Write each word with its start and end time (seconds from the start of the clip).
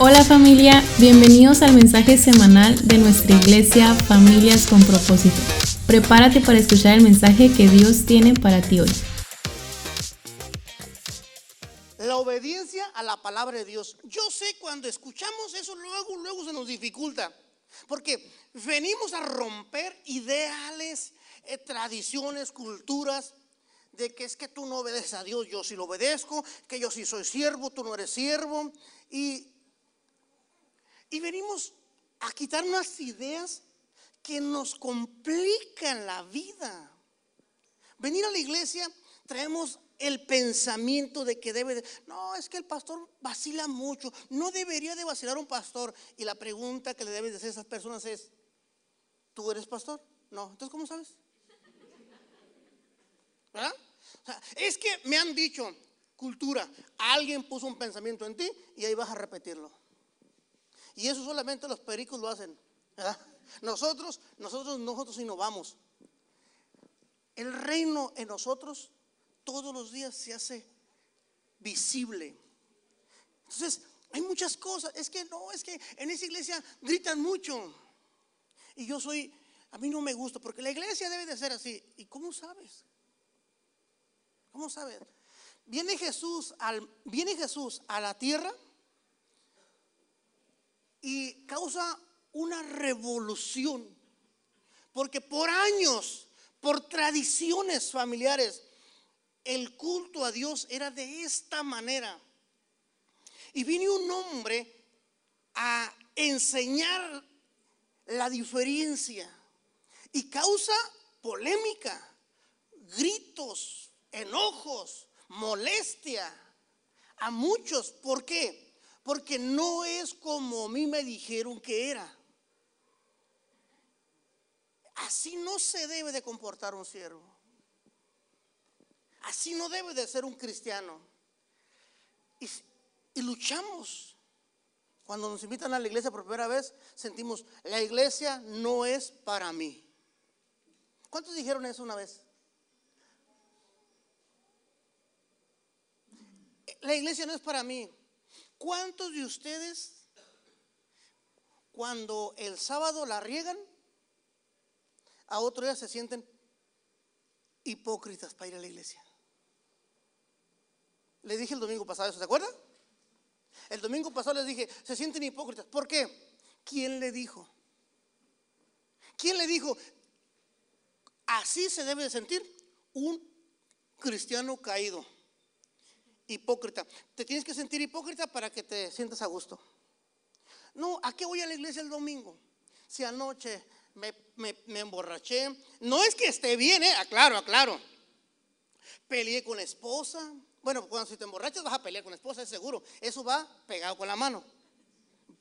Hola 0.00 0.22
familia, 0.22 0.80
bienvenidos 1.00 1.60
al 1.60 1.72
mensaje 1.74 2.18
semanal 2.18 2.86
de 2.86 2.98
nuestra 2.98 3.34
iglesia 3.34 3.92
Familias 3.96 4.68
con 4.68 4.80
propósito. 4.84 5.34
Prepárate 5.88 6.40
para 6.40 6.56
escuchar 6.56 6.96
el 6.96 7.02
mensaje 7.02 7.52
que 7.52 7.66
Dios 7.66 8.06
tiene 8.06 8.34
para 8.34 8.62
ti 8.62 8.78
hoy. 8.78 8.88
La 11.98 12.16
obediencia 12.16 12.86
a 12.94 13.02
la 13.02 13.16
palabra 13.16 13.58
de 13.58 13.64
Dios. 13.64 13.96
Yo 14.04 14.30
sé 14.30 14.56
cuando 14.60 14.86
escuchamos 14.86 15.52
eso 15.54 15.74
luego, 15.74 16.16
luego 16.18 16.44
se 16.44 16.52
nos 16.52 16.68
dificulta. 16.68 17.34
Porque 17.88 18.24
venimos 18.54 19.12
a 19.14 19.26
romper 19.26 20.00
ideales, 20.04 21.12
eh, 21.42 21.58
tradiciones, 21.58 22.52
culturas 22.52 23.34
de 23.90 24.14
que 24.14 24.22
es 24.22 24.36
que 24.36 24.46
tú 24.46 24.64
no 24.64 24.76
obedeces 24.76 25.14
a 25.14 25.24
Dios, 25.24 25.48
yo 25.48 25.64
sí 25.64 25.74
lo 25.74 25.86
obedezco, 25.86 26.44
que 26.68 26.78
yo 26.78 26.88
sí 26.88 27.04
soy 27.04 27.24
siervo, 27.24 27.70
tú 27.70 27.82
no 27.82 27.94
eres 27.94 28.10
siervo. 28.10 28.72
Y, 29.10 29.57
y 31.10 31.20
venimos 31.20 31.74
a 32.20 32.32
quitar 32.32 32.64
unas 32.64 33.00
ideas 33.00 33.62
que 34.22 34.40
nos 34.40 34.74
complican 34.74 36.06
la 36.06 36.22
vida. 36.24 36.92
Venir 37.98 38.24
a 38.24 38.30
la 38.30 38.38
iglesia 38.38 38.90
traemos 39.26 39.78
el 39.98 40.24
pensamiento 40.26 41.24
de 41.24 41.40
que 41.40 41.52
debe 41.52 41.76
de, 41.76 41.84
no, 42.06 42.34
es 42.34 42.48
que 42.48 42.56
el 42.56 42.64
pastor 42.64 43.08
vacila 43.20 43.66
mucho, 43.66 44.12
no 44.30 44.50
debería 44.50 44.94
de 44.94 45.04
vacilar 45.04 45.38
un 45.38 45.46
pastor. 45.46 45.94
Y 46.16 46.24
la 46.24 46.34
pregunta 46.34 46.94
que 46.94 47.04
le 47.04 47.10
debes 47.10 47.32
de 47.32 47.36
hacer 47.38 47.48
a 47.48 47.52
esas 47.52 47.64
personas 47.64 48.04
es, 48.04 48.30
¿tú 49.34 49.50
eres 49.50 49.66
pastor? 49.66 50.00
No, 50.30 50.50
entonces 50.50 50.70
¿cómo 50.70 50.86
sabes? 50.86 51.16
¿Verdad? 53.52 53.74
Es 54.56 54.78
que 54.78 54.88
me 55.04 55.16
han 55.16 55.34
dicho, 55.34 55.74
cultura, 56.16 56.68
alguien 56.98 57.42
puso 57.44 57.66
un 57.66 57.78
pensamiento 57.78 58.26
en 58.26 58.36
ti 58.36 58.50
y 58.76 58.84
ahí 58.84 58.94
vas 58.94 59.10
a 59.10 59.14
repetirlo. 59.14 59.70
Y 60.98 61.06
eso 61.06 61.24
solamente 61.24 61.68
los 61.68 61.78
pericos 61.78 62.18
lo 62.18 62.26
hacen. 62.26 62.58
¿verdad? 62.96 63.16
Nosotros, 63.62 64.18
nosotros, 64.38 64.80
nosotros 64.80 65.16
innovamos. 65.18 65.76
El 67.36 67.52
reino 67.52 68.12
en 68.16 68.26
nosotros 68.26 68.90
todos 69.44 69.72
los 69.72 69.92
días 69.92 70.12
se 70.16 70.34
hace 70.34 70.68
visible. 71.60 72.36
Entonces, 73.44 73.82
hay 74.10 74.22
muchas 74.22 74.56
cosas. 74.56 74.92
Es 74.96 75.08
que 75.08 75.24
no, 75.26 75.52
es 75.52 75.62
que 75.62 75.80
en 75.98 76.10
esa 76.10 76.24
iglesia 76.24 76.64
gritan 76.80 77.20
mucho. 77.22 77.72
Y 78.74 78.84
yo 78.84 78.98
soy, 78.98 79.32
a 79.70 79.78
mí 79.78 79.88
no 79.88 80.00
me 80.00 80.14
gusta, 80.14 80.40
porque 80.40 80.62
la 80.62 80.72
iglesia 80.72 81.08
debe 81.08 81.26
de 81.26 81.36
ser 81.36 81.52
así. 81.52 81.80
¿Y 81.96 82.06
cómo 82.06 82.32
sabes? 82.32 82.84
¿Cómo 84.50 84.68
sabes? 84.68 84.98
Viene 85.64 85.96
Jesús, 85.96 86.56
al, 86.58 86.90
viene 87.04 87.36
Jesús 87.36 87.82
a 87.86 88.00
la 88.00 88.18
tierra 88.18 88.52
y 91.00 91.46
causa 91.46 91.98
una 92.32 92.62
revolución. 92.62 93.86
Porque 94.92 95.20
por 95.20 95.48
años, 95.48 96.28
por 96.60 96.80
tradiciones 96.88 97.90
familiares, 97.90 98.62
el 99.44 99.76
culto 99.76 100.24
a 100.24 100.32
Dios 100.32 100.66
era 100.70 100.90
de 100.90 101.22
esta 101.22 101.62
manera. 101.62 102.20
Y 103.52 103.64
vino 103.64 103.94
un 103.94 104.10
hombre 104.10 104.84
a 105.54 105.92
enseñar 106.14 107.24
la 108.06 108.28
diferencia 108.30 109.28
y 110.12 110.28
causa 110.28 110.74
polémica, 111.20 112.16
gritos, 112.96 113.90
enojos, 114.12 115.06
molestia 115.28 116.32
a 117.18 117.30
muchos. 117.30 117.90
¿Por 117.90 118.24
qué? 118.24 118.67
Porque 119.08 119.38
no 119.38 119.86
es 119.86 120.12
como 120.12 120.66
a 120.66 120.68
mí 120.68 120.86
me 120.86 121.02
dijeron 121.02 121.58
que 121.62 121.90
era. 121.90 122.14
Así 124.96 125.34
no 125.36 125.58
se 125.58 125.86
debe 125.86 126.12
de 126.12 126.20
comportar 126.20 126.74
un 126.74 126.84
siervo. 126.84 127.22
Así 129.22 129.54
no 129.54 129.70
debe 129.70 129.94
de 129.94 130.06
ser 130.06 130.26
un 130.26 130.34
cristiano. 130.34 131.00
Y, 132.38 132.50
y, 133.14 133.22
luchamos. 133.22 134.14
Cuando 135.06 135.30
nos 135.30 135.42
invitan 135.42 135.72
a 135.72 135.78
la 135.78 135.86
iglesia 135.86 136.10
por 136.10 136.24
primera 136.24 136.46
vez, 136.46 136.74
sentimos, 136.94 137.46
la 137.64 137.80
iglesia 137.80 138.40
no 138.44 138.84
es 138.84 139.10
para 139.10 139.50
mí. 139.54 139.90
¿Cuántos 141.08 141.34
dijeron 141.34 141.64
eso 141.64 141.82
una 141.82 141.94
vez? 141.94 142.20
La 146.82 146.94
iglesia 146.94 147.24
no 147.24 147.32
es 147.32 147.40
para 147.40 147.62
mí. 147.62 147.90
¿Cuántos 148.58 149.12
de 149.12 149.24
ustedes, 149.24 149.92
cuando 151.72 152.34
el 152.36 152.58
sábado 152.58 153.06
la 153.06 153.20
riegan, 153.20 153.56
a 155.28 155.40
otro 155.40 155.64
día 155.64 155.76
se 155.76 155.88
sienten 155.88 156.28
hipócritas 157.62 158.34
para 158.34 158.48
ir 158.48 158.54
a 158.56 158.60
la 158.60 158.66
iglesia? 158.66 159.02
Le 161.22 161.36
dije 161.36 161.54
el 161.54 161.60
domingo 161.60 161.86
pasado 161.86 162.10
eso, 162.10 162.18
¿se 162.18 162.24
acuerda? 162.24 162.48
El 163.70 163.80
domingo 163.80 164.12
pasado 164.12 164.34
les 164.34 164.46
dije, 164.46 164.68
se 164.82 164.96
sienten 164.96 165.22
hipócritas. 165.22 165.66
¿Por 165.66 165.86
qué? 165.86 166.08
¿Quién 166.64 167.00
le 167.00 167.12
dijo? 167.12 167.48
¿Quién 169.16 169.38
le 169.38 169.46
dijo? 169.46 169.76
Así 171.26 171.68
se 171.68 171.84
debe 171.84 172.04
de 172.04 172.10
sentir 172.10 172.42
un 172.94 173.22
cristiano 173.98 174.56
caído. 174.56 175.04
Hipócrita. 176.28 176.86
Te 177.14 177.24
tienes 177.24 177.44
que 177.44 177.54
sentir 177.54 177.80
hipócrita 177.80 178.26
para 178.26 178.50
que 178.50 178.62
te 178.62 178.90
sientas 178.92 179.22
a 179.22 179.26
gusto. 179.26 179.58
No, 180.74 181.00
¿a 181.02 181.12
qué 181.16 181.24
voy 181.24 181.40
a 181.40 181.46
la 181.46 181.54
iglesia 181.54 181.82
el 181.82 181.88
domingo? 181.88 182.38
Si 182.86 183.02
anoche 183.02 183.64
me, 183.94 184.14
me, 184.36 184.80
emborraché. 184.80 185.56
No 185.80 186.04
es 186.04 186.14
que 186.14 186.26
esté 186.26 186.56
bien, 186.56 186.82
¿eh? 186.82 186.94
Aclaro, 186.96 187.36
aclaro. 187.36 187.80
Peleé 189.08 189.42
con 189.42 189.58
esposa. 189.58 190.32
Bueno, 190.62 190.86
cuando 190.86 191.10
si 191.10 191.16
te 191.16 191.24
emborrachas 191.24 191.64
vas 191.64 191.72
a 191.72 191.82
pelear 191.82 192.04
con 192.04 192.12
esposa, 192.12 192.42
es 192.42 192.48
seguro. 192.48 192.82
Eso 193.00 193.24
va 193.24 193.48
pegado 193.66 193.96
con 193.96 194.06
la 194.06 194.14
mano. 194.14 194.44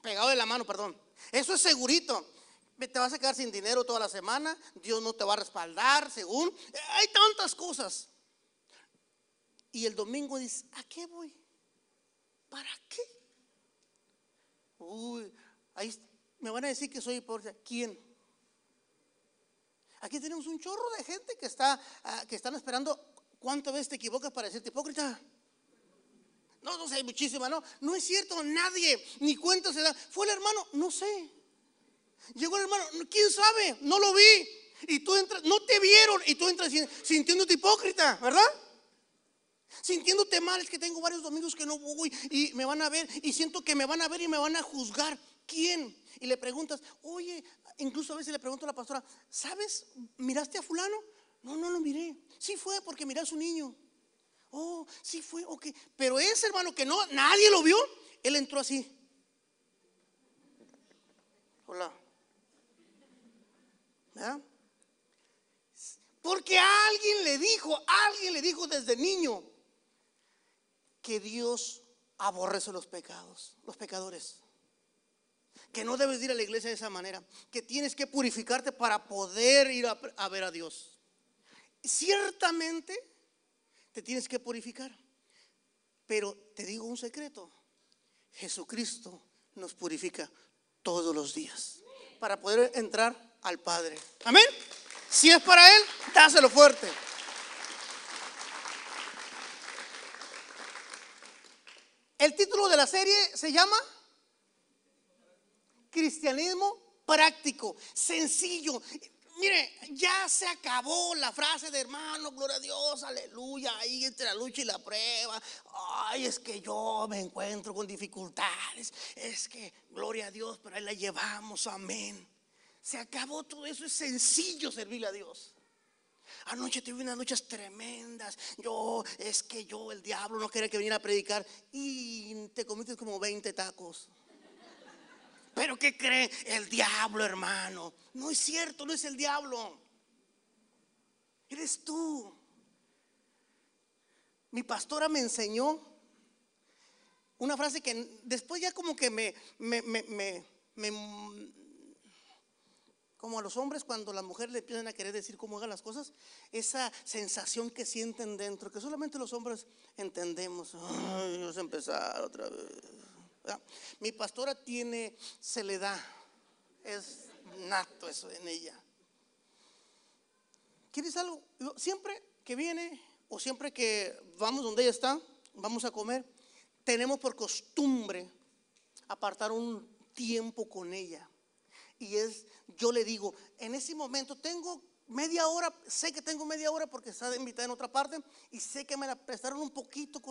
Pegado 0.02 0.30
de 0.30 0.36
la 0.36 0.46
mano, 0.46 0.66
perdón. 0.66 1.00
Eso 1.31 1.53
es 1.53 1.62
segurito. 1.62 2.26
Te 2.80 3.00
vas 3.00 3.12
a 3.12 3.20
quedar 3.20 3.36
sin 3.36 3.52
dinero 3.52 3.84
toda 3.84 4.00
la 4.00 4.09
semana. 4.09 4.58
Dios 4.76 5.02
no 5.02 5.14
te 5.14 5.24
va 5.24 5.34
a 5.34 5.38
respaldar, 5.38 6.09
según. 6.09 6.52
Hay 6.92 7.08
tantas 7.09 7.56
cosas. 7.56 8.08
Y 9.78 9.86
el 9.86 9.94
domingo 9.94 10.40
dice, 10.40 10.66
¿a 10.72 10.84
qué 10.86 11.06
voy? 11.06 11.32
¿Para 12.50 12.68
qué? 12.90 13.04
Uy, 14.80 15.32
ahí 15.76 15.96
me 16.40 16.50
van 16.50 16.66
a 16.66 16.70
decir 16.70 16.90
que 16.90 17.00
soy 17.00 17.18
hipócrita. 17.18 17.56
¿Quién? 17.64 17.96
Aquí 20.00 20.20
tenemos 20.20 20.48
un 20.48 20.60
chorro 20.60 20.90
de 20.98 21.04
gente 21.04 21.38
que 21.40 21.46
está, 21.46 21.80
uh, 22.06 22.26
que 22.26 22.36
están 22.36 22.56
esperando 22.56 23.00
¿Cuántas 23.38 23.72
veces 23.72 23.90
te 23.90 23.98
equivocas 23.98 24.32
para 24.32 24.48
decirte 24.48 24.70
hipócrita? 24.70 25.22
No, 26.64 26.76
no 26.76 26.90
sé, 26.90 27.04
muchísima, 27.04 27.48
no. 27.48 27.62
No 27.82 27.94
es 27.94 28.04
cierto, 28.04 28.44
nadie, 28.44 29.00
ni 29.20 29.36
cuenta 29.36 29.72
se 29.72 29.82
da. 29.82 29.94
¿Fue 29.94 30.26
el 30.26 30.34
hermano? 30.34 30.68
No 30.74 30.90
sé. 30.90 31.30
Llegó 32.34 32.58
el 32.58 32.64
hermano, 32.64 32.84
¿quién 33.12 33.30
sabe? 33.30 33.78
No 33.82 34.00
lo 34.00 34.12
vi. 34.16 34.50
Y 34.88 35.02
tú 35.02 35.16
entras, 35.16 35.44
no 35.44 35.59
te 35.66 35.80
vieron 35.80 36.24
y 36.26 36.34
tú 36.34 36.50
entras 36.50 36.74
sintiéndote 37.04 37.54
hipócrita, 37.54 38.18
¿verdad? 38.20 38.66
Sintiéndote 39.81 40.39
mal, 40.41 40.61
es 40.61 40.69
que 40.69 40.79
tengo 40.79 41.01
varios 41.01 41.22
domingos 41.22 41.55
que 41.55 41.66
no 41.66 41.78
voy 41.78 42.11
y 42.29 42.53
me 42.53 42.66
van 42.66 42.81
a 42.81 42.89
ver 42.89 43.07
y 43.22 43.33
siento 43.33 43.61
que 43.61 43.75
me 43.75 43.85
van 43.85 44.01
a 44.01 44.07
ver 44.07 44.22
y 44.22 44.28
me 44.28 44.38
van 44.38 44.55
a 44.55 44.61
juzgar. 44.61 45.17
¿Quién? 45.45 45.95
Y 46.19 46.28
le 46.28 46.38
preguntas, 46.38 46.81
oye, 47.03 47.44
incluso 47.78 48.13
a 48.13 48.17
veces 48.17 48.31
le 48.31 48.39
pregunto 48.39 48.66
a 48.66 48.67
la 48.67 48.73
pastora, 48.73 49.03
¿sabes? 49.29 49.85
¿Miraste 50.17 50.57
a 50.57 50.61
fulano? 50.61 50.97
No, 51.44 51.55
no 51.55 51.69
lo 51.69 51.79
miré. 51.79 52.16
Sí 52.38 52.57
fue 52.57 52.81
porque 52.81 53.05
miré 53.05 53.22
a 53.22 53.25
su 53.25 53.38
niño. 53.38 53.75
Oh, 54.51 54.85
sí 55.01 55.22
fue, 55.22 55.45
ok. 55.45 55.67
Pero 55.95 56.19
ese 56.19 56.47
hermano 56.47 56.73
que 56.73 56.85
no, 56.85 56.97
nadie 57.07 57.49
lo 57.52 57.61
vio, 57.61 57.78
él 58.23 58.35
entró 58.35 58.59
así. 58.59 58.85
Hola. 61.66 61.93
¿Verdad? 64.13 64.41
Porque 66.22 66.58
alguien 66.58 67.23
le 67.23 67.37
dijo, 67.37 67.78
alguien 67.87 68.34
le 68.34 68.41
dijo 68.41 68.67
desde 68.67 68.96
niño 68.96 69.57
que 71.08 71.22
Dios 71.22 71.84
aborrece 72.18 72.74
los 72.74 72.86
pecados, 72.86 73.56
los 73.64 73.78
pecadores. 73.78 74.42
Que 75.72 75.86
no 75.86 75.96
debes 75.96 76.22
ir 76.22 76.32
a 76.32 76.34
la 76.34 76.44
iglesia 76.44 76.70
de 76.70 76.76
esa 76.76 76.90
manera, 76.90 77.24
que 77.50 77.62
tienes 77.62 77.96
que 77.96 78.08
purificarte 78.08 78.74
para 78.74 79.08
poder 79.08 79.72
ir 79.72 79.88
a, 79.88 80.28
ver 80.28 80.44
a 80.44 80.52
Dios 80.52 81.00
ciertamente 81.82 82.94
te 83.94 84.02
tienes 84.02 84.28
que 84.28 84.38
purificar. 84.38 84.92
Pero 86.06 86.36
te 86.54 86.66
digo 86.66 86.84
un 86.84 86.98
secreto, 86.98 87.50
Jesucristo 88.34 89.22
nos 89.56 89.74
purifica 89.76 90.30
todos 90.84 91.16
los 91.16 91.34
días 91.34 91.80
para 92.20 92.42
poder 92.42 92.74
entrar 92.76 93.16
al 93.44 93.59
Padre. 93.59 93.98
Amén. 94.26 94.46
Si 95.09 95.30
es 95.30 95.42
para 95.42 95.74
Él, 95.74 95.84
dáselo 96.14 96.50
fuerte. 96.50 97.07
El 102.17 102.35
título 102.35 102.67
de 102.67 102.78
la 102.78 102.87
serie 102.87 103.16
se 103.35 103.52
llama 103.52 103.78
Cristianismo 105.91 106.87
práctico, 107.05 107.75
sencillo. 107.93 108.81
Mire, 109.37 109.72
ya 109.91 110.28
se 110.28 110.47
acabó 110.47 111.14
la 111.16 111.31
frase 111.31 111.69
de 111.69 111.79
hermano, 111.79 112.31
gloria 112.31 112.55
a 112.55 112.59
Dios, 112.59 113.03
aleluya, 113.03 113.78
ahí 113.78 114.03
entre 114.03 114.25
la 114.25 114.34
lucha 114.34 114.61
y 114.61 114.66
la 114.66 114.79
prueba. 114.79 115.40
Ay, 116.08 116.25
es 116.25 116.40
que 116.40 116.59
yo 116.59 117.05
me 117.08 117.19
encuentro 117.19 117.73
con 117.73 117.85
dificultades. 117.85 118.91
Es 119.16 119.47
que, 119.47 119.72
gloria 119.91 120.28
a 120.28 120.31
Dios, 120.31 120.59
pero 120.63 120.75
ahí 120.75 120.84
la 120.84 120.93
llevamos, 120.93 121.67
amén. 121.67 122.28
Se 122.81 122.97
acabó 122.97 123.43
todo 123.43 123.67
eso, 123.67 123.85
es 123.85 123.93
sencillo 123.93 124.72
servirle 124.72 125.08
a 125.08 125.11
Dios. 125.11 125.53
Anoche 126.47 126.82
tuve 126.82 127.03
unas 127.03 127.17
noches 127.17 127.47
tremendas. 127.47 128.38
Yo, 128.58 129.03
es 129.17 129.44
que 129.44 129.66
yo, 129.66 129.91
el 129.91 130.02
diablo, 130.02 130.40
no 130.40 130.49
quería 130.49 130.70
que 130.70 130.78
viniera 130.78 130.97
a 130.97 130.99
predicar. 130.99 131.46
Y 131.72 132.47
te 132.49 132.66
comiste 132.66 132.96
como 132.96 133.20
20 133.20 133.52
tacos. 133.53 134.09
Pero 135.53 135.78
¿qué 135.78 135.97
cree? 135.97 136.29
El 136.46 136.70
diablo, 136.70 137.26
hermano. 137.26 137.94
No 138.14 138.29
es 138.29 138.38
cierto, 138.38 138.85
no 138.85 138.94
es 138.94 139.03
el 139.05 139.17
diablo. 139.17 139.78
Eres 141.49 141.84
tú. 141.84 142.34
Mi 144.52 144.64
pastora 144.64 145.09
me 145.09 145.20
enseñó 145.20 145.79
una 147.40 147.58
frase 147.58 147.82
que 147.82 148.20
después 148.23 148.61
ya 148.61 148.72
como 148.72 148.96
que 148.96 149.09
me, 149.09 149.35
me, 149.59 149.82
me, 149.82 150.94
como 153.17 153.40
a 153.40 153.41
los 153.41 153.58
hombres 153.58 153.84
cuando 153.84 154.14
las 154.14 154.23
mujeres 154.23 154.53
le 154.53 154.59
empiezan 154.59 154.87
a 154.87 154.93
querer 154.93 155.11
decir 155.11 155.37
cómo 155.37 155.58
hagan 155.58 155.69
las 155.69 155.81
cosas, 155.81 156.14
esa 156.52 156.91
sensación 157.03 157.69
que 157.72 157.85
sienten 157.85 158.37
dentro, 158.37 158.72
que 158.72 158.79
solamente 158.79 159.17
los 159.17 159.34
hombres 159.34 159.66
entendemos. 159.97 160.73
Vamos 160.73 161.58
a 161.58 161.59
empezar 161.59 162.22
otra 162.22 162.49
vez. 162.49 162.61
Mi 163.99 164.11
pastora 164.11 164.53
tiene, 164.55 165.16
se 165.40 165.64
le 165.64 165.79
da, 165.79 165.97
es 166.84 167.25
nato 167.67 168.08
eso 168.08 168.29
en 168.29 168.47
ella. 168.47 168.79
¿Quieres 170.91 171.16
algo? 171.17 171.41
Siempre 171.75 172.23
que 172.43 172.55
viene 172.55 173.02
o 173.29 173.40
siempre 173.40 173.72
que 173.72 174.16
vamos 174.37 174.63
donde 174.63 174.84
ella 174.84 174.91
está, 174.91 175.20
vamos 175.53 175.85
a 175.85 175.91
comer, 175.91 176.25
tenemos 176.84 177.20
por 177.20 177.35
costumbre 177.35 178.29
apartar 179.08 179.52
un 179.52 179.87
tiempo 180.13 180.67
con 180.70 180.93
ella. 180.93 181.28
Y 181.99 182.16
es, 182.16 182.46
yo 182.78 182.91
le 182.91 183.03
digo, 183.03 183.34
en 183.58 183.76
ese 183.76 183.96
momento 183.96 184.35
tengo 184.35 184.82
media 185.08 185.47
hora, 185.47 185.73
sé 185.88 186.11
que 186.11 186.22
tengo 186.22 186.46
media 186.46 186.72
hora 186.72 186.88
porque 186.88 187.11
está 187.11 187.34
invitada 187.35 187.66
en 187.66 187.72
otra 187.72 187.91
parte 187.91 188.20
y 188.52 188.59
sé 188.59 188.85
que 188.85 188.97
me 188.97 189.08
la 189.08 189.16
prestaron 189.16 189.59
un 189.59 189.72
poquito 189.72 190.22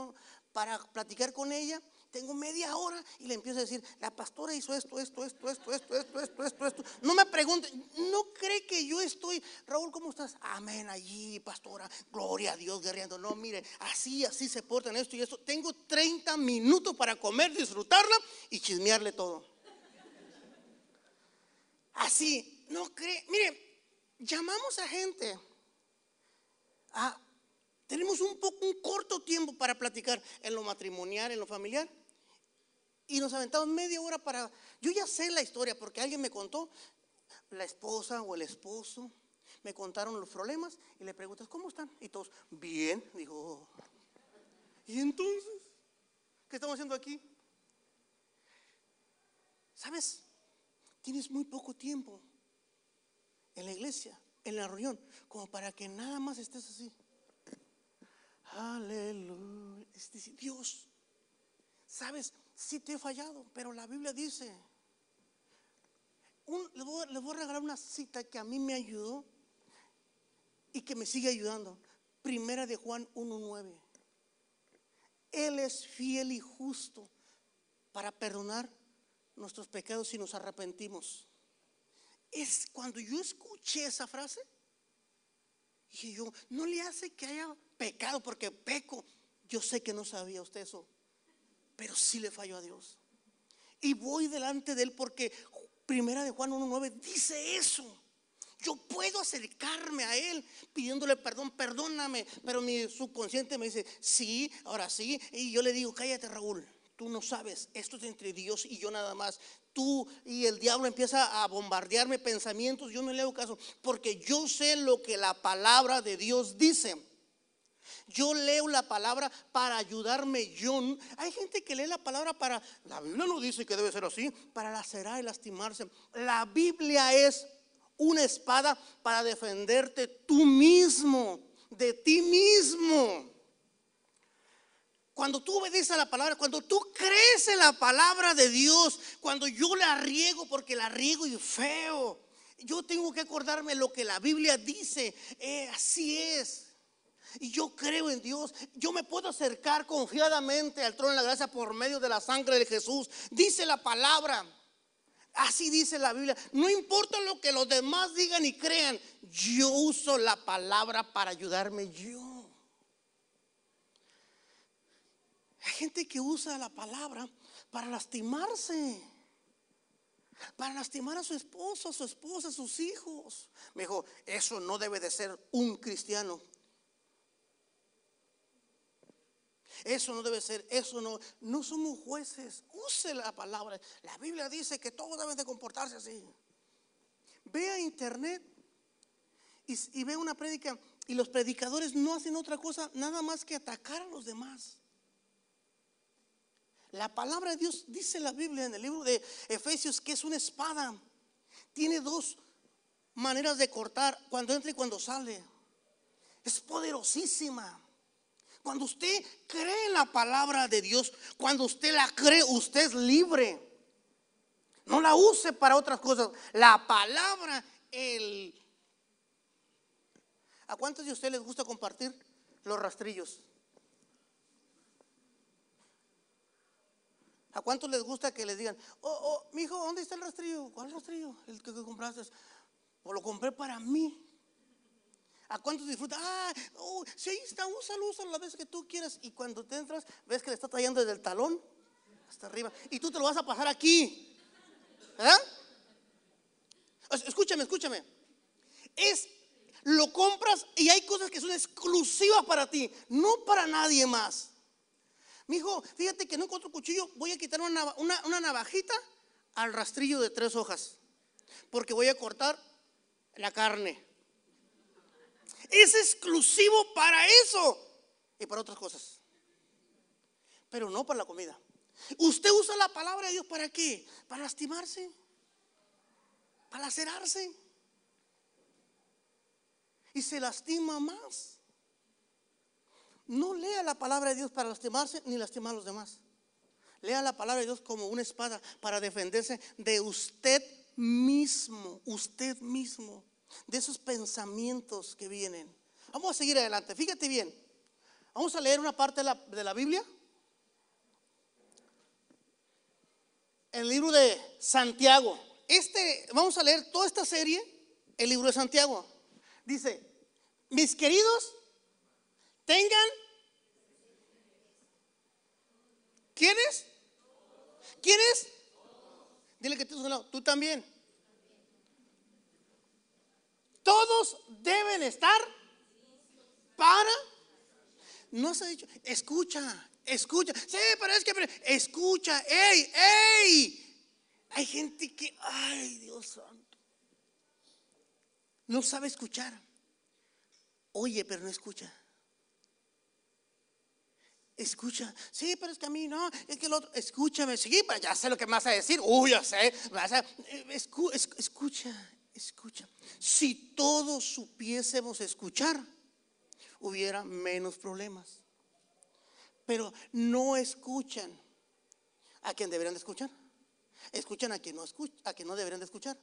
para 0.53 0.79
platicar 0.93 1.33
con 1.33 1.53
ella 1.53 1.81
tengo 2.17 2.33
media 2.33 2.75
hora 2.75 3.03
y 3.19 3.27
le 3.27 3.35
empiezo 3.35 3.59
a 3.59 3.63
decir, 3.63 3.85
la 4.01 4.11
pastora 4.11 4.55
hizo 4.55 4.73
esto, 4.73 4.99
esto, 4.99 5.23
esto, 5.23 5.51
esto, 5.51 5.73
esto, 5.75 5.97
esto, 5.99 6.21
esto, 6.21 6.45
esto, 6.45 6.67
esto. 6.67 6.85
No 7.03 7.15
me 7.15 7.27
pregunte, 7.27 7.71
no 8.11 8.33
cree 8.33 8.65
que 8.65 8.87
yo 8.87 9.03
estoy, 9.03 9.43
Raúl, 9.67 9.91
¿cómo 9.91 10.09
estás? 10.09 10.35
Amén, 10.41 10.89
allí, 10.89 11.41
pastora, 11.41 11.91
gloria 12.11 12.53
a 12.53 12.57
Dios, 12.57 12.81
guerreando. 12.81 13.19
No, 13.19 13.35
mire, 13.35 13.63
así, 13.81 14.25
así 14.25 14.49
se 14.49 14.63
portan 14.63 14.97
esto 14.97 15.15
y 15.15 15.21
esto. 15.21 15.37
Tengo 15.41 15.75
30 15.75 16.39
minutos 16.39 16.97
para 16.97 17.17
comer, 17.17 17.55
disfrutarla 17.55 18.17
y 18.49 18.61
chismearle 18.61 19.13
todo. 19.13 19.56
Así, 21.97 22.67
no 22.69 22.95
cree, 22.95 23.25
mire, 23.29 23.83
llamamos 24.19 24.79
a 24.79 24.89
gente 24.89 25.39
a 26.93 27.21
tenemos 27.87 28.21
un 28.21 28.39
poco 28.41 28.67
un 28.67 28.81
corto 28.81 29.21
tiempo 29.21 29.57
para 29.57 29.79
platicar 29.79 30.21
en 30.43 30.55
lo 30.55 30.63
matrimonial, 30.63 31.31
en 31.31 31.39
lo 31.39 31.47
familiar. 31.47 31.89
Y 33.07 33.21
nos 33.21 33.33
aventamos 33.33 33.69
media 33.69 34.01
hora 34.01 34.19
para... 34.19 34.51
Yo 34.81 34.91
ya 34.91 35.07
sé 35.07 35.31
la 35.31 35.43
historia 35.43 35.79
porque 35.79 36.01
alguien 36.01 36.21
me 36.21 36.31
contó, 36.31 36.71
la 37.51 37.65
esposa 37.65 38.23
o 38.23 38.35
el 38.35 38.43
esposo, 38.43 39.13
me 39.63 39.73
contaron 39.73 40.19
los 40.19 40.29
problemas 40.29 40.79
y 40.99 41.05
le 41.05 41.15
preguntas, 41.15 41.47
¿cómo 41.47 41.69
están? 41.69 41.91
Y 42.01 42.09
todos, 42.09 42.31
bien, 42.51 43.09
dijo. 43.15 43.69
¿Y 44.87 44.99
entonces? 44.99 45.45
¿Qué 46.49 46.57
estamos 46.57 46.75
haciendo 46.75 46.95
aquí? 46.95 47.21
¿Sabes? 49.75 50.26
Tienes 51.07 51.31
muy 51.31 51.45
poco 51.45 51.73
tiempo 51.73 52.21
en 53.55 53.65
la 53.65 53.71
iglesia, 53.71 54.21
en 54.43 54.57
la 54.57 54.67
reunión, 54.67 54.99
como 55.29 55.47
para 55.47 55.71
que 55.71 55.87
nada 55.89 56.19
más 56.19 56.37
estés 56.37 56.69
así. 56.69 56.93
Aleluya. 58.57 59.87
Dios, 60.37 60.89
¿sabes? 61.87 62.35
sí 62.57 62.81
te 62.81 62.95
he 62.95 62.99
fallado, 62.99 63.47
pero 63.53 63.73
la 63.73 63.87
Biblia 63.87 64.13
dice, 64.13 64.53
les, 66.75 66.85
voy, 66.85 67.05
a 67.07 67.39
regalar 67.39 67.63
una 67.63 67.77
cita 67.77 68.25
que 68.25 68.41
a 68.41 68.45
mí 68.45 68.59
me 68.59 68.75
ayudó 68.75 69.25
y 70.73 70.83
que 70.83 70.97
me 70.97 71.07
sigue 71.07 71.29
ayudando. 71.29 71.79
Primera 72.21 72.67
de 72.67 72.75
Juan 72.75 73.09
1.9. 73.15 73.79
Él 75.31 75.61
es 75.61 75.87
fiel 75.87 76.33
y 76.33 76.41
justo 76.41 77.09
para 77.93 78.11
perdonar 78.11 78.76
nuestros 79.37 79.69
pecados 79.69 80.09
si 80.09 80.19
nos 80.19 80.35
arrepentimos. 80.35 81.29
Es 82.31 82.67
cuando 82.73 82.99
yo 83.01 83.21
escuché 83.21 83.87
esa 83.87 84.07
frase, 84.07 84.41
dije 85.91 86.13
yo, 86.13 86.33
no 86.51 86.67
le 86.67 86.81
hace 86.83 87.15
que 87.15 87.27
haya 87.27 87.55
pecado 87.77 88.21
porque 88.21 88.51
peco. 88.51 89.05
Yo 89.49 89.63
sé 89.63 89.83
que 89.83 89.93
no 89.93 90.05
sabía 90.05 90.43
usted 90.43 90.63
eso 90.63 90.89
pero 91.77 91.95
sí 91.95 92.19
le 92.19 92.31
fallo 92.31 92.57
a 92.57 92.63
Dios. 92.63 92.99
Y 93.81 93.93
voy 93.95 94.27
delante 94.27 94.75
de 94.75 94.83
Él 94.83 94.93
porque 94.93 95.31
Primera 95.85 96.25
de 96.25 96.31
Juan 96.31 96.51
1.9 96.51 96.91
dice 97.01 97.57
eso. 97.57 98.03
Yo 98.59 98.75
puedo 98.75 99.21
acercarme 99.21 100.03
a 100.03 100.17
Él 100.17 100.45
pidiéndole 100.73 101.15
perdón, 101.17 101.51
perdóname, 101.53 102.27
pero 102.45 102.61
mi 102.63 102.89
subconsciente 102.89 103.59
me 103.59 103.67
dice, 103.67 103.87
sí, 104.01 104.51
ahora 104.65 104.91
sí. 104.91 105.21
Y 105.33 105.53
yo 105.53 105.63
le 105.63 105.73
digo, 105.73 105.95
cállate 105.95 106.29
Raúl, 106.29 106.67
tú 106.97 107.09
no 107.09 107.23
sabes, 107.23 107.69
esto 107.75 107.97
es 107.97 108.03
entre 108.05 108.33
Dios 108.33 108.67
y 108.67 108.79
yo 108.79 108.91
nada 108.91 109.15
más. 109.15 109.39
Tú 109.73 110.09
y 110.25 110.47
el 110.47 110.59
diablo 110.59 110.87
empieza 110.87 111.43
a 111.43 111.47
bombardearme 111.47 112.19
pensamientos, 112.19 112.91
yo 112.91 113.03
no 113.03 113.13
le 113.13 113.23
hago 113.23 113.35
caso, 113.35 113.59
porque 113.83 114.17
yo 114.17 114.49
sé 114.49 114.77
lo 114.77 115.03
que 115.03 115.17
la 115.17 115.35
palabra 115.35 116.01
de 116.01 116.17
Dios 116.17 116.57
dice. 116.57 116.97
Yo 118.09 118.35
leo 118.35 118.67
la 118.69 118.83
palabra 118.83 119.31
para 119.53 119.77
ayudarme 119.77 120.53
yo. 120.55 120.81
Hay 121.19 121.31
gente 121.31 121.63
que 121.63 121.77
lee 121.77 121.87
la 121.87 121.99
palabra 121.99 122.33
para, 122.33 122.61
la 122.85 123.01
Biblia 123.01 123.27
no 123.27 123.39
dice 123.39 123.65
que 123.65 123.77
debe 123.77 123.93
ser 123.93 124.05
así, 124.05 124.31
para 124.53 124.73
lacerar 124.73 125.21
y 125.21 125.23
lastimarse. 125.23 125.89
La 126.15 126.45
Biblia 126.47 127.15
es 127.15 127.47
una 127.97 128.25
espada 128.25 128.77
para 129.03 129.23
defenderte 129.23 130.09
tú 130.09 130.45
mismo, 130.45 131.41
de 131.71 131.93
ti 131.93 132.23
mismo. 132.23 133.36
Cuando 135.17 135.41
tú 135.41 135.57
obedeces 135.57 135.93
a 135.93 135.97
la 135.97 136.11
palabra, 136.11 136.37
cuando 136.37 136.61
tú 136.61 136.79
crees 136.93 137.49
en 137.49 137.59
la 137.59 137.73
palabra 137.73 138.35
de 138.35 138.51
Dios, 138.51 139.01
cuando 139.19 139.49
yo 139.49 139.75
la 139.75 139.97
riego 139.97 140.45
porque 140.45 140.77
la 140.77 140.91
riego 140.91 141.27
y 141.27 141.39
feo, 141.39 142.21
yo 142.59 142.83
tengo 142.83 143.11
que 143.15 143.21
acordarme 143.23 143.75
lo 143.75 143.91
que 143.91 144.05
la 144.05 144.19
Biblia 144.19 144.59
dice. 144.59 145.15
Eh, 145.39 145.71
así 145.75 146.19
es. 146.19 146.67
Y 147.41 147.51
yo 147.51 147.75
creo 147.75 148.11
en 148.11 148.21
Dios. 148.21 148.53
Yo 148.75 148.93
me 148.93 149.05
puedo 149.05 149.31
acercar 149.31 149.87
confiadamente 149.87 150.85
al 150.85 150.95
trono 150.95 151.13
de 151.13 151.17
la 151.17 151.23
gracia 151.23 151.47
por 151.47 151.73
medio 151.73 151.99
de 151.99 152.11
la 152.11 152.21
sangre 152.21 152.59
de 152.59 152.67
Jesús. 152.67 153.09
Dice 153.31 153.65
la 153.65 153.83
palabra. 153.83 154.45
Así 155.33 155.71
dice 155.71 155.99
la 155.99 156.13
Biblia. 156.13 156.37
No 156.53 156.69
importa 156.69 157.19
lo 157.23 157.41
que 157.41 157.53
los 157.53 157.67
demás 157.67 158.15
digan 158.15 158.45
y 158.45 158.53
crean. 158.53 159.01
Yo 159.23 159.71
uso 159.71 160.19
la 160.19 160.37
palabra 160.37 161.11
para 161.15 161.31
ayudarme 161.31 161.91
yo. 161.91 162.36
Hay 165.67 165.73
gente 165.73 166.07
que 166.07 166.21
usa 166.21 166.57
la 166.59 166.69
palabra 166.69 167.29
para 167.73 167.89
lastimarse. 167.89 169.03
Para 170.55 170.75
lastimar 170.75 171.19
a 171.19 171.25
su 171.25 171.35
esposo, 171.35 171.89
a 171.89 171.93
su 171.93 172.05
esposa, 172.05 172.49
a 172.49 172.53
sus 172.53 172.79
hijos. 172.79 173.49
Me 173.75 173.83
dijo, 173.83 174.05
eso 174.25 174.61
no 174.61 174.79
debe 174.79 175.01
de 175.01 175.11
ser 175.11 175.37
un 175.51 175.77
cristiano. 175.79 176.41
Eso 179.83 180.15
no 180.15 180.23
debe 180.23 180.41
ser, 180.41 180.65
eso 180.71 181.01
no, 181.01 181.19
no 181.41 181.63
somos 181.65 181.99
jueces. 182.01 182.63
Use 182.87 183.13
la 183.13 183.35
palabra. 183.35 183.81
La 184.03 184.17
Biblia 184.19 184.49
dice 184.49 184.79
que 184.79 184.93
todos 184.93 185.19
deben 185.19 185.37
de 185.37 185.45
comportarse 185.45 185.97
así. 185.97 186.23
Ve 187.45 187.71
a 187.71 187.81
internet 187.81 188.43
y, 189.67 190.05
ve 190.05 190.17
una 190.17 190.35
prédica 190.35 190.79
y 191.09 191.15
los 191.15 191.29
predicadores 191.29 191.95
no 191.95 192.15
hacen 192.15 192.37
otra 192.37 192.57
cosa 192.57 192.89
nada 192.95 193.21
más 193.21 193.45
que 193.45 193.57
atacar 193.57 194.03
a 194.03 194.07
los 194.07 194.25
demás. 194.25 194.79
La 196.97 197.15
palabra 197.15 197.51
de 197.51 197.59
Dios 197.59 197.85
dice 197.89 198.19
la 198.19 198.33
Biblia 198.33 198.65
en 198.65 198.75
el 198.75 198.81
libro 198.81 199.05
de 199.05 199.23
Efesios 199.49 200.01
que 200.01 200.13
es 200.13 200.25
una 200.25 200.37
espada. 200.37 200.95
Tiene 201.75 202.01
dos 202.01 202.39
maneras 203.15 203.59
de 203.59 203.69
cortar 203.69 204.19
cuando 204.31 204.55
entra 204.55 204.71
y 204.71 204.75
cuando 204.75 204.99
sale. 204.99 205.45
Es 206.43 206.59
poderosísima. 206.61 207.83
Cuando 208.63 208.87
usted 208.87 209.23
cree 209.47 209.91
la 209.91 210.07
palabra 210.07 210.69
de 210.69 210.81
Dios, 210.81 211.13
cuando 211.37 211.65
usted 211.65 211.95
la 211.95 212.09
cree, 212.15 212.43
usted 212.45 212.87
es 212.87 212.95
libre. 212.95 213.61
No 214.87 215.03
la 215.03 215.15
use 215.15 215.53
para 215.53 215.77
otras 215.77 216.01
cosas. 216.01 216.31
La 216.55 216.87
palabra, 216.87 217.63
el... 217.91 218.59
¿A 220.69 220.77
cuántos 220.77 221.05
de 221.05 221.13
ustedes 221.13 221.33
les 221.33 221.43
gusta 221.43 221.63
compartir 221.63 222.15
los 222.65 222.81
rastrillos? 222.81 223.41
¿A 227.57 227.63
cuántos 227.63 227.89
les 227.89 228.03
gusta 228.03 228.35
que 228.35 228.45
les 228.45 228.59
digan, 228.59 228.77
oh, 229.01 229.09
oh, 229.11 229.49
mi 229.55 229.63
hijo, 229.63 229.79
¿dónde 229.79 230.03
está 230.03 230.15
el 230.15 230.21
rastrillo? 230.21 230.71
¿Cuál 230.75 230.91
rastrillo? 230.91 231.35
El 231.47 231.63
que, 231.63 231.73
compraste. 231.73 232.21
O 233.03 233.15
lo 233.15 233.23
compré 233.23 233.51
para 233.51 233.81
mí. 233.81 234.23
¿A 235.49 235.59
cuántos 235.59 235.89
disfrutan? 235.89 236.21
Ah, 236.23 236.53
oh, 236.77 237.03
si 237.17 237.31
ahí 237.31 237.39
está, 237.39 237.67
úsalo, 237.67 238.11
úsalo 238.11 238.31
la 238.31 238.37
vez 238.37 238.55
que 238.55 238.67
tú 238.67 238.87
quieras. 238.87 239.19
Y 239.23 239.31
cuando 239.31 239.65
te 239.65 239.79
entras, 239.79 240.05
ves 240.27 240.43
que 240.43 240.51
le 240.51 240.55
está 240.55 240.69
trayendo 240.69 241.01
desde 241.01 241.13
el 241.13 241.23
talón 241.23 241.59
hasta 242.29 242.47
arriba. 242.47 242.71
Y 242.91 243.01
tú 243.01 243.11
te 243.11 243.19
lo 243.19 243.25
vas 243.25 243.39
a 243.39 243.43
pasar 243.43 243.69
aquí. 243.69 244.37
¿Eh? 245.19 247.17
Escúchame, 247.27 247.63
escúchame. 247.63 248.05
Es, 248.95 249.29
lo 249.85 250.13
compras 250.13 250.67
y 250.77 250.91
hay 250.91 251.07
cosas 251.07 251.31
que 251.31 251.41
son 251.41 251.53
exclusivas 251.53 252.45
para 252.45 252.69
ti, 252.69 252.93
no 253.09 253.47
para 253.47 253.67
nadie 253.67 254.05
más. 254.05 254.51
Mi 255.47 255.59
hijo, 255.59 255.83
fíjate 255.83 256.27
que 256.27 256.37
no 256.37 256.45
encuentro 256.45 256.71
cuchillo, 256.71 257.09
voy 257.15 257.33
a 257.33 257.39
quitar 257.39 257.61
una, 257.61 257.95
una, 257.97 258.41
navajita 258.41 258.95
al 259.55 259.73
rastrillo 259.73 260.21
de 260.21 260.31
tres 260.31 260.57
hojas, 260.57 260.99
porque 261.71 261.95
voy 261.95 262.09
a 262.09 262.19
cortar 262.19 262.59
la 263.37 263.53
carne. 263.53 264.05
Es 265.71 265.95
exclusivo 265.95 266.95
para 266.95 267.27
eso 267.45 267.79
y 268.39 268.47
para 268.47 268.61
otras 268.61 268.79
cosas, 268.79 269.21
pero 270.69 270.91
no 270.91 271.05
para 271.05 271.19
la 271.19 271.25
comida. 271.25 271.59
Usted 272.19 272.51
usa 272.51 272.77
la 272.77 272.89
palabra 272.89 273.29
de 273.29 273.35
Dios 273.35 273.47
para 273.47 273.69
qué? 273.69 274.07
Para 274.29 274.43
lastimarse, 274.43 275.11
para 276.71 276.85
lacerarse. 276.85 277.53
Y 280.13 280.23
se 280.23 280.41
lastima 280.41 280.99
más. 280.99 281.56
No 283.27 283.55
lea 283.55 283.83
la 283.83 283.95
palabra 283.95 284.31
de 284.31 284.37
Dios 284.37 284.51
para 284.53 284.69
lastimarse 284.69 285.23
ni 285.27 285.37
lastimar 285.37 285.73
a 285.73 285.77
los 285.77 285.85
demás. 285.85 286.21
Lea 287.03 287.23
la 287.23 287.37
palabra 287.37 287.61
de 287.61 287.67
Dios 287.67 287.81
como 287.81 288.07
una 288.07 288.23
espada 288.23 288.61
para 288.81 289.01
defenderse 289.01 289.61
de 289.77 290.01
usted 290.01 290.63
mismo, 290.97 292.01
usted 292.05 292.57
mismo, 292.61 293.25
de 293.67 293.79
esos 293.79 293.99
pensamientos 293.99 295.17
que 295.17 295.29
vienen. 295.29 295.75
Vamos 296.13 296.31
a 296.31 296.35
seguir 296.35 296.57
adelante. 296.59 296.95
Fíjate 296.95 297.29
bien. 297.29 297.55
Vamos 298.33 298.55
a 298.55 298.61
leer 298.61 298.81
una 298.81 298.97
parte 298.97 299.21
de 299.21 299.25
la, 299.25 299.35
de 299.35 299.65
la 299.65 299.75
Biblia. 299.75 300.05
El 303.73 303.89
libro 303.89 304.11
de 304.13 304.41
Santiago. 304.59 305.39
Este, 305.69 306.27
vamos 306.33 306.57
a 306.59 306.63
leer 306.63 306.91
toda 306.93 307.07
esta 307.07 307.25
serie, 307.25 307.61
el 308.17 308.29
libro 308.29 308.47
de 308.47 308.53
Santiago. 308.53 309.07
Dice, 309.65 310.01
mis 310.71 310.95
queridos 310.95 311.56
tengan. 312.67 313.09
¿Quiénes? 316.35 316.85
¿Quiénes? 318.03 318.49
Dile 319.59 319.79
que 319.79 319.87
tú, 319.87 320.25
tú 320.31 320.43
también. 320.43 320.85
Todos 323.83 324.37
deben 324.49 325.03
estar 325.03 325.41
para. 326.77 327.11
No 328.33 328.55
se 328.55 328.65
ha 328.65 328.69
dicho, 328.69 328.87
escucha, 329.05 329.91
escucha. 330.05 330.53
Sí, 330.55 330.77
pero 331.01 331.13
es 331.15 331.25
que, 331.25 331.63
escucha, 331.65 332.39
ey, 332.41 332.93
ey. 333.43 333.83
Hay 334.51 334.67
gente 334.67 335.15
que, 335.15 335.37
ay, 335.41 335.99
Dios 335.99 336.27
santo, 336.27 336.79
no 338.67 338.83
sabe 338.83 339.07
escuchar. 339.07 339.59
Oye, 340.93 341.25
pero 341.25 341.43
no 341.43 341.49
escucha. 341.49 341.93
Escucha, 344.57 345.15
sí, 345.31 345.55
pero 345.57 345.71
es 345.71 345.79
que 345.79 345.85
a 345.85 345.91
mí 345.91 346.09
no, 346.09 346.31
es 346.49 346.57
que 346.57 346.67
el 346.67 346.73
otro, 346.73 346.91
escúchame, 346.95 347.59
sí, 347.59 347.85
pero 347.87 348.01
ya 348.01 348.15
sé 348.15 348.31
lo 348.31 348.39
que 348.39 348.47
me 348.47 348.53
vas 348.53 348.67
a 348.67 348.71
decir, 348.71 348.99
uy, 349.03 349.33
ya 349.33 349.45
sé, 349.45 349.67
eh, 349.67 349.75
escucha, 350.71 352.11
escucha. 352.33 352.89
Si 353.19 353.75
todos 353.75 354.25
supiésemos 354.25 355.21
escuchar, 355.21 355.79
hubiera 356.81 357.23
menos 357.23 357.77
problemas. 357.77 358.41
Pero 359.67 359.93
no 360.13 360.57
escuchan 360.57 361.31
a 362.43 362.55
quien 362.55 362.71
deberían 362.71 362.95
de 362.95 362.99
escuchar. 362.99 363.31
Escuchan 364.13 364.53
a 364.53 364.59
quien 364.59 364.77
no 364.77 364.85
escucha, 364.85 365.15
a 365.25 365.35
quien 365.35 365.49
no 365.49 365.57
deberían 365.57 365.81
de 365.81 365.87
escuchar. 365.87 366.17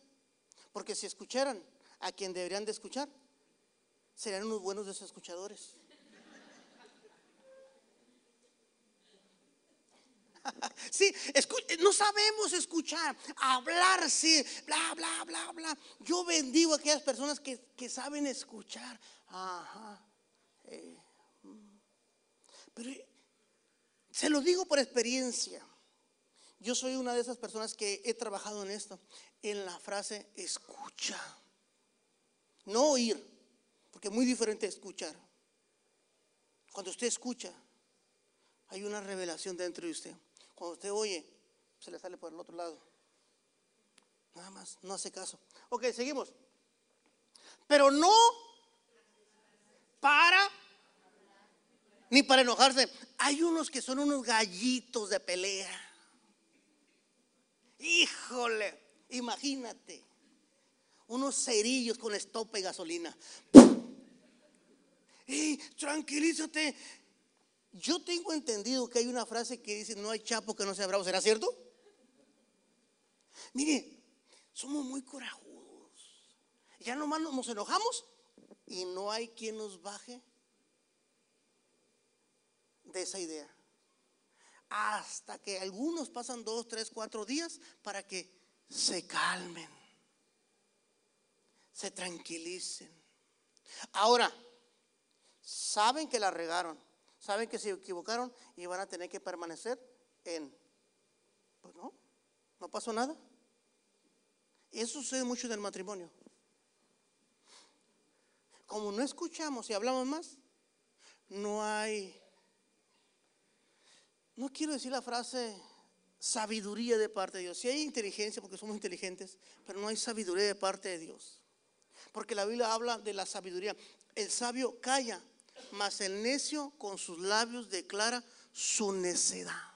Porque 0.71 0.95
si 0.95 1.05
escucharan 1.05 1.61
a 1.99 2.11
quien 2.11 2.33
deberían 2.33 2.65
de 2.65 2.71
escuchar, 2.71 3.09
serían 4.15 4.45
unos 4.45 4.61
buenos 4.61 4.85
desescuchadores. 4.85 5.75
Sí, 10.91 11.13
no 11.79 11.93
sabemos 11.93 12.53
escuchar, 12.53 13.15
hablar, 13.37 14.09
sí, 14.09 14.43
bla, 14.65 14.93
bla, 14.95 15.23
bla, 15.25 15.51
bla. 15.53 15.77
Yo 15.99 16.23
bendigo 16.25 16.73
a 16.73 16.77
aquellas 16.77 17.01
personas 17.01 17.39
que, 17.39 17.89
saben 17.89 18.27
escuchar. 18.27 18.99
Ajá. 19.27 20.05
Eh, 20.65 20.97
mm. 21.43 21.79
pero 22.73 22.91
se 24.11 24.29
lo 24.29 24.41
digo 24.41 24.65
por 24.65 24.79
experiencia. 24.79 25.65
Yo 26.59 26.75
soy 26.75 26.95
una 26.95 27.13
de 27.13 27.21
esas 27.21 27.37
personas 27.37 27.73
que 27.73 28.01
he 28.05 28.13
trabajado 28.13 28.63
en 28.63 28.71
esto, 28.71 28.97
en 29.41 29.65
la 29.65 29.77
frase 29.79 30.29
escucha. 30.35 31.19
No 32.65 32.91
oír, 32.91 33.21
porque 33.91 34.07
es 34.07 34.13
muy 34.13 34.25
diferente 34.25 34.65
escuchar. 34.65 35.13
Cuando 36.71 36.91
usted 36.91 37.07
escucha, 37.07 37.53
hay 38.69 38.83
una 38.83 39.01
revelación 39.01 39.57
dentro 39.57 39.85
de 39.85 39.91
usted. 39.91 40.15
Cuando 40.55 40.73
usted 40.73 40.91
oye, 40.91 41.25
se 41.79 41.91
le 41.91 41.99
sale 41.99 42.17
por 42.17 42.31
el 42.31 42.39
otro 42.39 42.55
lado. 42.55 42.79
Nada 44.35 44.49
más, 44.51 44.77
no 44.81 44.93
hace 44.93 45.11
caso. 45.11 45.39
Ok, 45.69 45.85
seguimos. 45.91 46.33
Pero 47.67 47.91
no 47.91 48.11
para 49.99 50.49
ni 52.09 52.21
para 52.21 52.43
enojarse. 52.43 52.87
Hay 53.17 53.41
unos 53.41 53.71
que 53.71 53.81
son 53.81 53.99
unos 53.99 54.23
gallitos 54.23 55.09
de 55.09 55.19
pelea. 55.19 55.89
Híjole, 57.79 58.79
imagínate. 59.09 60.03
Unos 61.07 61.43
cerillos 61.43 61.97
con 61.97 62.13
estopa 62.13 62.59
y 62.59 62.61
gasolina. 62.61 63.15
¡Ey, 65.25 65.57
tranquilízate! 65.77 66.75
Yo 67.73 68.03
tengo 68.03 68.33
entendido 68.33 68.87
que 68.87 68.99
hay 68.99 69.07
una 69.07 69.25
frase 69.25 69.61
que 69.61 69.75
dice, 69.75 69.95
no 69.95 70.11
hay 70.11 70.19
chapo 70.19 70.55
que 70.55 70.63
no 70.63 70.75
sea 70.75 70.85
bravo. 70.85 71.03
¿Será 71.03 71.19
cierto? 71.21 71.51
Mire, 73.53 73.99
somos 74.53 74.85
muy 74.85 75.01
corajudos. 75.01 75.91
Ya 76.79 76.95
nomás 76.95 77.19
nos 77.21 77.47
enojamos 77.47 78.05
y 78.67 78.85
no 78.85 79.11
hay 79.11 79.29
quien 79.29 79.57
nos 79.57 79.81
baje 79.81 80.21
de 82.83 83.01
esa 83.01 83.19
idea. 83.19 83.49
Hasta 84.69 85.39
que 85.39 85.59
algunos 85.59 86.09
pasan 86.09 86.43
dos, 86.43 86.67
tres, 86.67 86.91
cuatro 86.91 87.25
días 87.25 87.59
para 87.81 88.05
que 88.05 88.31
se 88.69 89.07
calmen, 89.07 89.69
se 91.71 91.89
tranquilicen. 91.89 92.91
Ahora, 93.93 94.31
saben 95.41 96.07
que 96.07 96.19
la 96.19 96.29
regaron 96.29 96.92
saben 97.23 97.47
que 97.47 97.57
se 97.57 97.69
equivocaron 97.69 98.33
y 98.57 98.65
van 98.65 98.81
a 98.81 98.85
tener 98.85 99.09
que 99.09 99.21
permanecer 99.21 99.79
en, 100.25 100.53
pues 101.61 101.73
no, 101.73 101.93
no 102.59 102.67
pasó 102.69 102.91
nada. 102.91 103.15
Eso 104.69 105.01
sucede 105.01 105.23
mucho 105.23 105.47
en 105.47 105.53
el 105.53 105.61
matrimonio. 105.61 106.11
Como 108.65 108.91
no 108.91 109.01
escuchamos 109.01 109.69
y 109.69 109.73
hablamos 109.73 110.05
más, 110.05 110.37
no 111.29 111.63
hay, 111.63 112.21
no 114.35 114.49
quiero 114.49 114.73
decir 114.73 114.91
la 114.91 115.01
frase 115.01 115.55
sabiduría 116.19 116.97
de 116.97 117.07
parte 117.07 117.37
de 117.37 117.45
Dios. 117.45 117.57
Si 117.57 117.69
hay 117.69 117.83
inteligencia, 117.83 118.41
porque 118.41 118.57
somos 118.57 118.75
inteligentes, 118.75 119.37
pero 119.65 119.79
no 119.79 119.87
hay 119.87 119.95
sabiduría 119.95 120.43
de 120.43 120.55
parte 120.55 120.89
de 120.89 120.99
Dios. 120.99 121.39
Porque 122.11 122.35
la 122.35 122.43
Biblia 122.43 122.73
habla 122.73 122.97
de 122.97 123.13
la 123.13 123.25
sabiduría. 123.25 123.77
El 124.13 124.29
sabio 124.29 124.81
calla 124.81 125.23
mas 125.71 126.01
el 126.01 126.21
necio 126.21 126.71
con 126.77 126.97
sus 126.97 127.19
labios 127.19 127.69
declara 127.69 128.23
su 128.51 128.91
necedad. 128.91 129.73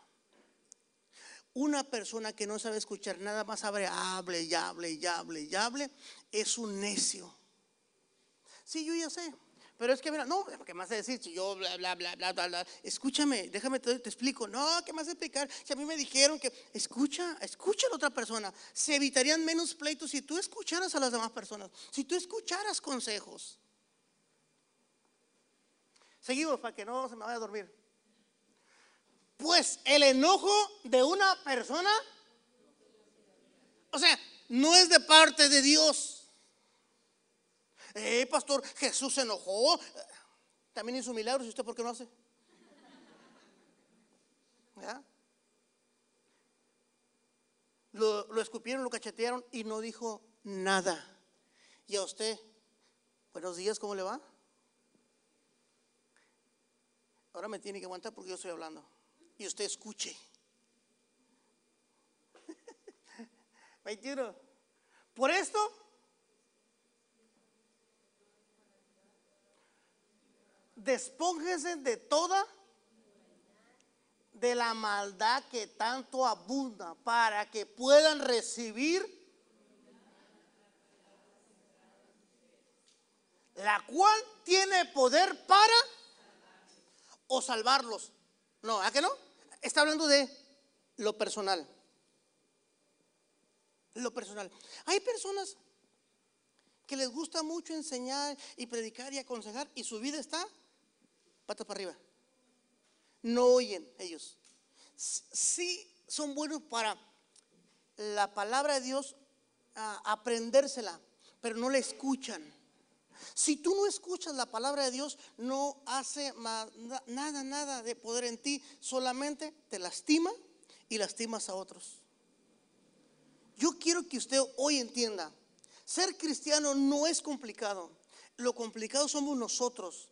Una 1.53 1.84
persona 1.84 2.34
que 2.34 2.46
no 2.46 2.60
sabe 2.60 2.77
escuchar 2.77 3.17
nada 3.19 3.43
más 3.43 3.63
hable, 3.63 3.88
hable 3.88 4.43
y 4.43 4.53
hable 4.53 4.91
y 4.91 5.05
hable 5.05 5.41
y 5.41 5.55
hable, 5.55 5.89
es 6.31 6.57
un 6.57 6.79
necio. 6.79 7.36
Sí, 8.63 8.86
yo 8.86 8.93
ya 8.93 9.10
sé, 9.10 9.34
Pero 9.77 9.93
es 9.93 10.01
que, 10.01 10.12
mira, 10.12 10.25
no, 10.25 10.46
¿qué 10.65 10.74
más 10.74 10.89
decir? 10.89 11.22
Si 11.22 11.34
yo, 11.34 11.55
bla, 11.55 11.77
bla, 11.77 11.96
bla, 11.96 12.15
bla, 12.15 12.34
bla, 12.34 12.48
bla. 12.48 12.67
Escúchame, 12.81 13.48
déjame, 13.50 13.79
te, 13.79 14.00
te 14.00 14.10
explico. 14.10 14.48
No, 14.48 14.84
¿qué 14.84 14.91
más 14.91 15.07
explicar? 15.07 15.48
Si 15.63 15.72
a 15.72 15.75
mí 15.75 15.86
me 15.86 15.96
dijeron 15.96 16.39
que, 16.39 16.51
escucha, 16.74 17.38
escucha 17.41 17.86
a 17.88 17.89
la 17.91 17.96
otra 17.96 18.10
persona. 18.10 18.51
Se 18.74 18.96
evitarían 18.96 19.46
menos 19.46 19.75
pleitos 19.75 20.12
si 20.12 20.24
tú 20.24 20.38
escucharas 20.38 20.93
a 20.96 21.00
las 21.00 21.12
demás 21.12 21.31
personas. 21.31 21.69
Si 21.91 22.03
tú 22.03 22.15
escucharas 22.15 22.81
consejos. 22.81 23.60
Seguimos 26.27 26.60
para 26.60 26.75
que 26.75 26.84
no 26.84 27.07
se 27.07 27.15
me 27.15 27.24
vaya 27.24 27.38
a 27.38 27.39
dormir. 27.39 27.74
Pues 29.38 29.79
el 29.86 30.03
enojo 30.03 30.51
de 30.84 31.01
una 31.01 31.41
persona, 31.41 31.89
o 33.91 33.98
sea, 33.98 34.19
no 34.50 34.75
es 34.75 34.89
de 34.89 35.00
parte 35.00 35.48
de 35.48 35.62
Dios. 35.62 36.27
Eh, 37.93 38.27
pastor, 38.29 38.62
Jesús 38.75 39.13
se 39.13 39.22
enojó. 39.22 39.79
También 40.74 40.98
hizo 40.98 41.13
milagros. 41.13 41.46
¿Y 41.46 41.50
usted 41.50 41.63
por 41.63 41.74
qué 41.74 41.81
no 41.81 41.91
hace? 41.91 42.10
¿Ya? 44.81 45.01
Lo, 47.93 48.27
lo 48.34 48.41
escupieron, 48.41 48.84
lo 48.84 48.89
cachetearon 48.89 49.46
y 49.53 49.63
no 49.63 49.79
dijo 49.79 50.22
nada. 50.43 51.01
¿Y 51.88 51.96
a 51.96 52.03
usted? 52.03 52.38
Buenos 53.31 53.55
días, 53.55 53.79
¿cómo 53.79 53.96
le 53.96 54.03
va? 54.03 54.19
Ahora 57.38 57.50
me 57.50 57.60
tiene 57.60 57.77
que 57.77 57.86
aguantar 57.86 58.12
porque 58.15 58.29
yo 58.29 58.36
estoy 58.36 58.50
hablando. 58.50 58.84
Y 59.38 59.46
usted 59.46 59.65
escuche. 59.65 60.17
21. 63.86 64.36
Por 65.13 65.29
esto 65.29 65.60
despónjense 70.77 71.75
de 71.75 71.98
toda 71.98 72.44
de 74.34 74.56
la 74.56 74.74
maldad 74.74 75.44
que 75.51 75.67
tanto 75.67 76.25
abunda 76.25 76.96
para 76.96 77.51
que 77.51 77.67
puedan 77.67 78.20
recibir 78.22 79.06
la 83.53 83.86
cual 83.86 84.20
tiene 84.44 84.86
poder 84.86 85.46
para 85.46 85.75
o 87.27 87.41
salvarlos. 87.41 88.12
No, 88.62 88.81
¿a 88.81 88.91
qué 88.91 89.01
no? 89.01 89.12
Está 89.62 89.81
hablando 89.81 90.07
de 90.07 90.29
lo 90.98 91.17
personal. 91.17 91.67
Lo 93.96 94.13
personal. 94.13 94.51
Hay 94.86 95.00
personas 95.00 95.57
que 96.86 96.96
les 96.96 97.10
gusta 97.10 97.43
mucho 97.43 97.74
enseñar 97.74 98.38
y 98.55 98.67
predicar 98.67 99.13
y 99.13 99.19
aconsejar 99.19 99.69
y 99.75 99.84
su 99.84 100.00
vida 100.00 100.19
está 100.19 100.48
patas 101.46 101.65
para 101.65 101.79
arriba. 101.79 101.98
No 103.24 103.46
oyen 103.46 103.88
ellos. 103.98 104.38
Sí 104.96 105.91
son 106.07 106.34
buenos 106.34 106.62
para 106.63 106.98
la 107.98 108.34
palabra 108.34 108.75
de 108.75 108.81
Dios 108.81 109.15
aprendérsela, 109.75 111.00
pero 111.41 111.57
no 111.57 111.69
la 111.69 111.77
escuchan. 111.77 112.43
Si 113.33 113.57
tú 113.57 113.75
no 113.75 113.86
escuchas 113.88 114.36
la 114.36 114.45
palabra 114.45 114.86
de 114.86 114.91
Dios, 114.91 115.17
no 115.38 115.81
hace 115.86 116.33
nada, 117.07 117.43
nada 117.43 117.83
de 117.83 117.95
poder 117.95 118.25
en 118.25 118.38
ti, 118.38 118.63
solamente 118.79 119.53
te 119.69 119.79
lastima 119.79 120.31
y 120.89 120.97
lastimas 120.97 121.50
a 121.50 121.55
otros. 121.55 122.00
Yo 123.57 123.77
quiero 123.79 124.07
que 124.07 124.17
usted 124.17 124.39
hoy 124.57 124.77
entienda, 124.77 125.31
ser 125.86 126.15
cristiano 126.17 126.75
no 126.75 127.07
es 127.07 127.21
complicado, 127.21 127.91
lo 128.38 128.53
complicado 128.53 129.07
somos 129.07 129.38
nosotros 129.38 130.09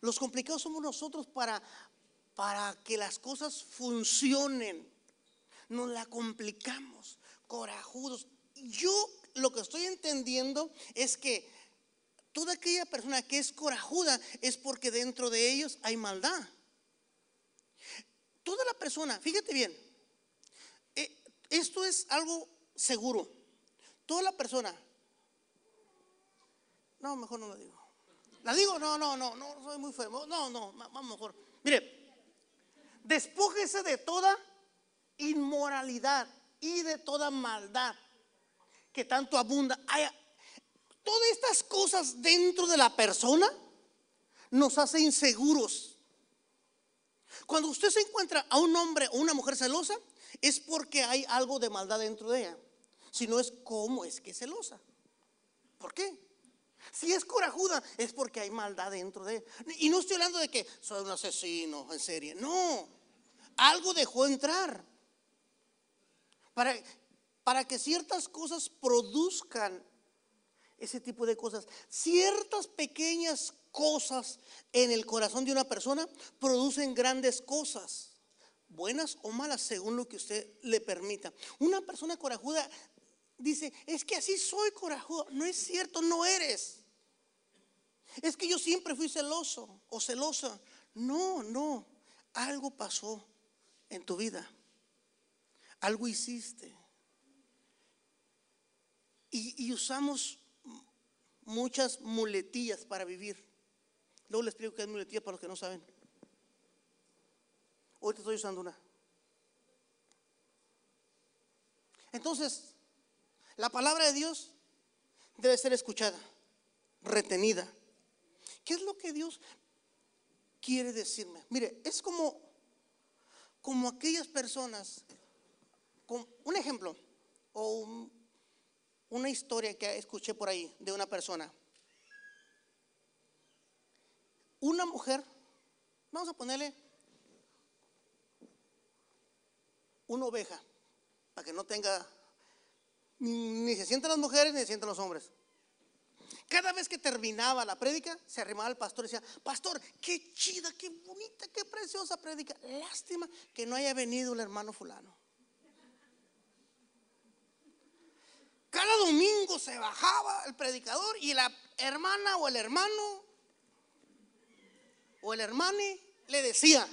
los 0.00 0.18
complicados 0.18 0.62
somos 0.62 0.82
nosotros 0.82 1.26
para, 1.26 1.62
para 2.34 2.76
que 2.84 2.96
las 2.96 3.18
cosas 3.18 3.64
funcionen. 3.64 4.88
Nos 5.68 5.90
la 5.90 6.06
complicamos, 6.06 7.18
corajudos. 7.46 8.26
Yo 8.54 8.92
lo 9.38 9.52
que 9.52 9.60
estoy 9.60 9.84
entendiendo 9.86 10.72
es 10.94 11.16
que 11.16 11.50
toda 12.32 12.52
aquella 12.52 12.84
persona 12.86 13.22
que 13.22 13.38
es 13.38 13.52
corajuda 13.52 14.20
es 14.40 14.56
porque 14.56 14.90
dentro 14.90 15.30
de 15.30 15.50
ellos 15.50 15.78
hay 15.82 15.96
maldad. 15.96 16.40
Toda 18.42 18.64
la 18.64 18.74
persona, 18.74 19.18
fíjate 19.20 19.52
bien, 19.52 19.76
eh, 20.94 21.22
esto 21.50 21.84
es 21.84 22.06
algo 22.10 22.48
seguro. 22.74 23.28
Toda 24.06 24.22
la 24.22 24.32
persona, 24.32 24.74
no, 27.00 27.16
mejor 27.16 27.40
no 27.40 27.48
lo 27.48 27.56
digo. 27.56 27.78
¿La 28.42 28.54
digo? 28.54 28.78
No, 28.78 28.96
no, 28.96 29.16
no, 29.16 29.36
no, 29.36 29.62
soy 29.62 29.78
muy 29.78 29.92
feo. 29.92 30.26
No, 30.26 30.48
no, 30.48 30.72
vamos 30.72 31.10
mejor. 31.10 31.34
Mire, 31.62 32.14
despójese 33.04 33.82
de 33.82 33.98
toda 33.98 34.36
inmoralidad 35.18 36.26
y 36.60 36.82
de 36.82 36.98
toda 36.98 37.30
maldad 37.30 37.94
que 38.98 39.04
tanto 39.04 39.38
abunda. 39.38 39.78
todas 41.04 41.28
estas 41.30 41.62
cosas 41.62 42.20
dentro 42.20 42.66
de 42.66 42.76
la 42.76 42.96
persona 42.96 43.48
nos 44.50 44.76
hace 44.76 44.98
inseguros. 44.98 45.96
Cuando 47.46 47.68
usted 47.68 47.90
se 47.90 48.00
encuentra 48.00 48.44
a 48.50 48.58
un 48.58 48.74
hombre 48.74 49.06
o 49.12 49.18
una 49.18 49.34
mujer 49.34 49.54
celosa, 49.54 49.94
es 50.40 50.58
porque 50.58 51.04
hay 51.04 51.24
algo 51.28 51.60
de 51.60 51.70
maldad 51.70 52.00
dentro 52.00 52.28
de 52.28 52.40
ella. 52.40 52.58
Si 53.12 53.28
no 53.28 53.38
es 53.38 53.52
cómo 53.62 54.04
es 54.04 54.20
que 54.20 54.32
es 54.32 54.38
celosa. 54.38 54.80
¿Por 55.78 55.94
qué? 55.94 56.18
Si 56.90 57.12
es 57.12 57.24
corajuda 57.24 57.80
es 57.98 58.12
porque 58.12 58.40
hay 58.40 58.50
maldad 58.50 58.90
dentro 58.90 59.24
de 59.24 59.36
él. 59.36 59.44
Y 59.78 59.90
no 59.90 60.00
estoy 60.00 60.14
hablando 60.14 60.40
de 60.40 60.48
que 60.48 60.66
soy 60.80 61.04
un 61.04 61.10
asesino 61.12 61.86
en 61.92 62.00
serie. 62.00 62.34
No, 62.34 62.88
algo 63.58 63.94
dejó 63.94 64.26
entrar. 64.26 64.84
Para, 66.52 66.74
para 67.48 67.66
que 67.66 67.78
ciertas 67.78 68.28
cosas 68.28 68.68
produzcan 68.68 69.82
ese 70.76 71.00
tipo 71.00 71.24
de 71.24 71.34
cosas. 71.34 71.66
Ciertas 71.88 72.66
pequeñas 72.66 73.54
cosas 73.70 74.38
en 74.70 74.90
el 74.90 75.06
corazón 75.06 75.46
de 75.46 75.52
una 75.52 75.64
persona 75.64 76.06
producen 76.38 76.94
grandes 76.94 77.40
cosas, 77.40 78.10
buenas 78.68 79.16
o 79.22 79.30
malas, 79.30 79.62
según 79.62 79.96
lo 79.96 80.06
que 80.06 80.16
usted 80.16 80.58
le 80.60 80.82
permita. 80.82 81.32
Una 81.58 81.80
persona 81.80 82.18
corajuda 82.18 82.68
dice, 83.38 83.72
es 83.86 84.04
que 84.04 84.16
así 84.16 84.36
soy 84.36 84.70
corajudo. 84.72 85.26
No 85.30 85.46
es 85.46 85.56
cierto, 85.56 86.02
no 86.02 86.26
eres. 86.26 86.80
Es 88.20 88.36
que 88.36 88.46
yo 88.46 88.58
siempre 88.58 88.94
fui 88.94 89.08
celoso 89.08 89.80
o 89.88 90.02
celosa. 90.02 90.60
No, 90.92 91.42
no. 91.42 91.86
Algo 92.34 92.76
pasó 92.76 93.26
en 93.88 94.04
tu 94.04 94.18
vida. 94.18 94.46
Algo 95.80 96.06
hiciste. 96.06 96.77
Y, 99.30 99.72
usamos 99.72 100.38
muchas 101.44 102.00
muletillas 102.00 102.84
para 102.84 103.04
vivir. 103.04 103.44
Luego 104.28 104.42
les 104.42 104.52
explico 104.52 104.74
qué 104.74 104.82
es 104.82 104.88
muletilla 104.88 105.20
para 105.22 105.32
los 105.32 105.40
que 105.40 105.48
no 105.48 105.56
saben. 105.56 105.82
Hoy 108.00 108.14
te 108.14 108.20
estoy 108.20 108.36
usando 108.36 108.60
una. 108.60 108.78
Entonces, 112.12 112.74
la 113.56 113.68
palabra 113.68 114.06
de 114.06 114.12
Dios 114.12 114.52
debe 115.36 115.58
ser 115.58 115.72
escuchada, 115.72 116.18
retenida. 117.02 117.70
¿Qué 118.64 118.74
es 118.74 118.82
lo 118.82 118.96
que 118.96 119.12
Dios 119.12 119.40
quiere 120.60 120.92
decirme? 120.92 121.44
Mire, 121.50 121.80
es 121.84 122.00
como, 122.02 122.40
como 123.60 123.88
aquellas 123.88 124.26
personas, 124.26 125.04
con 126.06 126.26
un 126.44 126.56
ejemplo 126.56 126.96
o 127.52 128.08
una 129.10 129.30
historia 129.30 129.76
que 129.78 129.96
escuché 129.96 130.34
por 130.34 130.48
ahí 130.48 130.74
de 130.78 130.92
una 130.92 131.06
persona. 131.06 131.52
Una 134.60 134.86
mujer, 134.86 135.24
vamos 136.10 136.28
a 136.28 136.34
ponerle 136.34 136.74
una 140.08 140.26
oveja, 140.26 140.60
para 141.34 141.44
que 141.44 141.52
no 141.52 141.64
tenga 141.64 142.06
ni 143.20 143.74
se 143.74 143.84
sientan 143.84 144.10
las 144.10 144.18
mujeres 144.18 144.54
ni 144.54 144.60
se 144.60 144.66
sientan 144.66 144.88
los 144.88 144.98
hombres. 144.98 145.30
Cada 146.48 146.72
vez 146.72 146.88
que 146.88 146.98
terminaba 146.98 147.64
la 147.64 147.76
prédica, 147.76 148.18
se 148.26 148.40
arrimaba 148.40 148.70
el 148.70 148.76
pastor 148.76 149.04
y 149.04 149.08
decía, 149.08 149.22
pastor, 149.42 149.80
qué 150.00 150.32
chida, 150.32 150.72
qué 150.72 150.88
bonita, 150.88 151.46
qué 151.48 151.64
preciosa 151.66 152.16
prédica. 152.16 152.56
Lástima 152.62 153.28
que 153.52 153.66
no 153.66 153.76
haya 153.76 153.92
venido 153.92 154.32
el 154.32 154.40
hermano 154.40 154.72
fulano. 154.72 155.17
Cada 158.70 158.96
domingo 158.98 159.58
se 159.58 159.78
bajaba 159.78 160.44
el 160.44 160.54
predicador 160.54 161.16
y 161.20 161.32
la 161.34 161.50
hermana 161.78 162.36
o 162.36 162.48
el 162.48 162.56
hermano 162.56 163.24
o 165.22 165.34
el 165.34 165.40
hermane 165.40 166.00
le 166.26 166.42
decía, 166.42 166.86